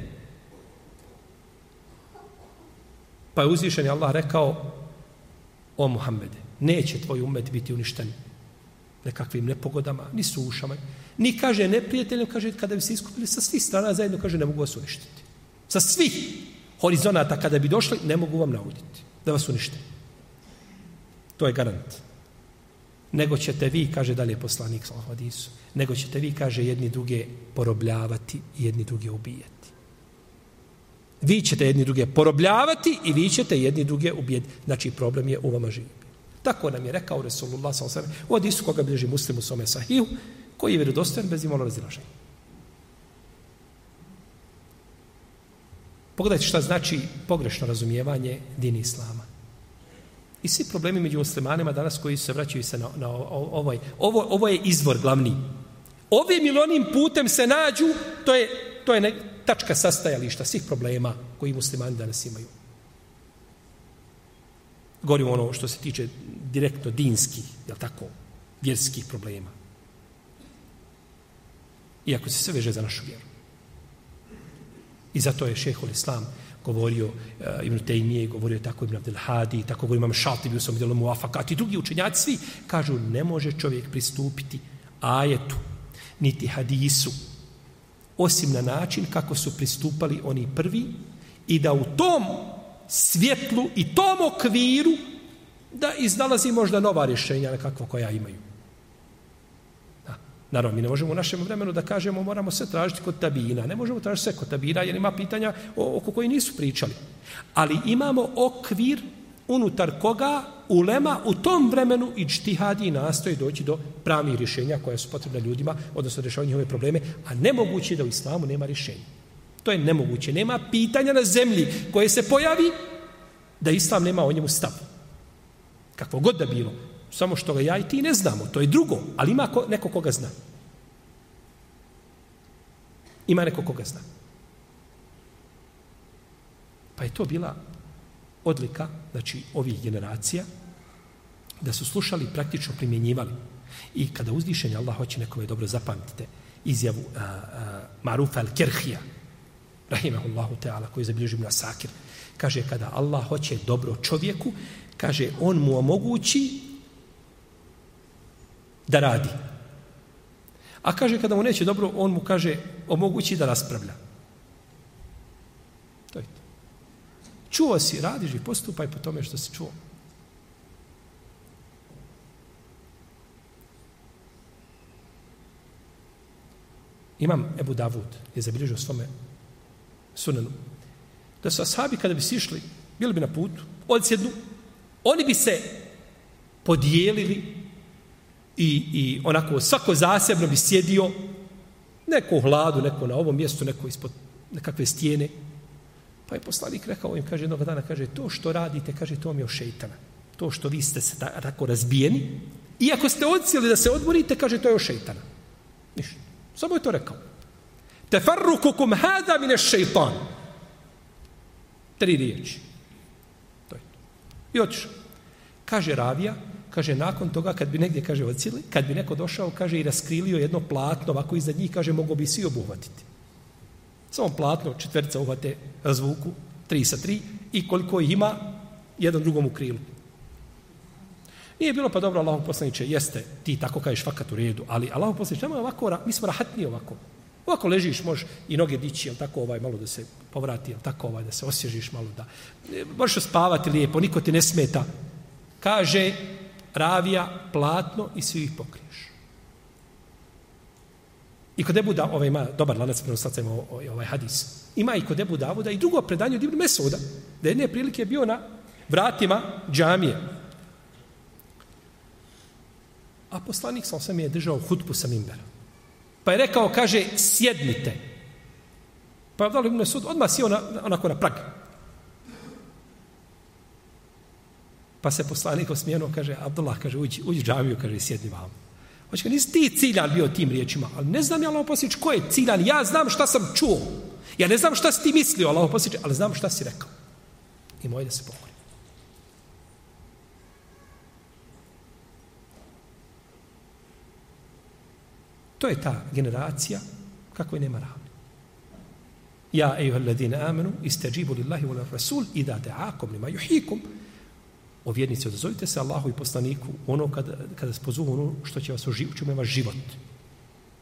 Pa 3.34 3.42
je 3.42 3.48
uzvišen 3.48 3.90
Allah 3.90 4.12
rekao, 4.12 4.74
o 5.78 5.88
Muhammede, 5.88 6.38
neće 6.60 7.02
tvoj 7.02 7.22
umet 7.22 7.52
biti 7.52 7.74
uništen 7.74 8.14
nekakvim 9.06 9.46
nepogodama, 9.46 10.10
ni 10.14 10.24
sušama, 10.24 10.76
ni 11.18 11.38
kaže 11.38 11.68
neprijateljem, 11.68 12.28
kaže 12.28 12.52
kada 12.52 12.76
bi 12.76 12.82
se 12.82 12.94
iskupili 12.94 13.28
sa 13.28 13.42
svih 13.42 13.64
strana 13.64 13.94
zajedno, 13.94 14.18
kaže 14.22 14.38
ne 14.38 14.46
mogu 14.46 14.60
vas 14.60 14.76
uništiti. 14.78 15.24
Sa 15.68 15.80
svih 15.80 16.14
horizonata 16.82 17.40
kada 17.40 17.60
bi 17.60 17.68
došli, 17.68 18.00
ne 18.06 18.18
mogu 18.18 18.38
vam 18.38 18.52
nauditi 18.52 19.06
da 19.26 19.32
vas 19.32 19.50
unište. 19.50 19.78
To 21.38 21.48
je 21.48 21.54
garant 21.54 22.07
nego 23.12 23.38
ćete 23.38 23.70
vi, 23.70 23.92
kaže 23.94 24.16
dalje 24.16 24.40
poslanik 24.40 24.86
sa 24.86 24.94
hadisu, 25.08 25.50
nego 25.74 25.96
ćete 25.96 26.20
vi, 26.20 26.32
kaže, 26.32 26.64
jedni 26.64 26.90
druge 26.90 27.26
porobljavati 27.54 28.42
i 28.60 28.66
jedni 28.66 28.84
druge 28.84 29.12
ubijati. 29.12 29.68
Vi 31.22 31.42
ćete 31.42 31.66
jedni 31.66 31.86
druge 31.86 32.06
porobljavati 32.06 33.00
i 33.06 33.14
vi 33.14 33.30
ćete 33.30 33.60
jedni 33.60 33.84
druge 33.84 34.14
ubijati. 34.14 34.48
Znači, 34.66 34.92
problem 34.92 35.30
je 35.30 35.40
u 35.40 35.50
vama 35.50 35.72
živi. 35.72 35.88
Tako 36.44 36.70
nam 36.70 36.86
je 36.86 36.92
rekao 36.92 37.22
Resulullah 37.22 37.76
s.a.v. 37.76 38.08
u 38.30 38.34
hadisu 38.34 38.66
koga 38.66 38.84
bilježi 38.84 39.08
muslimu 39.08 39.42
svome 39.42 39.68
sahiju, 39.68 40.06
koji 40.58 40.74
je 40.74 40.78
vjerodostojan 40.78 41.30
bez 41.30 41.44
imalo 41.44 41.64
razilaženja. 41.64 42.06
Pogledajte 46.16 46.46
šta 46.46 46.62
znači 46.62 47.00
pogrešno 47.28 47.68
razumijevanje 47.68 48.40
dini 48.58 48.80
Islama. 48.80 49.27
I 50.48 50.50
svi 50.50 50.64
problemi 50.64 51.00
među 51.00 51.18
muslimanima 51.18 51.72
danas 51.72 51.98
koji 51.98 52.18
se 52.18 52.34
vraćaju 52.34 52.64
se 52.64 52.78
na, 52.78 52.90
na 52.96 53.10
ovaj, 53.10 53.80
ovo, 54.00 54.26
ovo 54.30 54.48
je 54.48 54.62
izvor 54.64 54.98
glavni. 54.98 55.36
Ovim 56.10 56.46
ili 56.48 56.60
onim 56.60 56.86
putem 56.94 57.30
se 57.30 57.48
nađu, 57.48 57.86
to 58.26 58.36
je, 58.36 58.50
to 58.86 58.94
je 58.94 59.02
ne, 59.02 59.14
tačka 59.46 59.76
sastajališta 59.76 60.46
svih 60.46 60.64
problema 60.68 61.14
koji 61.40 61.54
muslimani 61.54 61.98
danas 61.98 62.26
imaju. 62.26 62.46
Govorimo 65.04 65.32
ono 65.32 65.54
što 65.54 65.68
se 65.68 65.78
tiče 65.78 66.08
direktno 66.52 66.92
dinskih, 66.92 67.44
je 67.68 67.76
tako, 67.76 68.06
vjerskih 68.62 69.06
problema. 69.06 69.52
Iako 72.06 72.30
se 72.30 72.44
sve 72.44 72.54
veže 72.54 72.72
za 72.72 72.82
našu 72.82 73.04
vjeru. 73.06 73.26
I 75.14 75.20
zato 75.20 75.46
je 75.46 75.56
šehol 75.56 75.90
Islam 75.90 76.34
govorio 76.74 77.06
uh, 77.08 77.46
Ibn 77.64 77.80
Tejmije, 77.80 78.28
govorio 78.28 78.60
tako 78.60 78.86
Ibn 78.86 78.96
Abdel 78.96 79.16
Hadi, 79.18 79.64
tako 79.64 79.82
govorio 79.82 79.98
Imam 79.98 80.14
Šalti, 80.14 80.56
u 80.56 80.60
svom 80.60 80.78
djelu 80.78 80.96
Muafakat 80.96 81.52
i 81.52 81.56
drugi 81.56 81.78
učenjaci, 81.78 82.22
svi 82.22 82.38
kažu 82.68 83.00
ne 83.00 83.24
može 83.24 83.52
čovjek 83.52 83.92
pristupiti 83.92 84.60
ajetu, 85.02 85.56
niti 86.20 86.48
hadisu, 86.48 87.12
osim 88.18 88.52
na 88.52 88.62
način 88.62 89.06
kako 89.14 89.36
su 89.36 89.58
pristupali 89.58 90.20
oni 90.24 90.48
prvi 90.56 90.86
i 91.48 91.60
da 91.60 91.74
u 91.74 91.84
tom 91.98 92.24
svjetlu 92.88 93.70
i 93.76 93.96
tom 93.96 94.18
okviru 94.34 94.92
da 95.74 95.94
iznalazi 95.98 96.52
možda 96.52 96.80
nova 96.80 97.06
rješenja 97.06 97.52
nekakva 97.52 97.86
koja 97.86 98.10
imaju. 98.12 98.47
Naravno, 100.52 100.76
mi 100.76 100.82
ne 100.82 100.90
možemo 100.90 101.12
u 101.12 101.16
našem 101.16 101.44
vremenu 101.44 101.72
da 101.72 101.82
kažemo 101.82 102.24
moramo 102.24 102.52
sve 102.52 102.66
tražiti 102.66 103.02
kod 103.02 103.20
tabina. 103.20 103.66
Ne 103.66 103.76
možemo 103.76 104.00
tražiti 104.00 104.24
sve 104.24 104.36
kod 104.36 104.50
tabina 104.50 104.82
jer 104.82 104.96
ima 104.96 105.12
pitanja 105.12 105.54
oko 105.76 106.12
koji 106.12 106.28
nisu 106.28 106.58
pričali. 106.58 106.94
Ali 107.54 107.78
imamo 107.86 108.30
okvir 108.36 109.02
unutar 109.48 110.00
koga 110.00 110.44
ulema 110.70 111.20
u 111.26 111.34
tom 111.34 111.72
vremenu 111.72 112.12
i 112.16 112.30
čtihadi 112.30 112.92
nastoji 112.92 113.36
doći 113.36 113.64
do 113.64 113.80
pravih 114.04 114.36
rješenja 114.36 114.80
koja 114.86 114.98
su 114.98 115.12
potrebna 115.12 115.40
ljudima, 115.40 115.76
odnosno 115.96 116.22
rješavaju 116.22 116.48
njihove 116.48 116.66
probleme, 116.66 117.02
a 117.26 117.34
nemoguće 117.34 117.96
da 117.96 118.04
u 118.04 118.08
islamu 118.08 118.46
nema 118.46 118.66
rješenja. 118.66 119.06
To 119.64 119.72
je 119.72 119.78
nemoguće. 119.78 120.34
Nema 120.34 120.60
pitanja 120.72 121.14
na 121.14 121.24
zemlji 121.24 121.68
koje 121.92 122.10
se 122.10 122.30
pojavi 122.30 122.72
da 123.60 123.72
islam 123.72 124.04
nema 124.04 124.24
o 124.26 124.32
njemu 124.32 124.48
stav. 124.48 124.72
Kakvo 125.96 126.20
god 126.20 126.38
da 126.38 126.46
bilo. 126.46 126.72
Samo 127.18 127.36
što 127.36 127.54
ga 127.54 127.62
ja 127.62 127.78
i 127.78 127.88
ti 127.90 128.02
ne 128.02 128.14
znamo. 128.14 128.46
To 128.46 128.62
je 128.62 128.68
drugo. 128.68 129.00
Ali 129.18 129.32
ima 129.32 129.48
ko, 129.48 129.66
neko 129.70 129.90
koga 129.90 130.12
zna. 130.12 130.30
Ima 133.28 133.46
neko 133.46 133.64
koga 133.66 133.84
zna. 133.84 134.00
Pa 136.96 137.04
je 137.04 137.14
to 137.14 137.26
bila 137.26 137.56
odlika, 138.44 138.88
znači, 139.12 139.42
ovih 139.54 139.82
generacija, 139.82 140.44
da 141.62 141.74
su 141.74 141.86
slušali 141.86 142.24
i 142.24 142.34
praktično 142.34 142.74
primjenjivali. 142.78 143.34
I 143.96 144.14
kada 144.14 144.32
uzdišenje 144.32 144.76
Allah 144.76 144.98
hoće 144.98 145.20
nekome 145.20 145.46
dobro 145.46 145.68
zapamtite 145.68 146.28
izjavu 146.66 147.04
a, 147.16 147.20
a, 147.20 147.82
Marufa 148.04 148.44
al-Kerhija, 148.44 149.02
rahimahullahu 149.90 150.56
ta'ala, 150.64 150.88
koji 150.94 151.02
je 151.02 151.06
zabilježio 151.06 151.40
na 151.40 151.52
Sakir, 151.52 151.90
kaže, 152.38 152.64
kada 152.70 152.92
Allah 152.94 153.28
hoće 153.28 153.58
dobro 153.66 153.96
čovjeku, 153.96 154.54
kaže, 154.98 155.32
on 155.40 155.58
mu 155.58 155.78
omogući 155.78 156.68
da 158.88 159.00
radi. 159.00 159.30
A 160.82 160.96
kaže, 160.96 161.22
kada 161.22 161.36
mu 161.36 161.44
neće 161.44 161.66
dobro, 161.66 161.92
on 161.96 162.12
mu 162.12 162.20
kaže, 162.20 162.56
omogući 162.88 163.36
da 163.36 163.46
raspravlja. 163.46 163.94
To 166.14 166.20
je 166.20 166.26
to. 166.26 166.42
Čuo 167.50 167.80
si, 167.80 168.02
radiš 168.02 168.34
i 168.34 168.40
postupaj 168.40 168.88
po 168.92 169.00
tome 169.00 169.24
što 169.24 169.38
si 169.38 169.54
čuo. 169.54 169.72
Imam 177.20 177.56
Ebu 177.60 177.74
Davud, 177.74 178.16
je 178.36 178.42
zabilježio 178.42 178.78
svome 178.78 179.08
sunanu, 180.16 180.50
da 181.44 181.52
su 181.52 181.62
ashabi 181.62 181.98
kada 181.98 182.14
bi 182.14 182.22
sišli, 182.22 182.62
bili 183.00 183.14
bi 183.14 183.20
na 183.20 183.28
putu, 183.28 183.64
odsjednu, 183.88 184.30
oni 185.04 185.26
bi 185.26 185.34
se 185.34 185.62
podijelili 186.64 187.57
i, 188.58 188.84
i 188.94 189.22
onako 189.24 189.60
svako 189.60 189.96
zasebno 189.96 190.48
bi 190.48 190.56
sjedio, 190.56 191.12
neko 192.08 192.36
u 192.36 192.42
hladu, 192.42 192.82
neko 192.82 193.08
na 193.08 193.16
ovom 193.16 193.36
mjestu, 193.36 193.66
neko 193.66 193.88
ispod 193.88 194.12
nekakve 194.52 194.86
stijene. 194.86 195.30
Pa 196.30 196.36
je 196.36 196.42
poslanik 196.42 196.88
rekao 196.88 197.18
im, 197.18 197.26
kaže, 197.30 197.44
jednog 197.44 197.64
dana, 197.64 197.82
kaže, 197.82 198.08
to 198.08 198.30
što 198.30 198.52
radite, 198.52 198.94
kaže, 199.00 199.16
to 199.16 199.34
mi 199.34 199.42
je 199.42 199.46
o 199.46 199.48
šeitana. 199.48 199.94
To 200.38 200.52
što 200.52 200.70
vi 200.70 200.82
ste 200.82 201.02
se 201.02 201.20
tako 201.20 201.66
razbijeni, 201.66 202.40
iako 202.80 203.10
ste 203.10 203.26
odcijeli 203.26 203.70
da 203.70 203.76
se 203.76 203.90
odmorite, 203.90 204.36
kaže, 204.36 204.58
to 204.58 204.70
je 204.70 204.76
o 204.76 204.80
šeitana. 204.80 205.22
Ništa. 205.96 206.20
Samo 206.56 206.76
je 206.76 206.84
to 206.84 206.92
rekao. 206.92 207.18
Tefarrukukum 208.10 208.94
hada 208.94 209.38
mine 209.40 209.58
šeitan. 209.58 210.14
Tri 211.98 212.18
riječi. 212.18 212.60
To 213.70 213.76
je 213.76 213.82
to. 213.82 214.00
I 214.54 214.60
otišao. 214.60 214.92
Kaže 215.66 215.96
Ravija, 215.96 216.36
kaže, 216.70 216.96
nakon 216.96 217.30
toga, 217.30 217.54
kad 217.54 217.70
bi 217.70 217.78
negdje, 217.78 218.02
kaže, 218.02 218.26
odcijeli, 218.26 218.62
kad 218.70 218.86
bi 218.86 218.96
neko 218.96 219.16
došao, 219.16 219.50
kaže, 219.50 219.80
i 219.80 219.84
raskrilio 219.84 220.38
jedno 220.38 220.60
platno, 220.60 221.14
ovako 221.14 221.36
iza 221.36 221.52
njih, 221.52 221.72
kaže, 221.72 221.94
mogo 221.94 222.16
bi 222.16 222.28
svi 222.28 222.46
obuhvatiti. 222.46 223.04
Samo 224.12 224.30
platno, 224.30 224.74
četvrca 224.74 225.20
uhvate, 225.20 225.56
razvuku, 225.84 226.32
tri 226.68 226.86
sa 226.86 226.98
tri, 226.98 227.22
i 227.54 227.68
koliko 227.68 228.02
ih 228.02 228.12
ima, 228.12 228.36
jedan 229.00 229.24
drugom 229.24 229.46
u 229.46 229.50
krilu. 229.50 229.80
Nije 231.60 231.74
bilo 231.74 231.90
pa 231.90 232.00
dobro 232.00 232.20
Allahov 232.20 232.46
poslaniče, 232.46 232.88
jeste, 232.88 233.24
ti 233.44 233.58
tako 233.58 233.80
kažeš 233.80 234.04
fakat 234.04 234.32
u 234.32 234.36
redu, 234.36 234.66
ali 234.68 234.90
Allahov 234.94 235.18
poslaniče, 235.18 235.46
nemoj 235.46 235.60
ovako, 235.60 235.98
mi 236.06 236.14
smo 236.14 236.28
rahatni 236.28 236.66
ovako. 236.66 236.96
Ovako 237.46 237.68
ležiš, 237.68 238.04
možeš 238.04 238.26
i 238.50 238.58
noge 238.58 238.78
dići, 238.78 239.08
jel 239.08 239.16
tako 239.16 239.42
ovaj, 239.42 239.60
malo 239.60 239.78
da 239.78 239.88
se 239.88 240.06
povrati, 240.34 240.72
jel 240.72 240.80
tako 240.84 241.08
ovaj, 241.08 241.24
da 241.24 241.32
se 241.32 241.46
osježiš 241.46 241.92
malo, 241.92 242.08
da 242.18 242.26
e, 242.74 242.86
možeš 242.98 243.24
spavati 243.24 243.70
lijepo, 243.70 244.00
niko 244.00 244.22
ti 244.22 244.32
ne 244.32 244.42
smeta. 244.42 244.84
Kaže, 245.60 246.14
ravija, 246.78 247.28
platno 247.54 248.10
i 248.16 248.22
svi 248.22 248.44
ih 248.44 248.52
pokriješ. 248.58 249.08
I 251.58 251.64
kod 251.64 251.78
Ebu 251.78 251.94
Davuda, 251.94 252.16
ovaj 252.16 252.28
ima 252.28 252.46
dobar 252.58 252.78
lanac 252.78 253.02
prenosacajmo 253.02 253.66
ovaj 253.72 254.06
hadis, 254.06 254.46
ima 254.76 254.96
i 254.96 255.06
kod 255.06 255.20
Ebu 255.20 255.38
Davuda 255.38 255.72
i 255.72 255.78
drugo 255.78 256.02
predanje 256.02 256.38
od 256.38 256.44
Ibn 256.44 256.58
Mesuda, 256.58 256.98
da 257.42 257.50
jedne 257.50 257.68
prilike 257.68 258.02
je 258.02 258.06
bio 258.06 258.26
na 258.26 258.40
vratima 258.90 259.42
džamije, 259.72 260.18
A 263.32 263.40
poslanik 263.40 263.86
sa 263.86 263.96
osam 263.96 264.20
je 264.20 264.30
držao 264.30 264.60
hutbu 264.60 264.94
sa 264.94 265.08
mimbera. 265.08 265.44
Pa 266.24 266.32
je 266.32 266.38
rekao, 266.38 266.72
kaže, 266.76 267.04
sjednite. 267.18 267.94
Pa 269.38 269.46
je 269.46 269.52
dali 269.52 269.70
mu 269.70 269.78
Mesud 269.78 270.06
odmah 270.06 270.32
sjeo 270.32 270.48
na, 270.48 270.62
onako 270.84 271.08
na 271.08 271.20
prag. 271.20 271.34
Pa 275.02 275.12
se 275.12 275.28
poslanik 275.28 275.70
osmijenuo, 275.70 276.12
kaže, 276.16 276.36
Abdullah, 276.40 276.80
kaže, 276.80 276.98
uđi, 276.98 277.22
uđi 277.26 277.44
džaviju, 277.44 277.78
kaže, 277.82 278.00
sjedni 278.00 278.30
vam. 278.30 278.52
Hoće 279.10 279.24
ga, 279.24 279.30
nisi 279.30 279.52
ti 279.52 279.78
ciljan 279.78 280.12
bio 280.14 280.28
tim 280.28 280.50
riječima, 280.50 280.90
ali 280.98 281.08
ne 281.08 281.22
znam 281.24 281.44
ja, 281.44 281.50
Allah 281.50 281.66
poslič, 281.68 281.96
ko 281.96 282.12
je 282.12 282.22
ciljan, 282.30 282.66
ja 282.66 282.84
znam 282.84 283.10
šta 283.10 283.28
sam 283.28 283.52
čuo. 283.56 283.80
Ja 284.38 284.48
ne 284.48 284.58
znam 284.58 284.76
šta 284.76 284.92
si 284.92 285.04
ti 285.04 285.14
mislio, 285.14 285.50
Allah 285.50 285.70
poslič, 285.72 285.96
ali 286.04 286.16
znam 286.16 286.34
šta 286.34 286.50
si 286.50 286.64
rekao. 286.64 286.90
I 287.84 287.88
moj 287.88 288.06
da 288.06 288.12
se 288.12 288.24
pokori. 288.24 288.52
To 295.58 295.68
je 295.68 295.82
ta 295.82 296.06
generacija 296.12 296.80
kako 297.34 297.56
je 297.56 297.60
nema 297.60 297.80
ravni. 297.80 298.08
Ja, 299.52 299.76
ejuha 299.80 300.00
ladine 300.00 300.38
amenu, 300.38 300.72
isteđibu 300.84 301.34
lillahi 301.34 301.66
wa 301.66 301.86
rasul 301.92 302.26
i 302.34 302.44
da 302.44 302.60
da'akom 302.60 303.12
lima 303.12 303.28
juhikum. 303.28 303.82
O 304.88 304.92
vjernici, 304.92 305.28
odazovite 305.28 305.68
se 305.68 305.80
Allahu 305.80 306.10
i 306.10 306.14
poslaniku 306.14 306.68
ono 306.88 307.12
kada, 307.12 307.38
kada 307.56 307.74
se 307.74 307.82
pozovu 307.86 308.14
ono 308.14 308.34
što 308.44 308.60
će 308.60 308.72
vas 308.72 308.88
oživiti, 308.88 309.18
čume 309.18 309.34
vaš 309.34 309.48
život. 309.48 309.76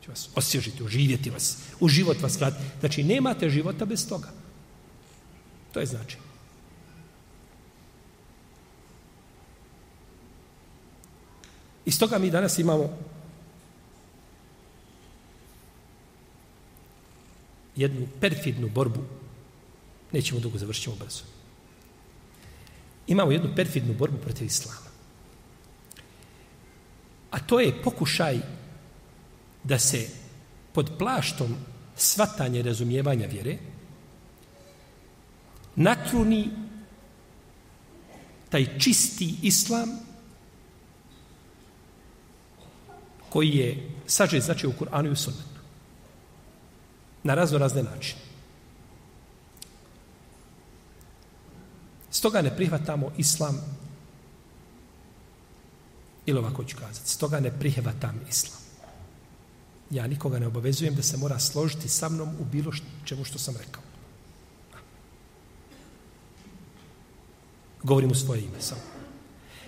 Će 0.04 0.10
vas 0.10 0.30
osježiti, 0.36 0.84
oživjeti 0.84 1.30
vas, 1.30 1.58
u 1.80 1.88
život 1.88 2.22
vas 2.22 2.38
vrati. 2.40 2.64
Znači, 2.80 3.04
nemate 3.04 3.50
života 3.50 3.86
bez 3.86 4.10
toga. 4.10 4.30
To 5.74 5.80
je 5.80 5.86
znači. 5.86 6.18
Iz 11.86 12.00
toga 12.00 12.18
mi 12.18 12.32
danas 12.32 12.60
imamo 12.60 12.90
jednu 17.76 18.08
perfidnu 18.22 18.70
borbu 18.70 19.04
Nećemo 20.12 20.40
dugo, 20.40 20.58
završiti 20.58 20.98
brzo. 21.00 21.35
Imamo 23.08 23.32
jednu 23.32 23.56
perfidnu 23.56 23.94
borbu 23.94 24.18
protiv 24.18 24.48
islama. 24.48 24.78
A 27.32 27.40
to 27.40 27.60
je 27.60 27.82
pokušaj 27.84 28.40
da 29.64 29.80
se 29.80 30.08
pod 30.74 30.92
plaštom 30.98 31.56
svatanja 31.96 32.60
i 32.60 32.64
razumijevanja 32.64 33.28
vjere 33.28 33.58
natruni 35.76 36.50
taj 38.50 38.80
čisti 38.80 39.36
islam 39.42 39.90
koji 43.30 43.50
je 43.50 43.90
sažet 44.08 44.44
znači 44.44 44.68
u 44.68 44.74
Kur'anu 44.80 45.08
i 45.08 45.12
u 45.12 45.16
sunnetu. 45.16 45.60
Na 47.24 47.36
razno 47.36 47.58
razne 47.58 47.84
načine. 47.84 48.22
Stoga 52.16 52.42
ne 52.42 52.56
prihvatamo 52.56 53.12
islam 53.18 53.62
ili 56.26 56.40
ovako 56.40 56.64
ću 56.64 56.78
kazati, 56.78 57.10
stoga 57.10 57.40
ne 57.40 57.52
prihvatam 57.60 58.22
islam. 58.30 58.62
Ja 59.90 60.08
nikoga 60.08 60.40
ne 60.40 60.48
obavezujem 60.48 60.96
da 60.96 61.04
se 61.04 61.18
mora 61.18 61.40
složiti 61.40 61.90
sa 61.90 62.10
mnom 62.10 62.30
u 62.40 62.46
bilo 62.46 62.72
čemu 63.06 63.24
što 63.24 63.40
sam 63.40 63.56
rekao. 63.58 63.84
Govorim 67.84 68.12
u 68.12 68.16
svoje 68.16 68.42
ime 68.42 68.62
samo. 68.62 68.82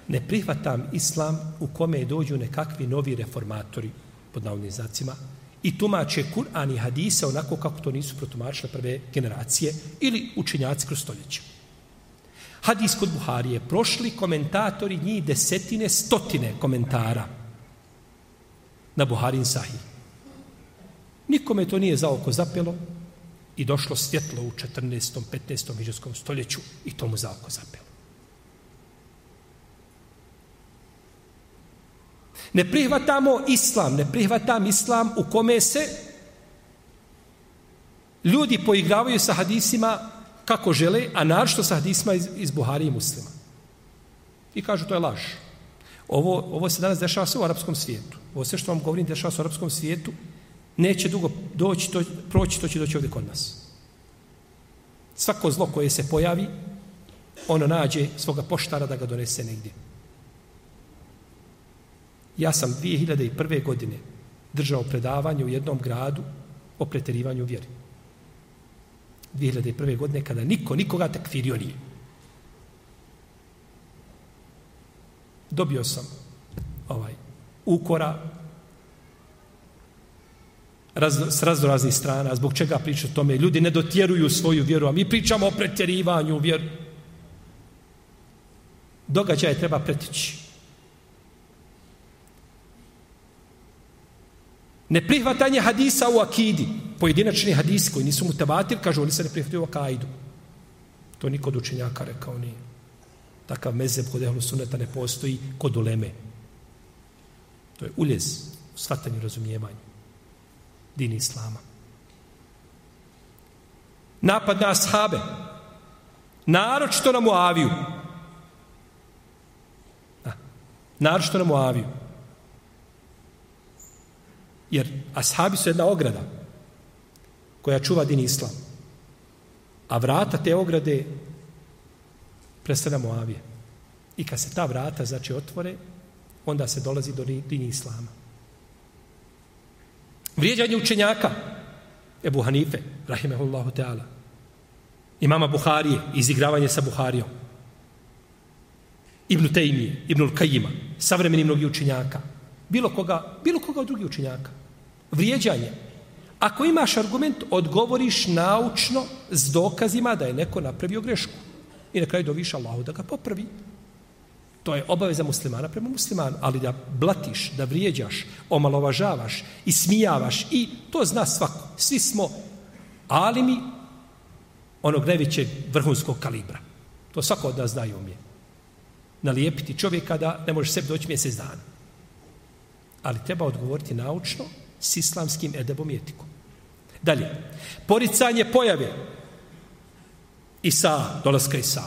Ne 0.08 0.28
prihvatam 0.28 0.88
islam 0.93 1.58
u 1.60 1.68
kome 1.68 2.06
dođu 2.06 2.38
nekakvi 2.38 2.88
novi 2.88 3.16
reformatori, 3.16 3.91
pod 4.34 4.43
navodnim 4.43 4.72
znacima, 4.72 5.16
i 5.64 5.78
tumače 5.78 6.24
Kur'an 6.36 6.74
i 6.74 6.78
hadise 6.78 7.26
onako 7.26 7.56
kako 7.56 7.80
to 7.80 7.91
nisu 7.91 8.18
protumačile 8.18 8.72
prve 8.72 9.00
generacije 9.14 9.74
ili 10.00 10.30
učenjaci 10.36 10.88
kroz 10.88 11.00
stoljeće. 11.00 11.57
Hadis 12.62 12.95
kod 12.99 13.10
Buharije, 13.14 13.60
prošli 13.60 14.12
komentatori 14.12 14.97
njih 14.97 15.24
desetine, 15.24 15.89
stotine 15.89 16.53
komentara 16.60 17.28
na 18.95 19.05
Buharin 19.05 19.45
Sahih. 19.45 19.82
Nikome 21.28 21.66
to 21.66 21.80
nije 21.80 21.97
za 21.97 22.10
oko 22.10 22.32
zapelo 22.32 22.76
i 23.58 23.66
došlo 23.66 23.95
svjetlo 23.95 24.41
u 24.41 24.51
14. 24.51 25.22
15. 25.49 25.78
miđarskom 25.78 26.16
stoljeću 26.16 26.60
i 26.86 26.91
to 26.91 27.08
mu 27.08 27.18
za 27.18 27.32
oko 27.32 27.49
zapelo. 27.49 27.84
Ne 32.53 32.72
prihvatamo 32.72 33.39
islam, 33.47 33.95
ne 33.95 34.12
prihvatam 34.12 34.66
islam 34.66 35.12
u 35.18 35.24
kome 35.32 35.62
se 35.62 35.88
ljudi 38.24 38.60
poigravaju 38.66 39.20
sa 39.20 39.34
hadisima 39.34 40.16
kako 40.48 40.74
žele, 40.74 41.10
a 41.14 41.24
naročito 41.28 41.64
sa 41.64 41.76
hadisma 41.76 42.14
iz, 42.14 42.30
iz 42.36 42.52
Buhari 42.52 42.88
i 42.88 42.91
muslima. 42.91 43.28
I 44.56 44.62
kažu 44.62 44.88
to 44.88 44.95
je 44.95 45.00
laž. 45.00 45.20
Ovo, 46.08 46.39
ovo 46.39 46.70
se 46.70 46.82
danas 46.82 47.00
dešava 47.00 47.26
sve 47.26 47.41
u 47.41 47.43
arapskom 47.43 47.76
svijetu. 47.76 48.18
Ovo 48.36 48.45
sve 48.45 48.58
što 48.58 48.72
vam 48.72 48.80
govorim 48.80 49.06
dešava 49.06 49.32
se 49.32 49.41
u 49.41 49.43
arapskom 49.43 49.70
svijetu, 49.70 50.12
neće 50.78 51.10
dugo 51.10 51.32
doći, 51.54 51.91
to, 51.91 52.04
proći, 52.30 52.62
to 52.62 52.68
će 52.68 52.80
doći 52.80 52.98
ovdje 52.98 53.12
kod 53.12 53.28
nas. 53.28 53.56
Svako 55.16 55.52
zlo 55.52 55.66
koje 55.74 55.89
se 55.89 56.08
pojavi, 56.10 56.48
ono 57.48 57.68
nađe 57.68 58.08
svoga 58.18 58.43
poštara 58.43 58.86
da 58.86 58.95
ga 58.95 59.06
donese 59.06 59.43
negdje. 59.43 59.72
Ja 62.38 62.54
sam 62.54 62.76
2001. 62.82 63.64
godine 63.64 63.98
držao 64.54 64.84
predavanje 64.84 65.45
u 65.45 65.50
jednom 65.50 65.80
gradu 65.80 66.24
o 66.80 66.86
preterivanju 66.86 67.45
vjeri. 67.45 67.76
2001. 69.38 69.97
godine 69.97 70.23
kada 70.23 70.43
niko 70.43 70.75
nikoga 70.75 71.07
takfirio 71.07 71.57
nije. 71.57 71.73
Dobio 75.49 75.83
sam 75.83 76.05
ovaj 76.88 77.13
ukora 77.65 78.19
raz, 80.95 81.19
s 81.29 81.43
raznoraznih 81.43 81.93
strana, 81.93 82.35
zbog 82.35 82.53
čega 82.53 82.77
priča 82.79 83.07
o 83.07 83.15
tome. 83.15 83.38
Ljudi 83.38 83.61
ne 83.61 83.69
dotjeruju 83.69 84.29
svoju 84.29 84.63
vjeru, 84.63 84.88
a 84.88 84.91
mi 84.91 85.09
pričamo 85.09 85.47
o 85.47 85.51
pretjerivanju 85.51 86.38
vjeru. 86.38 86.63
Događaje 89.07 89.59
treba 89.59 89.79
pretići. 89.79 90.47
Neprihvatanje 94.89 95.61
hadisa 95.61 96.09
u 96.09 96.19
akidi, 96.19 96.67
pojedinačni 96.99 97.53
hadisi 97.53 97.91
koji 97.91 98.05
nisu 98.05 98.25
mutavatir, 98.25 98.77
kažu 98.83 99.01
oni 99.01 99.11
se 99.11 99.23
ne 99.23 99.29
prihvataju 99.29 99.61
u 99.61 99.65
akaidu. 99.65 100.07
To 101.17 101.29
niko 101.29 101.49
od 101.49 101.55
učenjaka 101.55 102.03
rekao 102.03 102.38
nije. 102.38 102.53
Takav 103.47 103.75
mezeb 103.75 104.05
kod 104.11 104.23
ehlu 104.23 104.41
suneta 104.41 104.77
ne 104.77 104.88
postoji 104.93 105.39
kod 105.57 105.77
uleme. 105.77 106.11
To 107.79 107.85
je 107.85 107.91
uljez 107.97 108.23
u 108.75 108.77
shvatanju 108.77 109.21
razumijevanju 109.21 109.88
dini 110.97 111.15
islama. 111.15 111.59
Napad 114.21 114.61
na 114.61 114.69
ashabe. 114.69 115.19
Naročito 116.45 117.11
na 117.11 117.19
Muaviju. 117.19 117.69
Naročito 120.99 121.38
na 121.38 121.43
Muaviju. 121.43 121.85
Jer 124.72 124.88
ashabi 125.13 125.57
su 125.57 125.70
jedna 125.70 125.86
ograda 125.86 126.22
koja 127.61 127.80
čuva 127.80 128.05
din 128.05 128.20
islam. 128.20 128.51
A 129.89 129.97
vrata 129.97 130.38
te 130.38 130.55
ograde 130.55 131.05
predstavlja 132.63 132.97
Moavije. 132.97 133.39
I 134.18 134.24
kad 134.24 134.39
se 134.39 134.55
ta 134.55 134.65
vrata 134.65 135.05
znači 135.05 135.34
otvore, 135.34 135.76
onda 136.45 136.68
se 136.68 136.82
dolazi 136.82 137.13
do 137.15 137.26
din 137.26 137.61
islama. 137.61 138.07
Vrijeđanje 140.36 140.76
učenjaka 140.76 141.32
Ebu 142.24 142.41
Hanife, 142.41 142.80
rahimehullahu 143.07 143.72
teala. 143.72 144.05
Imama 145.20 145.47
Buharije, 145.47 145.99
izigravanje 146.15 146.68
sa 146.68 146.82
Buharijom. 146.82 147.28
Ibn 149.30 149.53
Tejmije, 149.53 150.01
Ibn 150.07 150.36
Kajima, 150.36 150.70
savremeni 150.97 151.43
mnogi 151.43 151.65
učenjaka. 151.65 152.22
Bilo 152.70 152.89
koga, 152.89 153.38
bilo 153.43 153.59
koga 153.59 153.82
od 153.82 153.88
drugih 153.88 154.05
učenjaka. 154.05 154.51
Vrijeđanje. 155.11 155.72
Ako 156.39 156.65
imaš 156.65 156.97
argument, 156.97 157.43
odgovoriš 157.51 158.28
naučno 158.28 159.03
s 159.32 159.51
dokazima 159.51 160.15
da 160.15 160.26
je 160.26 160.34
neko 160.34 160.61
napravio 160.61 161.01
grešku. 161.01 161.34
I 161.93 162.01
na 162.01 162.05
kraju 162.05 162.24
doviš 162.24 162.53
Allahu 162.53 162.84
da 162.84 162.91
ga 162.91 163.03
popravi. 163.03 163.45
To 164.63 164.76
je 164.76 164.86
obaveza 164.88 165.24
muslimana 165.24 165.70
prema 165.70 165.89
muslimanu. 165.89 166.38
Ali 166.41 166.59
da 166.59 166.74
blatiš, 166.99 167.51
da 167.57 167.63
vrijeđaš, 167.63 168.26
omalovažavaš 168.49 169.43
i 169.65 169.72
smijavaš 169.72 170.47
i 170.51 170.70
to 170.91 171.05
zna 171.05 171.26
svako. 171.26 171.68
Svi 171.78 171.99
smo 171.99 172.30
alimi 173.07 173.57
onog 174.82 175.05
najvećeg 175.05 175.47
vrhunskog 175.74 176.20
kalibra. 176.20 176.59
To 177.13 177.22
svako 177.22 177.47
od 177.47 177.57
nas 177.57 177.72
zna 177.72 177.86
i 177.86 177.93
umije. 177.93 178.18
Nalijepiti 179.22 179.78
čovjeka 179.78 180.18
da 180.18 180.43
ne 180.47 180.53
može 180.53 180.72
sebi 180.72 180.88
doći 180.88 181.07
mjesec 181.07 181.36
dana. 181.36 181.61
Ali 183.04 183.20
treba 183.26 183.45
odgovoriti 183.45 183.93
naučno 183.93 184.45
s 184.80 184.98
islamskim 184.98 185.56
edebom 185.56 185.89
i 185.89 185.95
etikom. 185.95 186.26
Dalje, 187.02 187.30
poricanje 187.88 188.45
pojave 188.52 188.93
Isa, 190.64 191.22
dolaska 191.24 191.58
Isa, 191.58 191.84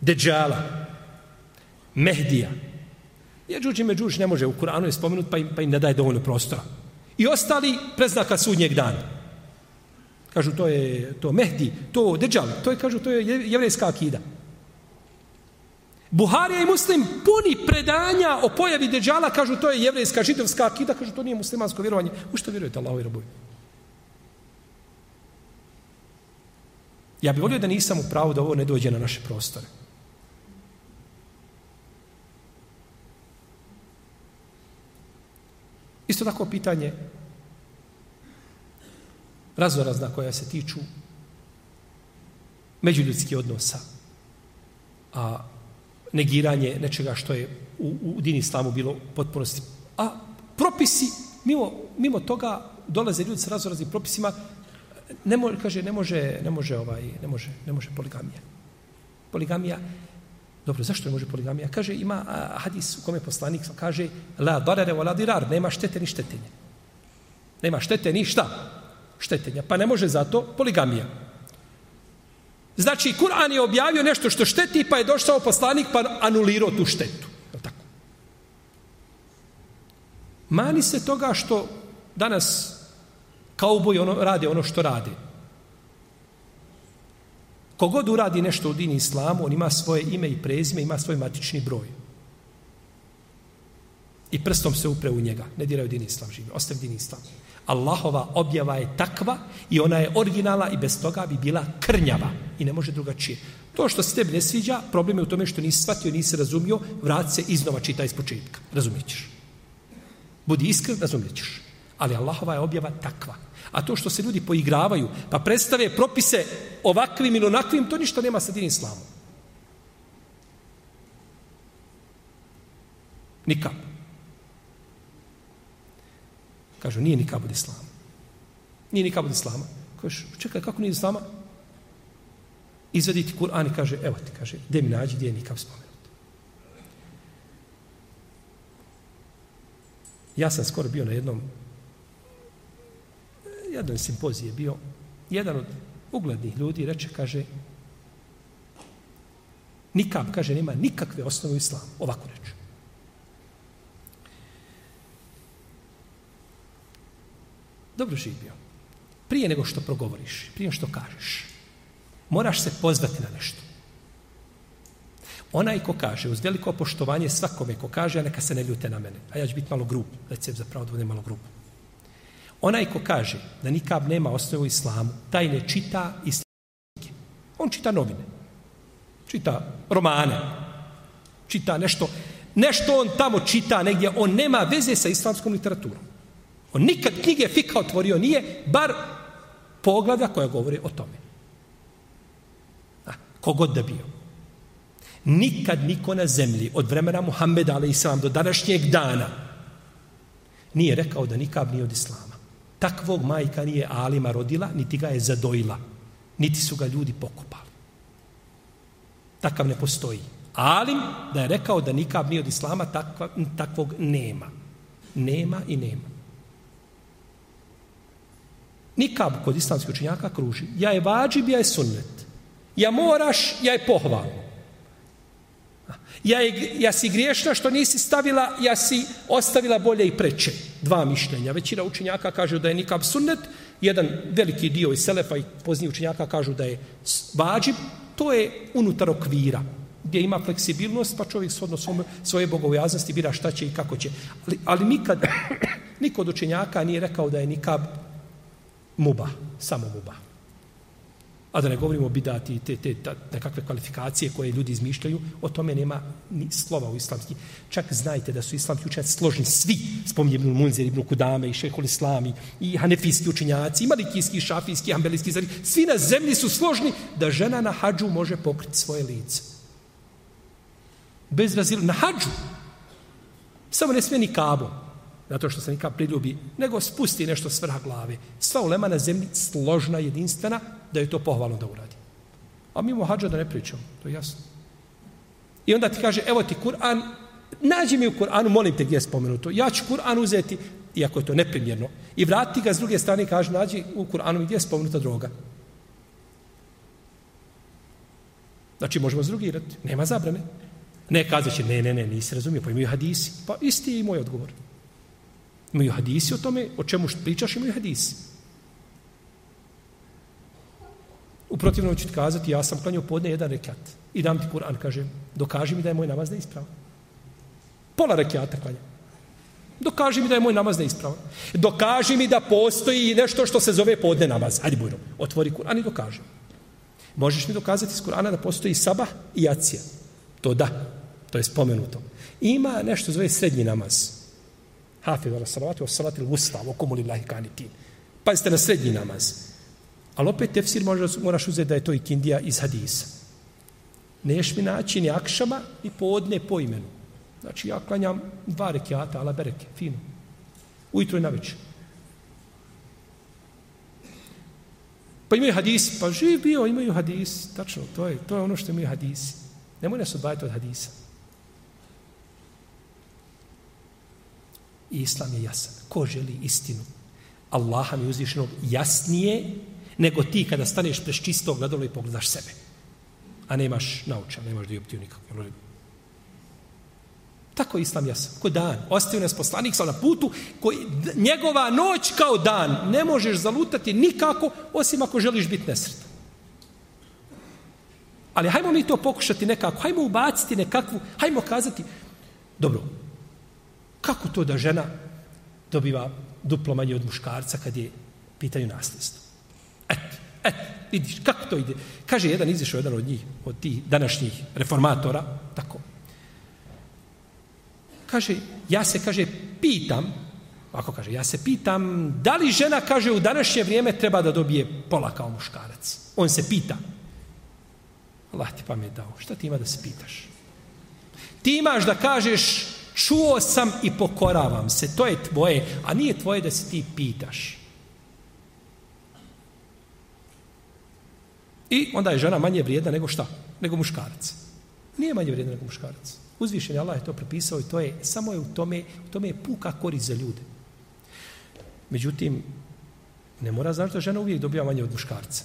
Deđala, 0.00 0.86
Mehdija, 1.94 2.50
Jeđuđ 3.48 3.80
i 3.80 3.84
Međuđ 3.84 4.18
ne 4.18 4.26
može 4.26 4.46
u 4.46 4.52
Kuranu 4.52 4.86
je 4.86 4.92
spomenut 4.92 5.26
pa 5.30 5.38
im, 5.38 5.48
pa 5.56 5.62
im 5.62 5.70
ne 5.70 5.78
daje 5.78 5.94
dovoljno 5.94 6.20
prostora. 6.20 6.62
I 7.18 7.26
ostali 7.26 7.78
preznaka 7.96 8.38
sudnjeg 8.38 8.74
dana. 8.74 9.02
Kažu 10.34 10.52
to 10.56 10.68
je 10.68 11.12
to 11.20 11.32
Mehdi, 11.32 11.72
to 11.92 12.16
Deđal, 12.16 12.48
to 12.64 12.70
je, 12.70 12.76
kažu, 12.76 12.98
to 12.98 13.10
je 13.10 13.50
jevrejska 13.50 13.88
akida. 13.88 14.18
Buharija 16.10 16.62
i 16.62 16.66
muslim 16.66 17.04
puni 17.04 17.66
predanja 17.66 18.38
o 18.42 18.48
pojavi 18.48 18.88
Deđala, 18.88 19.30
kažu 19.30 19.56
to 19.56 19.70
je 19.70 19.82
jevrejska 19.82 20.22
židovska 20.22 20.66
akida, 20.66 20.94
kažu 20.94 21.12
to 21.12 21.22
nije 21.22 21.36
muslimansko 21.36 21.82
vjerovanje. 21.82 22.10
U 22.32 22.36
što 22.36 22.50
vjerujete 22.50 22.78
Allahu 22.78 23.00
i 23.00 23.02
Rabuju? 23.02 23.24
Ja 27.22 27.32
bih 27.32 27.42
volio 27.42 27.58
da 27.58 27.66
nisam 27.66 27.98
u 27.98 28.10
pravu 28.10 28.34
da 28.34 28.40
ovo 28.40 28.54
ne 28.54 28.64
dođe 28.64 28.90
na 28.90 28.98
naše 28.98 29.20
prostore. 29.20 29.66
Isto 36.08 36.24
tako 36.24 36.46
pitanje 36.46 36.92
razorazna 39.56 40.14
koja 40.14 40.32
se 40.32 40.48
tiču 40.48 40.78
međuljudskih 42.82 43.38
odnosa. 43.38 43.78
A 45.14 45.44
negiranje 46.12 46.76
nečega 46.80 47.14
što 47.14 47.32
je 47.32 47.48
u, 47.78 47.94
u 48.02 48.20
dini 48.20 48.38
islamu 48.38 48.72
bilo 48.72 48.96
potpunosti. 49.14 49.62
A 49.96 50.10
propisi, 50.56 51.06
mimo, 51.44 51.72
mimo 51.98 52.20
toga 52.20 52.70
dolaze 52.88 53.24
ljudi 53.24 53.40
sa 53.40 53.50
razoraznim 53.50 53.90
propisima, 53.90 54.32
ne 55.24 55.36
može, 55.36 55.56
kaže, 55.62 55.82
ne 55.82 55.92
može, 55.92 56.40
ne 56.44 56.50
može 56.50 56.78
ovaj, 56.78 57.02
ne 57.22 57.28
može, 57.28 57.48
ne 57.66 57.72
može 57.72 57.90
poligamija. 57.96 58.40
Poligamija, 59.30 59.78
dobro, 60.66 60.84
zašto 60.84 61.08
ne 61.08 61.12
može 61.12 61.26
poligamija? 61.26 61.68
Kaže, 61.68 61.94
ima 61.94 62.24
a, 62.28 62.58
hadis 62.58 62.98
u 62.98 63.02
kome 63.04 63.20
poslanik 63.20 63.62
kaže, 63.76 64.08
la 64.38 64.60
darare 64.60 64.92
wa 64.92 65.04
la 65.04 65.14
dirar, 65.14 65.50
nema 65.50 65.70
štete 65.70 66.00
ni 66.00 66.06
štetenje. 66.06 66.50
Nema 67.62 67.80
štete 67.80 68.12
ni 68.12 68.24
šta? 68.24 68.48
Štetenja. 69.18 69.62
Pa 69.68 69.76
ne 69.76 69.86
može 69.86 70.08
zato 70.08 70.42
poligamija. 70.56 71.06
Znači, 72.78 73.14
Kur'an 73.18 73.52
je 73.52 73.60
objavio 73.60 74.02
nešto 74.02 74.30
što 74.30 74.44
šteti, 74.44 74.84
pa 74.90 74.96
je 74.96 75.04
došao 75.04 75.40
poslanik 75.40 75.86
pa 75.92 76.18
anulirao 76.20 76.70
tu 76.70 76.86
štetu. 76.86 77.26
Je 77.54 77.60
tako? 77.62 77.82
Mani 80.48 80.82
se 80.82 81.04
toga 81.04 81.34
što 81.34 81.68
danas 82.16 82.74
kauboj 83.56 83.98
ono, 83.98 84.14
rade 84.14 84.48
ono 84.48 84.62
što 84.62 84.82
rade. 84.82 85.10
Kogod 87.76 88.08
uradi 88.08 88.42
nešto 88.42 88.70
u 88.70 88.72
dini 88.72 88.94
islamu, 88.94 89.46
on 89.46 89.52
ima 89.52 89.70
svoje 89.70 90.02
ime 90.02 90.28
i 90.28 90.42
prezime, 90.42 90.82
ima 90.82 90.98
svoj 90.98 91.16
matični 91.16 91.60
broj. 91.60 91.88
I 94.30 94.44
prstom 94.44 94.74
se 94.74 94.88
upre 94.88 95.10
u 95.10 95.20
njega. 95.20 95.46
Ne 95.56 95.66
diraju 95.66 95.88
dini 95.88 96.04
islam 96.04 96.30
živi. 96.30 96.48
Ostavi 96.54 96.80
dini 96.80 96.94
islam. 96.94 97.20
Allahova 97.68 98.28
objava 98.34 98.76
je 98.76 98.88
takva 98.96 99.38
i 99.70 99.80
ona 99.80 99.98
je 99.98 100.12
originala 100.14 100.70
i 100.70 100.76
bez 100.76 101.02
toga 101.02 101.26
bi 101.26 101.36
bila 101.36 101.64
krnjava 101.80 102.30
i 102.58 102.64
ne 102.64 102.72
može 102.72 102.92
drugačije. 102.92 103.38
To 103.76 103.88
što 103.88 104.02
se 104.02 104.14
tebi 104.14 104.32
ne 104.32 104.40
sviđa, 104.40 104.80
problem 104.92 105.18
je 105.18 105.22
u 105.22 105.26
tome 105.26 105.46
što 105.46 105.60
nisi 105.60 105.82
shvatio, 105.82 106.12
nisi 106.12 106.36
razumio, 106.36 106.80
vrati 107.02 107.32
se 107.32 107.44
iznova 107.48 107.80
čita 107.80 108.04
iz 108.04 108.14
početka. 108.14 108.60
Razumit 108.72 109.06
ćeš. 109.06 109.28
Budi 110.46 110.68
iskren, 110.68 110.98
razumjet 111.00 111.34
ćeš. 111.36 111.60
Ali 111.98 112.16
Allahova 112.16 112.54
je 112.54 112.60
objava 112.60 112.90
takva. 112.90 113.34
A 113.72 113.84
to 113.84 113.96
što 113.96 114.10
se 114.10 114.22
ljudi 114.22 114.40
poigravaju, 114.40 115.08
pa 115.30 115.38
predstave 115.38 115.96
propise 115.96 116.44
ovakvim 116.82 117.36
ili 117.36 117.46
onakvim, 117.46 117.90
to 117.90 117.98
ništa 117.98 118.20
nema 118.20 118.40
sa 118.40 118.52
din 118.52 118.64
islamom. 118.64 119.04
Nikako. 123.46 123.87
Kažu, 126.78 127.00
nije 127.00 127.16
nikab 127.16 127.44
od 127.44 127.50
islama. 127.50 127.80
Nije 128.92 129.04
nikab 129.04 129.24
od 129.24 129.30
islama. 129.30 129.64
Kažu, 130.00 130.26
čekaj, 130.38 130.60
kako 130.60 130.82
nije 130.82 130.90
islama? 130.90 131.20
Izvedi 132.92 133.26
ti 133.26 133.34
Kur'an 133.38 133.66
i 133.66 133.74
kaže, 133.76 133.98
evo 134.02 134.16
ti, 134.16 134.32
kaže, 134.38 134.56
gdje 134.68 134.82
mi 134.82 134.88
nađi, 134.88 135.16
gdje 135.16 135.26
je 135.26 135.32
nikab 135.32 135.58
spomenut. 135.58 135.88
Ja 140.36 140.50
sam 140.50 140.64
skoro 140.64 140.88
bio 140.88 141.04
na 141.04 141.12
jednom 141.12 141.42
jednom 143.72 143.98
simpoziji 143.98 144.48
je 144.48 144.52
bio 144.52 144.76
jedan 145.30 145.56
od 145.56 145.66
uglednih 146.12 146.56
ljudi 146.56 146.86
reče, 146.86 147.08
kaže, 147.08 147.44
nikab, 149.94 150.26
kaže, 150.34 150.54
nema 150.54 150.74
nikakve 150.74 151.24
osnove 151.24 151.54
u 151.54 151.56
islamu. 151.56 151.84
Ovako 151.98 152.28
reče. 152.28 152.57
Dobro 157.98 158.16
živio. 158.16 158.52
Prije 159.28 159.48
nego 159.48 159.64
što 159.64 159.80
progovoriš, 159.80 160.50
prije 160.54 160.68
nego 160.68 160.76
što 160.76 160.86
kažeš, 160.86 161.44
moraš 162.30 162.60
se 162.62 162.70
pozvati 162.82 163.22
na 163.22 163.28
nešto. 163.34 163.58
Onaj 165.52 165.78
ko 165.82 165.94
kaže, 165.98 166.28
uz 166.28 166.44
veliko 166.44 166.72
poštovanje 166.72 167.28
svakome 167.28 167.74
ko 167.74 167.88
kaže, 167.88 168.20
a 168.20 168.22
neka 168.22 168.40
se 168.40 168.54
ne 168.54 168.62
ljute 168.62 168.90
na 168.90 168.98
mene. 168.98 169.16
A 169.32 169.38
ja 169.38 169.46
ću 169.46 169.54
biti 169.54 169.70
malo 169.70 169.84
grub, 169.84 170.04
recimo 170.30 170.56
zapravo 170.56 170.84
da 170.84 170.90
budem 170.90 171.08
malo 171.08 171.22
grub. 171.22 171.38
Onaj 172.60 172.84
ko 172.92 173.00
kaže 173.04 173.40
da 173.62 173.70
nikab 173.70 174.08
nema 174.08 174.30
osnovu 174.30 174.66
islamu, 174.66 175.10
taj 175.30 175.48
ne 175.48 175.68
čita 175.68 176.12
islamske. 176.24 177.14
On 177.58 177.70
čita 177.70 177.92
novine. 177.92 178.24
Čita 179.28 179.74
romane. 179.90 180.38
Čita 181.48 181.78
nešto. 181.78 182.08
Nešto 182.54 183.00
on 183.00 183.08
tamo 183.18 183.40
čita 183.40 183.82
negdje. 183.82 184.10
On 184.16 184.34
nema 184.34 184.58
veze 184.58 184.96
sa 184.96 185.08
islamskom 185.08 185.52
literaturom. 185.52 186.07
On 186.72 186.82
nikad 186.82 187.12
knjige 187.22 187.48
fika 187.48 187.78
otvorio 187.78 188.18
nije, 188.18 188.62
bar 188.66 188.92
poglada 189.82 190.28
koja 190.28 190.46
govori 190.46 190.78
o 190.82 190.88
tome. 190.88 191.18
A, 193.06 193.12
kogod 193.40 193.74
da 193.74 193.82
bio. 193.82 194.04
Nikad 195.24 195.84
niko 195.84 196.14
na 196.14 196.26
zemlji 196.26 196.70
od 196.74 196.90
vremena 196.90 197.20
Muhammeda, 197.20 197.74
ali 197.74 197.90
islam, 197.90 198.20
do 198.20 198.28
današnjeg 198.28 198.90
dana, 198.90 199.28
nije 200.74 200.94
rekao 200.94 201.26
da 201.26 201.36
nikab 201.36 201.72
nije 201.72 201.84
od 201.84 201.92
islama. 201.92 202.34
Takvog 202.78 203.24
majka 203.24 203.64
nije 203.64 203.88
Alima 203.90 204.32
rodila, 204.32 204.68
niti 204.74 204.96
ga 204.96 205.08
je 205.08 205.20
zadojila, 205.20 205.78
niti 206.38 206.60
su 206.60 206.76
ga 206.76 206.86
ljudi 206.86 207.12
pokopali. 207.12 207.68
Takav 209.40 209.66
ne 209.68 209.74
postoji. 209.74 210.20
Alim 210.54 210.98
da 211.34 211.40
je 211.40 211.48
rekao 211.48 211.80
da 211.80 211.92
nikab 211.92 212.28
nije 212.28 212.40
od 212.40 212.48
Islama, 212.48 212.84
takva, 212.84 213.28
takvog 213.56 213.94
nema. 213.98 214.46
Nema 215.14 215.60
i 215.68 215.76
nema. 215.76 216.17
Nikab 218.98 219.32
kod 219.44 219.56
islamskih 219.56 219.94
učenjaka 219.94 220.28
kruži. 220.34 220.64
Ja 220.78 220.90
je 220.90 221.00
vađib, 221.00 221.48
ja 221.48 221.58
je 221.58 221.64
sunnet. 221.64 222.26
Ja 222.76 222.90
moraš, 222.90 223.54
ja 223.62 223.72
je 223.72 223.86
pohvalno. 223.86 224.48
Ja, 226.24 226.40
je, 226.40 226.72
ja 226.78 226.92
si 226.92 227.08
griješna 227.08 227.54
što 227.54 227.70
nisi 227.70 227.98
stavila, 227.98 228.56
ja 228.60 228.76
si 228.76 229.04
ostavila 229.28 229.78
bolje 229.78 230.06
i 230.06 230.16
preče. 230.16 230.52
Dva 230.82 231.04
mišljenja. 231.04 231.52
Većina 231.52 231.82
učenjaka 231.82 232.30
kaže 232.30 232.58
da 232.58 232.68
je 232.68 232.74
nikab 232.74 233.02
sunnet, 233.02 233.38
jedan 233.80 234.08
veliki 234.30 234.68
dio 234.68 234.92
iz 234.92 235.04
Selefa 235.04 235.36
i 235.36 235.44
pozni 235.64 235.88
učenjaka 235.88 236.26
kažu 236.26 236.54
da 236.54 236.64
je 236.64 236.78
vađib, 237.34 237.74
to 238.16 238.32
je 238.32 238.50
unutar 238.74 239.10
okvira 239.10 239.62
gdje 240.04 240.20
ima 240.20 240.40
fleksibilnost, 240.44 241.16
pa 241.16 241.24
čovjek 241.24 241.52
shodno 241.52 241.76
svoje, 241.76 242.04
svoje 242.24 242.46
bogovjaznosti 242.46 243.12
bira 243.12 243.32
šta 243.32 243.50
će 243.50 243.66
i 243.66 243.74
kako 243.76 243.96
će. 243.96 244.10
Ali, 244.46 244.58
ali 244.64 244.84
nikad, 244.84 245.22
niko 246.00 246.20
od 246.20 246.28
učenjaka 246.28 246.84
nije 246.84 247.00
rekao 247.00 247.30
da 247.30 247.38
je 247.38 247.46
nikab 247.46 247.80
muba, 248.98 249.28
samo 249.58 249.86
muba. 249.94 250.14
A 251.52 251.60
da 251.60 251.68
ne 251.68 251.76
govorimo 251.76 252.06
o 252.06 252.08
bidati 252.08 252.58
te, 252.58 252.76
te 252.76 252.94
ta, 252.94 253.14
nekakve 253.32 253.64
kvalifikacije 253.66 254.30
koje 254.36 254.52
ljudi 254.52 254.72
izmišljaju, 254.72 255.20
o 255.42 255.48
tome 255.48 255.74
nema 255.74 256.02
ni 256.30 256.50
slova 256.50 256.90
u 256.90 256.96
islamski. 256.96 257.34
Čak 257.68 257.92
znajte 257.92 258.32
da 258.32 258.42
su 258.42 258.56
islamski 258.56 258.88
učenjaci 258.88 259.12
složni 259.12 259.44
svi, 259.44 259.78
spominje 260.06 260.34
Ibn 260.34 260.48
Munzir, 260.48 260.86
Ibn 260.86 261.02
Kudame 261.02 261.48
i 261.48 261.52
Šehol 261.52 261.84
Islami, 261.84 262.34
i 262.60 262.76
hanefijski 262.76 263.28
učenjaci, 263.28 263.84
i 263.84 263.86
malikijski, 263.86 264.36
i 264.36 264.40
šafijski, 264.40 264.90
i 264.90 264.94
ambelijski, 264.94 265.32
zari, 265.32 265.48
svi 265.64 265.86
na 265.86 265.98
zemlji 265.98 266.34
su 266.34 266.48
složni 266.48 266.92
da 267.16 267.30
žena 267.30 267.60
na 267.60 267.72
hađu 267.72 268.08
može 268.08 268.36
pokriti 268.36 268.76
svoje 268.76 269.04
lice. 269.04 269.42
Bez 271.30 271.54
razila, 271.54 271.82
na 271.82 271.92
hađu. 271.92 272.30
Samo 273.70 273.92
ne 273.92 274.02
smije 274.02 274.18
ni 274.18 274.32
kabom 274.32 274.87
zato 275.30 275.50
što 275.50 275.60
se 275.60 275.70
nikad 275.70 275.96
priljubi, 275.96 276.36
nego 276.58 276.80
spusti 276.80 277.26
nešto 277.26 277.50
s 277.50 277.62
vrha 277.62 277.78
glave. 277.84 278.16
Sva 278.40 278.62
ulema 278.62 278.88
na 278.88 278.98
zemlji 278.98 279.28
složna, 279.32 279.98
jedinstvena, 279.98 280.60
da 280.92 281.00
je 281.00 281.10
to 281.10 281.18
pohvalno 281.18 281.56
da 281.56 281.66
uradi. 281.66 281.96
A 282.74 282.82
mimo 282.82 283.04
hađa 283.04 283.28
da 283.28 283.36
ne 283.36 283.50
pričamo, 283.50 283.82
to 284.02 284.08
je 284.08 284.14
jasno. 284.14 284.40
I 285.66 285.74
onda 285.74 285.88
ti 285.88 286.00
kaže, 286.00 286.22
evo 286.26 286.42
ti 286.42 286.54
Kur'an, 286.64 287.02
nađi 287.60 287.96
mi 287.96 288.06
u 288.06 288.12
Kur'anu, 288.20 288.48
molim 288.48 288.76
te 288.76 288.84
gdje 288.84 288.96
je 288.96 289.00
spomenuto, 289.00 289.50
ja 289.50 289.70
ću 289.70 289.84
Kur'an 289.90 290.18
uzeti, 290.18 290.58
iako 290.94 291.18
je 291.18 291.26
to 291.26 291.34
neprimjerno, 291.34 291.88
i 292.16 292.24
vrati 292.24 292.60
ga 292.60 292.72
s 292.74 292.78
druge 292.78 292.98
strane 292.98 293.22
i 293.22 293.26
kaže, 293.26 293.52
nađi 293.52 293.84
u 293.94 294.04
Kur'anu 294.04 294.44
gdje 294.44 294.54
je 294.54 294.60
spomenuta 294.60 294.98
droga. 294.98 295.30
Znači, 298.78 299.00
možemo 299.00 299.22
zrugirati, 299.22 299.76
nema 299.84 300.04
zabrane. 300.04 300.40
Ne, 301.10 301.28
kazat 301.28 301.54
će, 301.54 301.64
ne, 301.64 301.82
ne, 301.82 301.94
ne, 301.94 302.06
nisi 302.06 302.34
razumio, 302.34 302.62
pa 302.62 302.70
imaju 302.70 302.88
hadisi. 302.88 303.32
Pa 303.46 303.56
isti 303.60 303.92
je 303.92 304.00
i 304.00 304.02
moj 304.02 304.18
odgovor. 304.18 304.52
Imaju 305.72 305.92
hadisi 305.92 306.34
o 306.34 306.38
tome, 306.38 306.68
o 306.76 306.84
čemu 306.84 307.08
pričaš, 307.24 307.56
imaju 307.56 307.72
hadisi. 307.72 308.14
U 311.50 311.56
protivnom 311.56 311.96
ću 311.96 312.08
ti 312.08 312.14
kazati, 312.14 312.50
ja 312.50 312.62
sam 312.62 312.78
klanio 312.82 313.02
podne 313.02 313.30
jedan 313.30 313.50
rekat 313.50 313.76
i 314.14 314.22
dam 314.22 314.38
ti 314.38 314.46
Kur'an, 314.52 314.76
kaže, 314.78 315.04
dokaži 315.34 315.74
mi 315.74 315.82
da 315.82 315.88
je 315.88 315.94
moj 315.94 316.06
namaz 316.06 316.30
neispravan. 316.30 316.68
Pola 317.96 318.14
rekata 318.14 318.60
klanja. 318.60 318.78
Dokaži 319.80 320.20
mi 320.20 320.28
da 320.28 320.34
je 320.34 320.40
moj 320.40 320.52
namaz 320.52 320.78
neispravan. 320.78 321.18
Dokaži 321.54 322.16
mi 322.16 322.28
da 322.28 322.40
postoji 322.40 323.14
nešto 323.14 323.46
što 323.46 323.60
se 323.60 323.72
zove 323.72 324.00
podne 324.00 324.28
namaz. 324.28 324.60
Ajde, 324.62 324.76
bujno, 324.76 324.96
otvori 325.18 325.50
Kur'an 325.50 325.78
i 325.78 325.82
dokaži. 325.82 326.20
Možeš 327.16 327.48
mi 327.48 327.54
dokazati 327.54 327.92
iz 327.92 328.02
Kur'ana 328.02 328.30
da 328.30 328.36
postoji 328.36 328.74
sabah 328.74 329.08
i 329.34 329.42
jacija. 329.42 329.80
To 330.40 330.54
da, 330.54 330.68
to 331.30 331.38
je 331.38 331.44
spomenuto. 331.44 332.02
Ima 332.40 332.82
nešto 332.82 333.12
zove 333.12 333.28
srednji 333.28 333.64
namaz. 333.64 334.17
Hafiz 335.08 335.32
ala 335.32 335.46
salavati, 335.46 335.82
wa 335.82 335.88
salati 335.88 336.20
l-wusta, 336.20 336.58
wa 336.66 336.74
kumu 336.74 336.94
lillahi 336.94 337.24
kanitin. 337.24 337.68
Pazite 338.24 338.50
na 338.50 338.58
srednji 338.58 338.90
namaz. 338.92 339.32
Ali 340.16 340.28
opet 340.28 340.52
tefsir 340.52 340.84
možeš, 340.84 341.16
moraš 341.22 341.48
uzeti 341.48 341.68
da 341.68 341.74
je 341.74 341.84
to 341.84 341.92
i 341.92 341.98
kindija 341.98 342.40
iz 342.40 342.60
hadisa. 342.60 343.06
Neš 344.22 344.56
mi 344.56 344.62
naći 344.62 345.00
ni 345.00 345.10
akšama 345.10 345.60
i 345.82 345.90
podne 345.90 346.40
po 346.40 346.60
imenu. 346.60 346.86
Znači 347.40 347.68
ja 347.68 347.80
klanjam 347.88 348.20
dva 348.46 348.70
rekiata, 348.70 349.20
ala 349.20 349.32
bereke, 349.32 349.66
fino. 349.76 349.96
Ujutro 350.92 351.18
i 351.18 351.20
na 351.20 351.28
večer. 351.28 351.54
Pa 355.28 355.36
imaju 355.36 355.52
hadis, 355.52 356.00
pa 356.00 356.10
živ 356.10 356.42
bio, 356.42 356.66
imaju 356.66 356.92
hadis, 356.92 357.54
tačno, 357.56 357.82
to 357.96 358.06
je, 358.08 358.18
to 358.26 358.36
je 358.36 358.42
ono 358.42 358.56
što 358.56 358.72
imaju 358.72 358.88
hadisi. 358.88 359.34
Nemoj 359.82 359.98
nas 359.98 360.14
odbaviti 360.14 360.44
od 360.44 360.50
hadisa. 360.50 360.90
I 364.90 365.02
islam 365.02 365.34
je 365.34 365.42
jasan. 365.42 365.72
Ko 365.88 366.06
želi 366.06 366.38
istinu? 366.42 366.80
Allaha 367.50 367.96
mi 367.96 368.08
uzvišenog 368.08 368.48
jasnije 368.62 369.54
nego 369.98 370.22
ti 370.22 370.46
kada 370.50 370.66
staneš 370.66 371.04
preš 371.04 371.22
čistog 371.22 371.58
gledalo 371.58 371.84
i 371.84 371.88
pogledaš 371.88 372.28
sebe. 372.28 372.50
A 373.48 373.56
nemaš 373.56 374.02
nauča, 374.06 374.40
nemaš 374.46 374.66
dioptiju 374.66 375.00
nikakvu. 375.00 375.44
Tako 377.54 377.78
je 377.78 377.82
islam 377.82 378.06
jasan. 378.06 378.32
Ko 378.40 378.48
dan. 378.48 378.76
Ostavio 378.90 379.20
nas 379.20 379.34
poslanik 379.34 379.74
sa 379.74 379.84
na 379.84 379.92
putu 379.92 380.30
koji, 380.60 380.78
njegova 381.14 381.70
noć 381.70 382.12
kao 382.16 382.38
dan. 382.38 382.90
Ne 382.90 383.04
možeš 383.04 383.36
zalutati 383.36 383.92
nikako 383.92 384.50
osim 384.72 385.02
ako 385.02 385.20
želiš 385.20 385.48
biti 385.48 385.66
nesretan. 385.66 386.08
Ali 388.34 388.48
hajmo 388.48 388.72
mi 388.72 388.86
to 388.86 388.96
pokušati 388.96 389.46
nekako. 389.46 389.82
Hajmo 389.82 390.02
ubaciti 390.02 390.56
nekakvu. 390.56 391.00
Hajmo 391.16 391.40
kazati. 391.40 391.84
Dobro. 392.58 392.82
Kako 394.00 394.28
to 394.28 394.44
da 394.44 394.58
žena 394.58 394.84
dobiva 395.70 396.10
duplo 396.42 396.74
manje 396.74 396.94
od 396.94 397.04
muškarca 397.04 397.58
kad 397.58 397.76
je 397.76 397.90
pitanju 398.38 398.66
nasljedstvo? 398.66 399.22
Eto, 399.88 400.16
eto, 400.44 400.58
vidiš, 400.92 401.20
kako 401.24 401.44
to 401.50 401.56
ide? 401.58 401.74
Kaže 402.06 402.28
jedan 402.28 402.48
izišao, 402.48 402.78
jedan 402.78 402.94
od 402.94 403.06
njih, 403.06 403.20
od 403.44 403.60
tih 403.60 403.84
današnjih 403.84 404.32
reformatora, 404.54 405.38
tako, 405.54 405.78
kaže, 408.10 408.36
ja 408.68 408.84
se, 408.84 409.00
kaže, 409.04 409.26
pitam, 409.60 410.14
ako 410.72 410.92
kaže, 410.92 411.12
ja 411.12 411.24
se 411.24 411.44
pitam, 411.44 412.12
da 412.22 412.36
li 412.36 412.52
žena, 412.52 412.80
kaže, 412.80 413.10
u 413.10 413.20
današnje 413.20 413.64
vrijeme 413.64 413.92
treba 413.92 414.22
da 414.22 414.32
dobije 414.32 414.66
pola 414.90 415.10
kao 415.14 415.30
muškarac? 415.30 415.98
On 416.16 416.28
se 416.28 416.48
pita. 416.48 416.76
Allah 418.32 418.52
ti 418.52 418.62
pamet 418.66 418.92
dao, 418.92 419.12
šta 419.18 419.34
ti 419.34 419.46
ima 419.46 419.58
da 419.58 419.64
se 419.64 419.82
pitaš? 419.82 420.28
Ti 421.42 421.58
imaš 421.58 421.86
da 421.86 421.94
kažeš, 421.94 422.66
čuo 422.98 423.40
sam 423.40 423.70
i 423.82 423.90
pokoravam 423.90 424.70
se, 424.70 424.96
to 424.96 425.06
je 425.06 425.22
tvoje, 425.22 425.66
a 425.86 425.94
nije 425.94 426.18
tvoje 426.18 426.40
da 426.40 426.50
se 426.50 426.70
ti 426.70 426.84
pitaš. 426.96 427.58
I 431.70 431.92
onda 431.94 432.10
je 432.10 432.18
žena 432.18 432.38
manje 432.38 432.62
vrijedna 432.62 432.90
nego 432.90 433.08
šta? 433.08 433.26
Nego 433.60 433.76
muškarac. 433.76 434.34
Nije 434.98 435.14
manje 435.14 435.32
vrijedna 435.32 435.52
nego 435.52 435.64
muškarac. 435.64 436.16
Uzvišen 436.38 436.76
je 436.76 436.80
Allah 436.80 436.96
je 436.96 437.04
to 437.04 437.12
propisao 437.12 437.60
i 437.60 437.68
to 437.70 437.80
je, 437.80 437.94
samo 438.02 438.32
je 438.32 438.38
u 438.38 438.44
tome, 438.54 438.82
u 439.08 439.12
tome 439.12 439.28
je 439.28 439.42
puka 439.42 439.72
korist 439.72 440.06
za 440.06 440.14
ljude. 440.14 440.42
Međutim, 441.90 442.42
ne 443.40 443.52
mora 443.52 443.72
znači 443.72 443.92
da 443.92 444.00
žena 444.00 444.20
uvijek 444.20 444.40
dobija 444.40 444.64
manje 444.64 444.82
od 444.82 444.92
muškarca. 444.92 445.44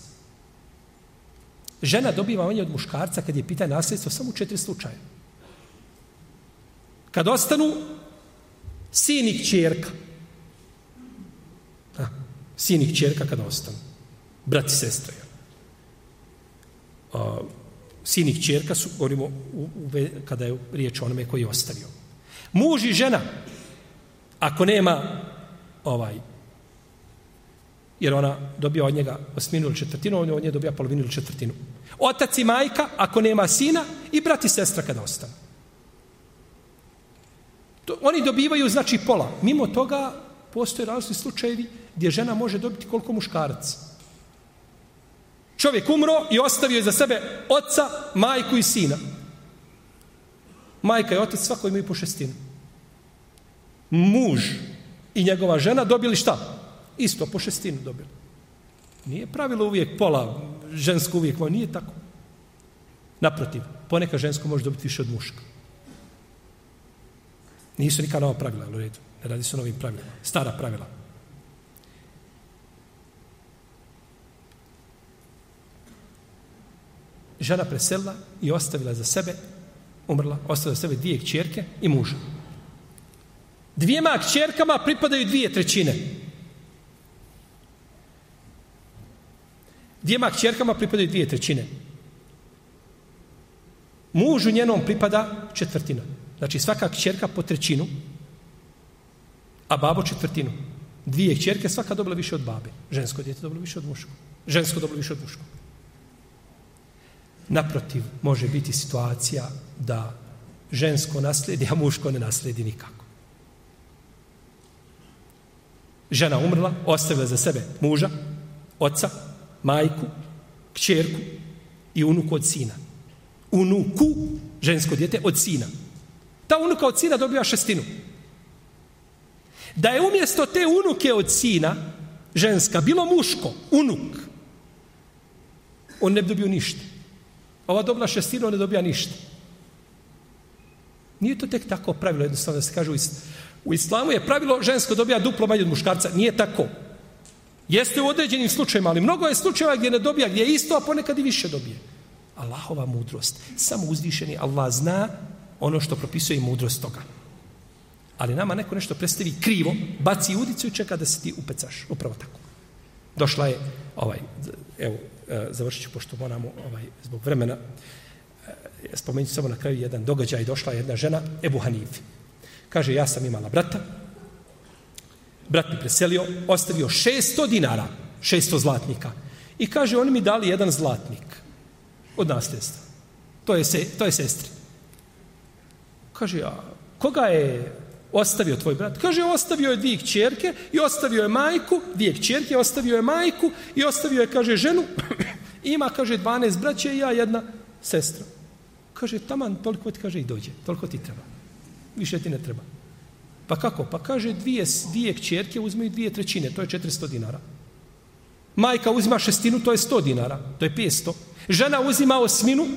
Žena 1.81 2.11
dobiva 2.11 2.45
manje 2.45 2.61
od 2.61 2.71
muškarca 2.71 3.21
kad 3.21 3.35
je 3.35 3.47
pita 3.47 3.67
nasljedstvo 3.67 4.11
samo 4.11 4.29
u 4.29 4.33
četiri 4.33 4.57
slučaje. 4.57 5.12
Kad 7.13 7.27
ostanu 7.27 7.73
sin 8.91 9.27
i 9.27 9.45
čerka. 9.45 9.89
A, 11.97 12.05
sin 12.57 12.81
i 12.81 12.95
čerka 12.95 13.25
kad 13.25 13.39
ostanu. 13.39 13.77
Brat 14.45 14.65
i 14.65 14.75
sestra. 14.75 15.13
A, 17.13 17.37
sin 18.03 18.27
i 18.27 18.43
čerka 18.43 18.75
su, 18.75 18.89
govorimo, 18.97 19.25
u, 19.25 19.61
u, 19.63 19.89
kada 20.25 20.45
je 20.45 20.57
riječ 20.73 21.01
o 21.01 21.05
onome 21.05 21.25
koji 21.25 21.41
je 21.41 21.47
ostavio. 21.47 21.87
Muž 22.53 22.85
i 22.85 22.93
žena, 22.93 23.21
ako 24.39 24.65
nema 24.65 25.21
ovaj, 25.83 26.15
jer 27.99 28.13
ona 28.13 28.37
dobija 28.57 28.85
od 28.85 28.93
njega 28.93 29.19
osminu 29.35 29.67
ili 29.67 29.75
četvrtinu, 29.75 30.19
on 30.19 30.29
od 30.29 30.43
nje 30.43 30.51
dobija 30.51 30.71
polovinu 30.71 31.01
ili 31.01 31.11
četvrtinu. 31.11 31.53
Otac 31.99 32.37
i 32.37 32.43
majka, 32.43 32.87
ako 32.97 33.21
nema 33.21 33.47
sina, 33.47 33.85
i 34.11 34.21
brat 34.21 34.45
i 34.45 34.49
sestra 34.49 34.83
kada 34.83 35.01
ostane. 35.01 35.33
To, 37.85 37.97
oni 38.01 38.21
dobivaju, 38.21 38.69
znači, 38.69 38.99
pola. 39.05 39.31
Mimo 39.41 39.67
toga, 39.67 40.13
postoje 40.53 40.85
različiti 40.85 41.21
slučajevi 41.21 41.69
gdje 41.95 42.11
žena 42.11 42.33
može 42.33 42.57
dobiti 42.57 42.87
koliko 42.87 43.13
muškarac. 43.13 43.77
Čovjek 45.57 45.89
umro 45.89 46.27
i 46.31 46.39
ostavio 46.39 46.75
je 46.75 46.83
za 46.83 46.91
sebe 46.91 47.21
oca, 47.49 47.89
majku 48.15 48.57
i 48.57 48.63
sina. 48.63 48.97
Majka 50.81 51.15
i 51.15 51.17
otac 51.17 51.39
svako 51.39 51.67
imaju 51.67 51.87
po 51.87 51.93
šestinu. 51.93 52.33
Muž 53.89 54.41
i 55.15 55.23
njegova 55.23 55.59
žena 55.59 55.83
dobili 55.83 56.15
šta? 56.15 56.59
Isto, 56.97 57.25
po 57.25 57.39
šestinu 57.39 57.77
dobili. 57.83 58.07
Nije 59.05 59.27
pravilo 59.27 59.65
uvijek 59.65 59.97
pola, 59.97 60.41
žensko 60.71 61.17
uvijek, 61.17 61.39
nije 61.39 61.71
tako. 61.71 61.93
Naprotiv, 63.19 63.61
poneka 63.89 64.17
žensko 64.17 64.47
može 64.47 64.63
dobiti 64.63 64.83
više 64.83 65.01
od 65.01 65.09
muška. 65.09 65.52
Nisu 67.77 68.01
nikada 68.01 68.25
nova 68.25 68.39
pravila, 68.39 68.67
u 68.67 68.77
redu. 68.77 68.99
Ne 69.23 69.29
radi 69.29 69.43
se 69.43 69.55
o 69.55 69.59
novim 69.59 69.75
pravilima. 69.79 70.11
Stara 70.23 70.51
pravila. 70.51 71.03
žena 77.43 77.65
preselila 77.65 78.15
i 78.41 78.51
ostavila 78.51 78.93
za 78.93 79.03
sebe, 79.03 79.35
umrla, 80.07 80.37
ostavila 80.47 80.75
za 80.75 80.81
sebe 80.81 80.95
dvije 80.95 81.19
kćerke 81.19 81.63
i 81.81 81.89
muža. 81.89 82.15
Dvijema 83.75 84.17
kćerkama 84.17 84.79
pripadaju 84.85 85.25
dvije 85.25 85.53
trećine. 85.53 85.95
Dvijema 90.01 90.31
kćerkama 90.31 90.73
pripadaju 90.73 91.07
dvije 91.07 91.27
trećine. 91.27 91.65
Mužu 94.13 94.51
njenom 94.51 94.81
pripada 94.85 95.49
četvrtina. 95.53 96.01
Znači 96.43 96.59
svaka 96.59 96.89
kćerka 96.89 97.27
po 97.27 97.41
trećinu, 97.41 97.87
a 99.67 99.77
babo 99.77 100.03
četvrtinu. 100.03 100.51
Dvije 101.05 101.35
kćerke 101.35 101.69
svaka 101.69 101.95
dobila 101.95 102.15
više 102.15 102.35
od 102.35 102.41
babe. 102.41 102.69
Žensko 102.91 103.23
djete 103.23 103.41
dobilo 103.41 103.61
više 103.61 103.79
od 103.79 103.85
muško. 103.85 104.09
Žensko 104.47 104.79
dobilo 104.79 104.97
više 104.97 105.13
od 105.13 105.21
muško. 105.21 105.41
Naprotiv, 107.47 108.03
može 108.21 108.47
biti 108.47 108.73
situacija 108.73 109.49
da 109.79 110.19
žensko 110.71 111.21
nasledi, 111.21 111.67
a 111.71 111.75
muško 111.75 112.11
ne 112.11 112.19
nasledi 112.19 112.63
nikako. 112.63 113.05
Žena 116.11 116.37
umrla, 116.37 116.73
ostavila 116.85 117.25
za 117.25 117.37
sebe 117.37 117.61
muža, 117.81 118.09
oca, 118.79 119.09
majku, 119.63 120.05
kćerku 120.73 121.19
i 121.95 122.03
unuku 122.03 122.35
od 122.35 122.45
sina. 122.45 122.73
Unuku, 123.51 124.05
žensko 124.61 124.95
djete, 124.95 125.21
od 125.23 125.39
sina. 125.39 125.65
Ta 126.47 126.57
unuka 126.57 126.87
od 126.87 126.99
sina 126.99 127.17
dobija 127.17 127.43
šestinu. 127.43 127.83
Da 129.75 129.89
je 129.89 130.01
umjesto 130.01 130.45
te 130.45 130.65
unuke 130.67 131.13
od 131.13 131.31
sina, 131.31 131.75
ženska, 132.35 132.81
bilo 132.81 133.05
muško, 133.05 133.53
unuk, 133.71 134.17
on 136.01 136.13
ne 136.13 136.21
bi 136.21 136.27
dobio 136.27 136.47
ništa. 136.47 136.79
Ova 137.67 137.81
dobila 137.81 138.07
šestinu, 138.07 138.47
on 138.47 138.53
ne 138.53 138.57
dobija 138.57 138.81
ništa. 138.81 139.13
Nije 141.19 141.37
to 141.37 141.47
tek 141.47 141.67
tako 141.69 141.93
pravilo, 141.93 142.23
jednostavno 142.23 142.57
da 142.57 142.61
se 142.61 142.73
kaže 142.73 142.91
u 143.65 143.73
islamu 143.73 144.11
je 144.11 144.25
pravilo 144.25 144.61
žensko 144.61 144.95
dobija 144.95 145.19
duplo 145.19 145.47
manje 145.47 145.61
od 145.61 145.67
muškarca. 145.67 146.09
Nije 146.15 146.37
tako. 146.37 146.67
Jeste 147.67 148.01
u 148.01 148.07
određenim 148.07 148.49
slučajima, 148.49 148.89
ali 148.89 149.01
mnogo 149.01 149.27
je 149.27 149.35
slučajeva 149.35 149.75
gdje 149.75 149.91
ne 149.91 149.99
dobija, 149.99 150.29
gdje 150.29 150.41
je 150.41 150.53
isto, 150.53 150.75
a 150.75 150.79
ponekad 150.79 151.19
i 151.19 151.23
više 151.23 151.47
dobije. 151.47 151.75
Allahova 152.35 152.85
mudrost. 152.85 153.39
Samo 153.57 153.87
uzvišeni 153.87 154.37
Allah 154.37 154.73
zna 154.73 155.09
ono 155.63 155.79
što 155.79 155.95
propisuje 155.95 156.39
mudrost 156.39 156.81
toga. 156.81 156.99
Ali 158.17 158.35
nama 158.35 158.55
neko 158.55 158.75
nešto 158.75 158.95
predstavi 158.95 159.33
krivo, 159.41 159.75
baci 159.99 160.35
udicu 160.35 160.67
i 160.67 160.71
čeka 160.71 160.97
da 160.97 161.05
se 161.05 161.21
ti 161.21 161.33
upecaš. 161.37 161.85
Upravo 161.89 162.15
tako. 162.15 162.39
Došla 163.15 163.47
je, 163.47 163.57
ovaj, 163.95 164.19
evo, 164.79 164.97
e, 165.27 165.47
završit 165.51 165.83
ću, 165.83 165.89
pošto 165.91 166.17
moramo 166.19 166.51
ovaj, 166.67 166.83
zbog 167.03 167.25
vremena, 167.25 167.57
e, 167.57 168.97
spomenut 168.97 169.31
samo 169.31 169.47
na 169.47 169.55
kraju 169.55 169.79
jedan 169.79 170.05
događaj, 170.05 170.43
došla 170.43 170.73
je 170.73 170.79
jedna 170.79 170.95
žena, 170.95 171.21
Ebu 171.43 171.59
Hanifi. 171.59 172.01
Kaže, 172.69 172.93
ja 172.93 173.07
sam 173.07 173.25
imala 173.25 173.49
brata, 173.49 173.79
brat 175.49 175.65
mi 175.71 175.79
preselio, 175.79 176.25
ostavio 176.47 176.89
600 176.89 177.47
dinara, 177.49 177.87
600 178.21 178.59
zlatnika. 178.59 179.11
I 179.59 179.69
kaže, 179.69 179.97
oni 179.97 180.11
mi 180.11 180.21
dali 180.21 180.49
jedan 180.49 180.71
zlatnik 180.71 181.39
od 182.17 182.27
nasljedstva. 182.27 182.81
To 183.45 183.55
je, 183.55 183.63
se, 183.63 183.85
to 183.97 184.05
je 184.05 184.11
sestri. 184.11 184.62
Kaže, 186.13 186.41
a 186.41 186.53
koga 186.97 187.21
je 187.21 187.73
ostavio 188.11 188.55
tvoj 188.55 188.75
brat? 188.75 188.97
Kaže, 188.97 189.23
ostavio 189.23 189.71
je 189.71 189.77
dvije 189.77 189.97
kćerke 189.97 190.53
i 190.71 190.79
ostavio 190.79 191.23
je 191.23 191.27
majku, 191.27 191.81
dvije 191.95 192.13
kćerke, 192.13 192.57
ostavio 192.57 192.95
je 192.95 193.01
majku 193.01 193.51
i 193.75 193.83
ostavio 193.83 194.21
je, 194.21 194.27
kaže, 194.27 194.57
ženu. 194.57 194.83
Ima, 195.63 195.89
kaže, 195.89 196.17
12 196.17 196.59
braće 196.59 196.93
i 196.93 196.97
ja 196.97 197.11
jedna 197.11 197.43
sestra. 197.81 198.25
Kaže, 198.93 199.19
taman, 199.19 199.55
toliko 199.55 199.91
ti, 199.91 199.99
kaže, 199.99 200.19
i 200.19 200.23
dođe. 200.23 200.51
Toliko 200.65 200.87
ti 200.87 200.97
treba. 200.97 201.21
Više 201.95 202.19
ti 202.19 202.29
ne 202.29 202.37
treba. 202.37 202.61
Pa 203.47 203.55
kako? 203.55 203.83
Pa 203.83 203.99
kaže, 203.99 204.33
dvije, 204.33 204.65
dvije 204.91 205.13
kćerke 205.13 205.59
uzmeju 205.59 205.89
dvije 205.89 206.13
trećine. 206.13 206.51
To 206.55 206.61
je 206.61 206.67
400 206.67 207.07
dinara. 207.07 207.39
Majka 208.55 208.91
uzima 208.91 209.19
šestinu, 209.19 209.59
to 209.59 209.71
je 209.71 209.77
100 209.77 210.03
dinara, 210.03 210.39
to 210.59 210.65
je 210.65 210.75
500. 210.75 211.13
Žena 211.49 211.81
uzima 211.81 212.17
osminu, 212.19 212.67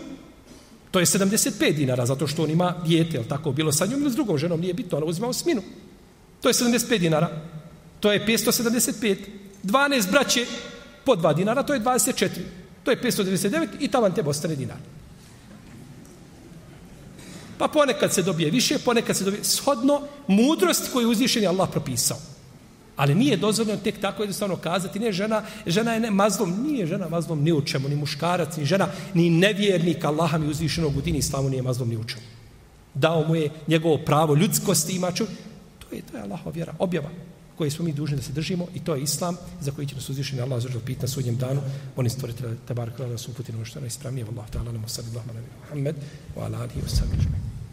to 0.97 1.01
je 1.01 1.06
75 1.06 1.73
dinara, 1.73 2.06
zato 2.06 2.27
što 2.27 2.43
on 2.43 2.51
ima 2.51 2.74
dijete, 2.86 3.18
ali 3.18 3.28
tako, 3.28 3.52
bilo 3.52 3.73
sa 3.73 3.86
njom 3.86 4.01
ili 4.01 4.10
s 4.10 4.14
drugom 4.14 4.39
ženom, 4.39 4.60
nije 4.60 4.74
bitno, 4.74 4.97
ona 4.97 5.06
uzima 5.06 5.28
osminu. 5.28 5.62
To 6.40 6.48
je 6.48 6.55
75 6.55 6.98
dinara, 6.98 7.28
to 8.01 8.12
je 8.12 8.27
575. 8.27 9.16
12 9.64 10.10
braće 10.10 10.47
po 11.05 11.16
2 11.16 11.35
dinara, 11.35 11.62
to 11.62 11.74
je 11.74 11.81
24. 11.81 12.28
To 12.85 12.90
je 12.90 13.01
599 13.02 13.68
i 13.81 13.89
tavan 13.89 14.14
tebe 14.14 14.31
ostane 14.31 14.56
dinar. 14.56 14.77
Pa 17.59 17.68
ponekad 17.68 18.12
se 18.12 18.23
dobije 18.23 18.51
više, 18.51 18.78
ponekad 18.78 19.16
se 19.16 19.24
dobije 19.24 19.44
shodno 19.44 20.02
mudrost 20.27 20.93
koju 20.93 21.10
uzvišen 21.10 21.43
je 21.43 21.48
Allah 21.48 21.68
propisao. 21.73 22.18
Ali 22.97 23.14
nije 23.14 23.36
dozvoljeno 23.36 23.81
tek 23.81 24.01
tako 24.01 24.23
jednostavno 24.23 24.56
kazati, 24.56 24.98
ne 24.98 25.12
žena, 25.12 25.43
žena 25.66 25.94
je 25.94 26.01
ne 26.01 26.10
mazlom, 26.10 26.62
nije 26.62 26.86
žena 26.86 27.09
mazlom 27.09 27.43
ni 27.43 27.52
u 27.52 27.62
čemu, 27.62 27.89
ni 27.89 27.97
muškarac, 27.97 28.56
ni 28.56 28.64
žena, 28.64 28.89
ni 29.14 29.31
nevjernik 29.31 30.05
Allaha 30.05 30.39
mi 30.39 30.48
uzvišenog 30.48 30.97
u 30.97 31.01
dini 31.01 31.18
islamu 31.18 31.48
nije 31.48 31.62
mazlom 31.62 31.89
ni 31.89 31.97
u 31.97 32.05
čemu. 32.05 32.23
Dao 32.94 33.24
mu 33.28 33.36
je 33.36 33.51
njegovo 33.66 33.98
pravo 33.98 34.35
ljudskosti 34.35 34.97
ima 34.97 35.12
ču, 35.12 35.24
to 35.78 35.97
je, 35.97 36.02
to 36.02 36.16
je 36.16 36.23
Allahova 36.23 36.51
vjera, 36.51 36.74
objava 36.78 37.09
koje 37.59 37.70
smo 37.70 37.85
mi 37.85 37.93
dužni 37.93 38.16
da 38.16 38.23
se 38.23 38.32
držimo 38.32 38.66
i 38.74 38.81
to 38.85 38.94
je 38.94 39.02
islam 39.02 39.36
za 39.60 39.70
koji 39.70 39.86
će 39.86 39.94
nas 39.94 40.09
uzvišeni 40.09 40.43
Allah 40.43 40.62
zađer 40.62 40.81
pit 40.86 41.02
na 41.02 41.09
sudnjem 41.09 41.36
danu. 41.36 41.60
Oni 41.97 42.10
stvoritelj 42.10 42.56
tabar 42.68 42.90
bar 42.98 43.18
su 43.18 43.31
uputili 43.31 43.56
ono 43.56 43.64
što 43.64 43.78
je 43.78 43.81
najispravnije. 43.81 44.27
Allah 44.27 44.47
ta'ala 44.52 44.73
namo 44.73 44.89
sallallahu 44.89 45.31
alaihi 45.31 45.48
wa 45.48 45.68
sallam 45.68 45.94
wa 46.36 46.44
ala 46.44 46.59
alihi 46.59 46.81
wa 46.81 46.89
sallam 46.89 47.56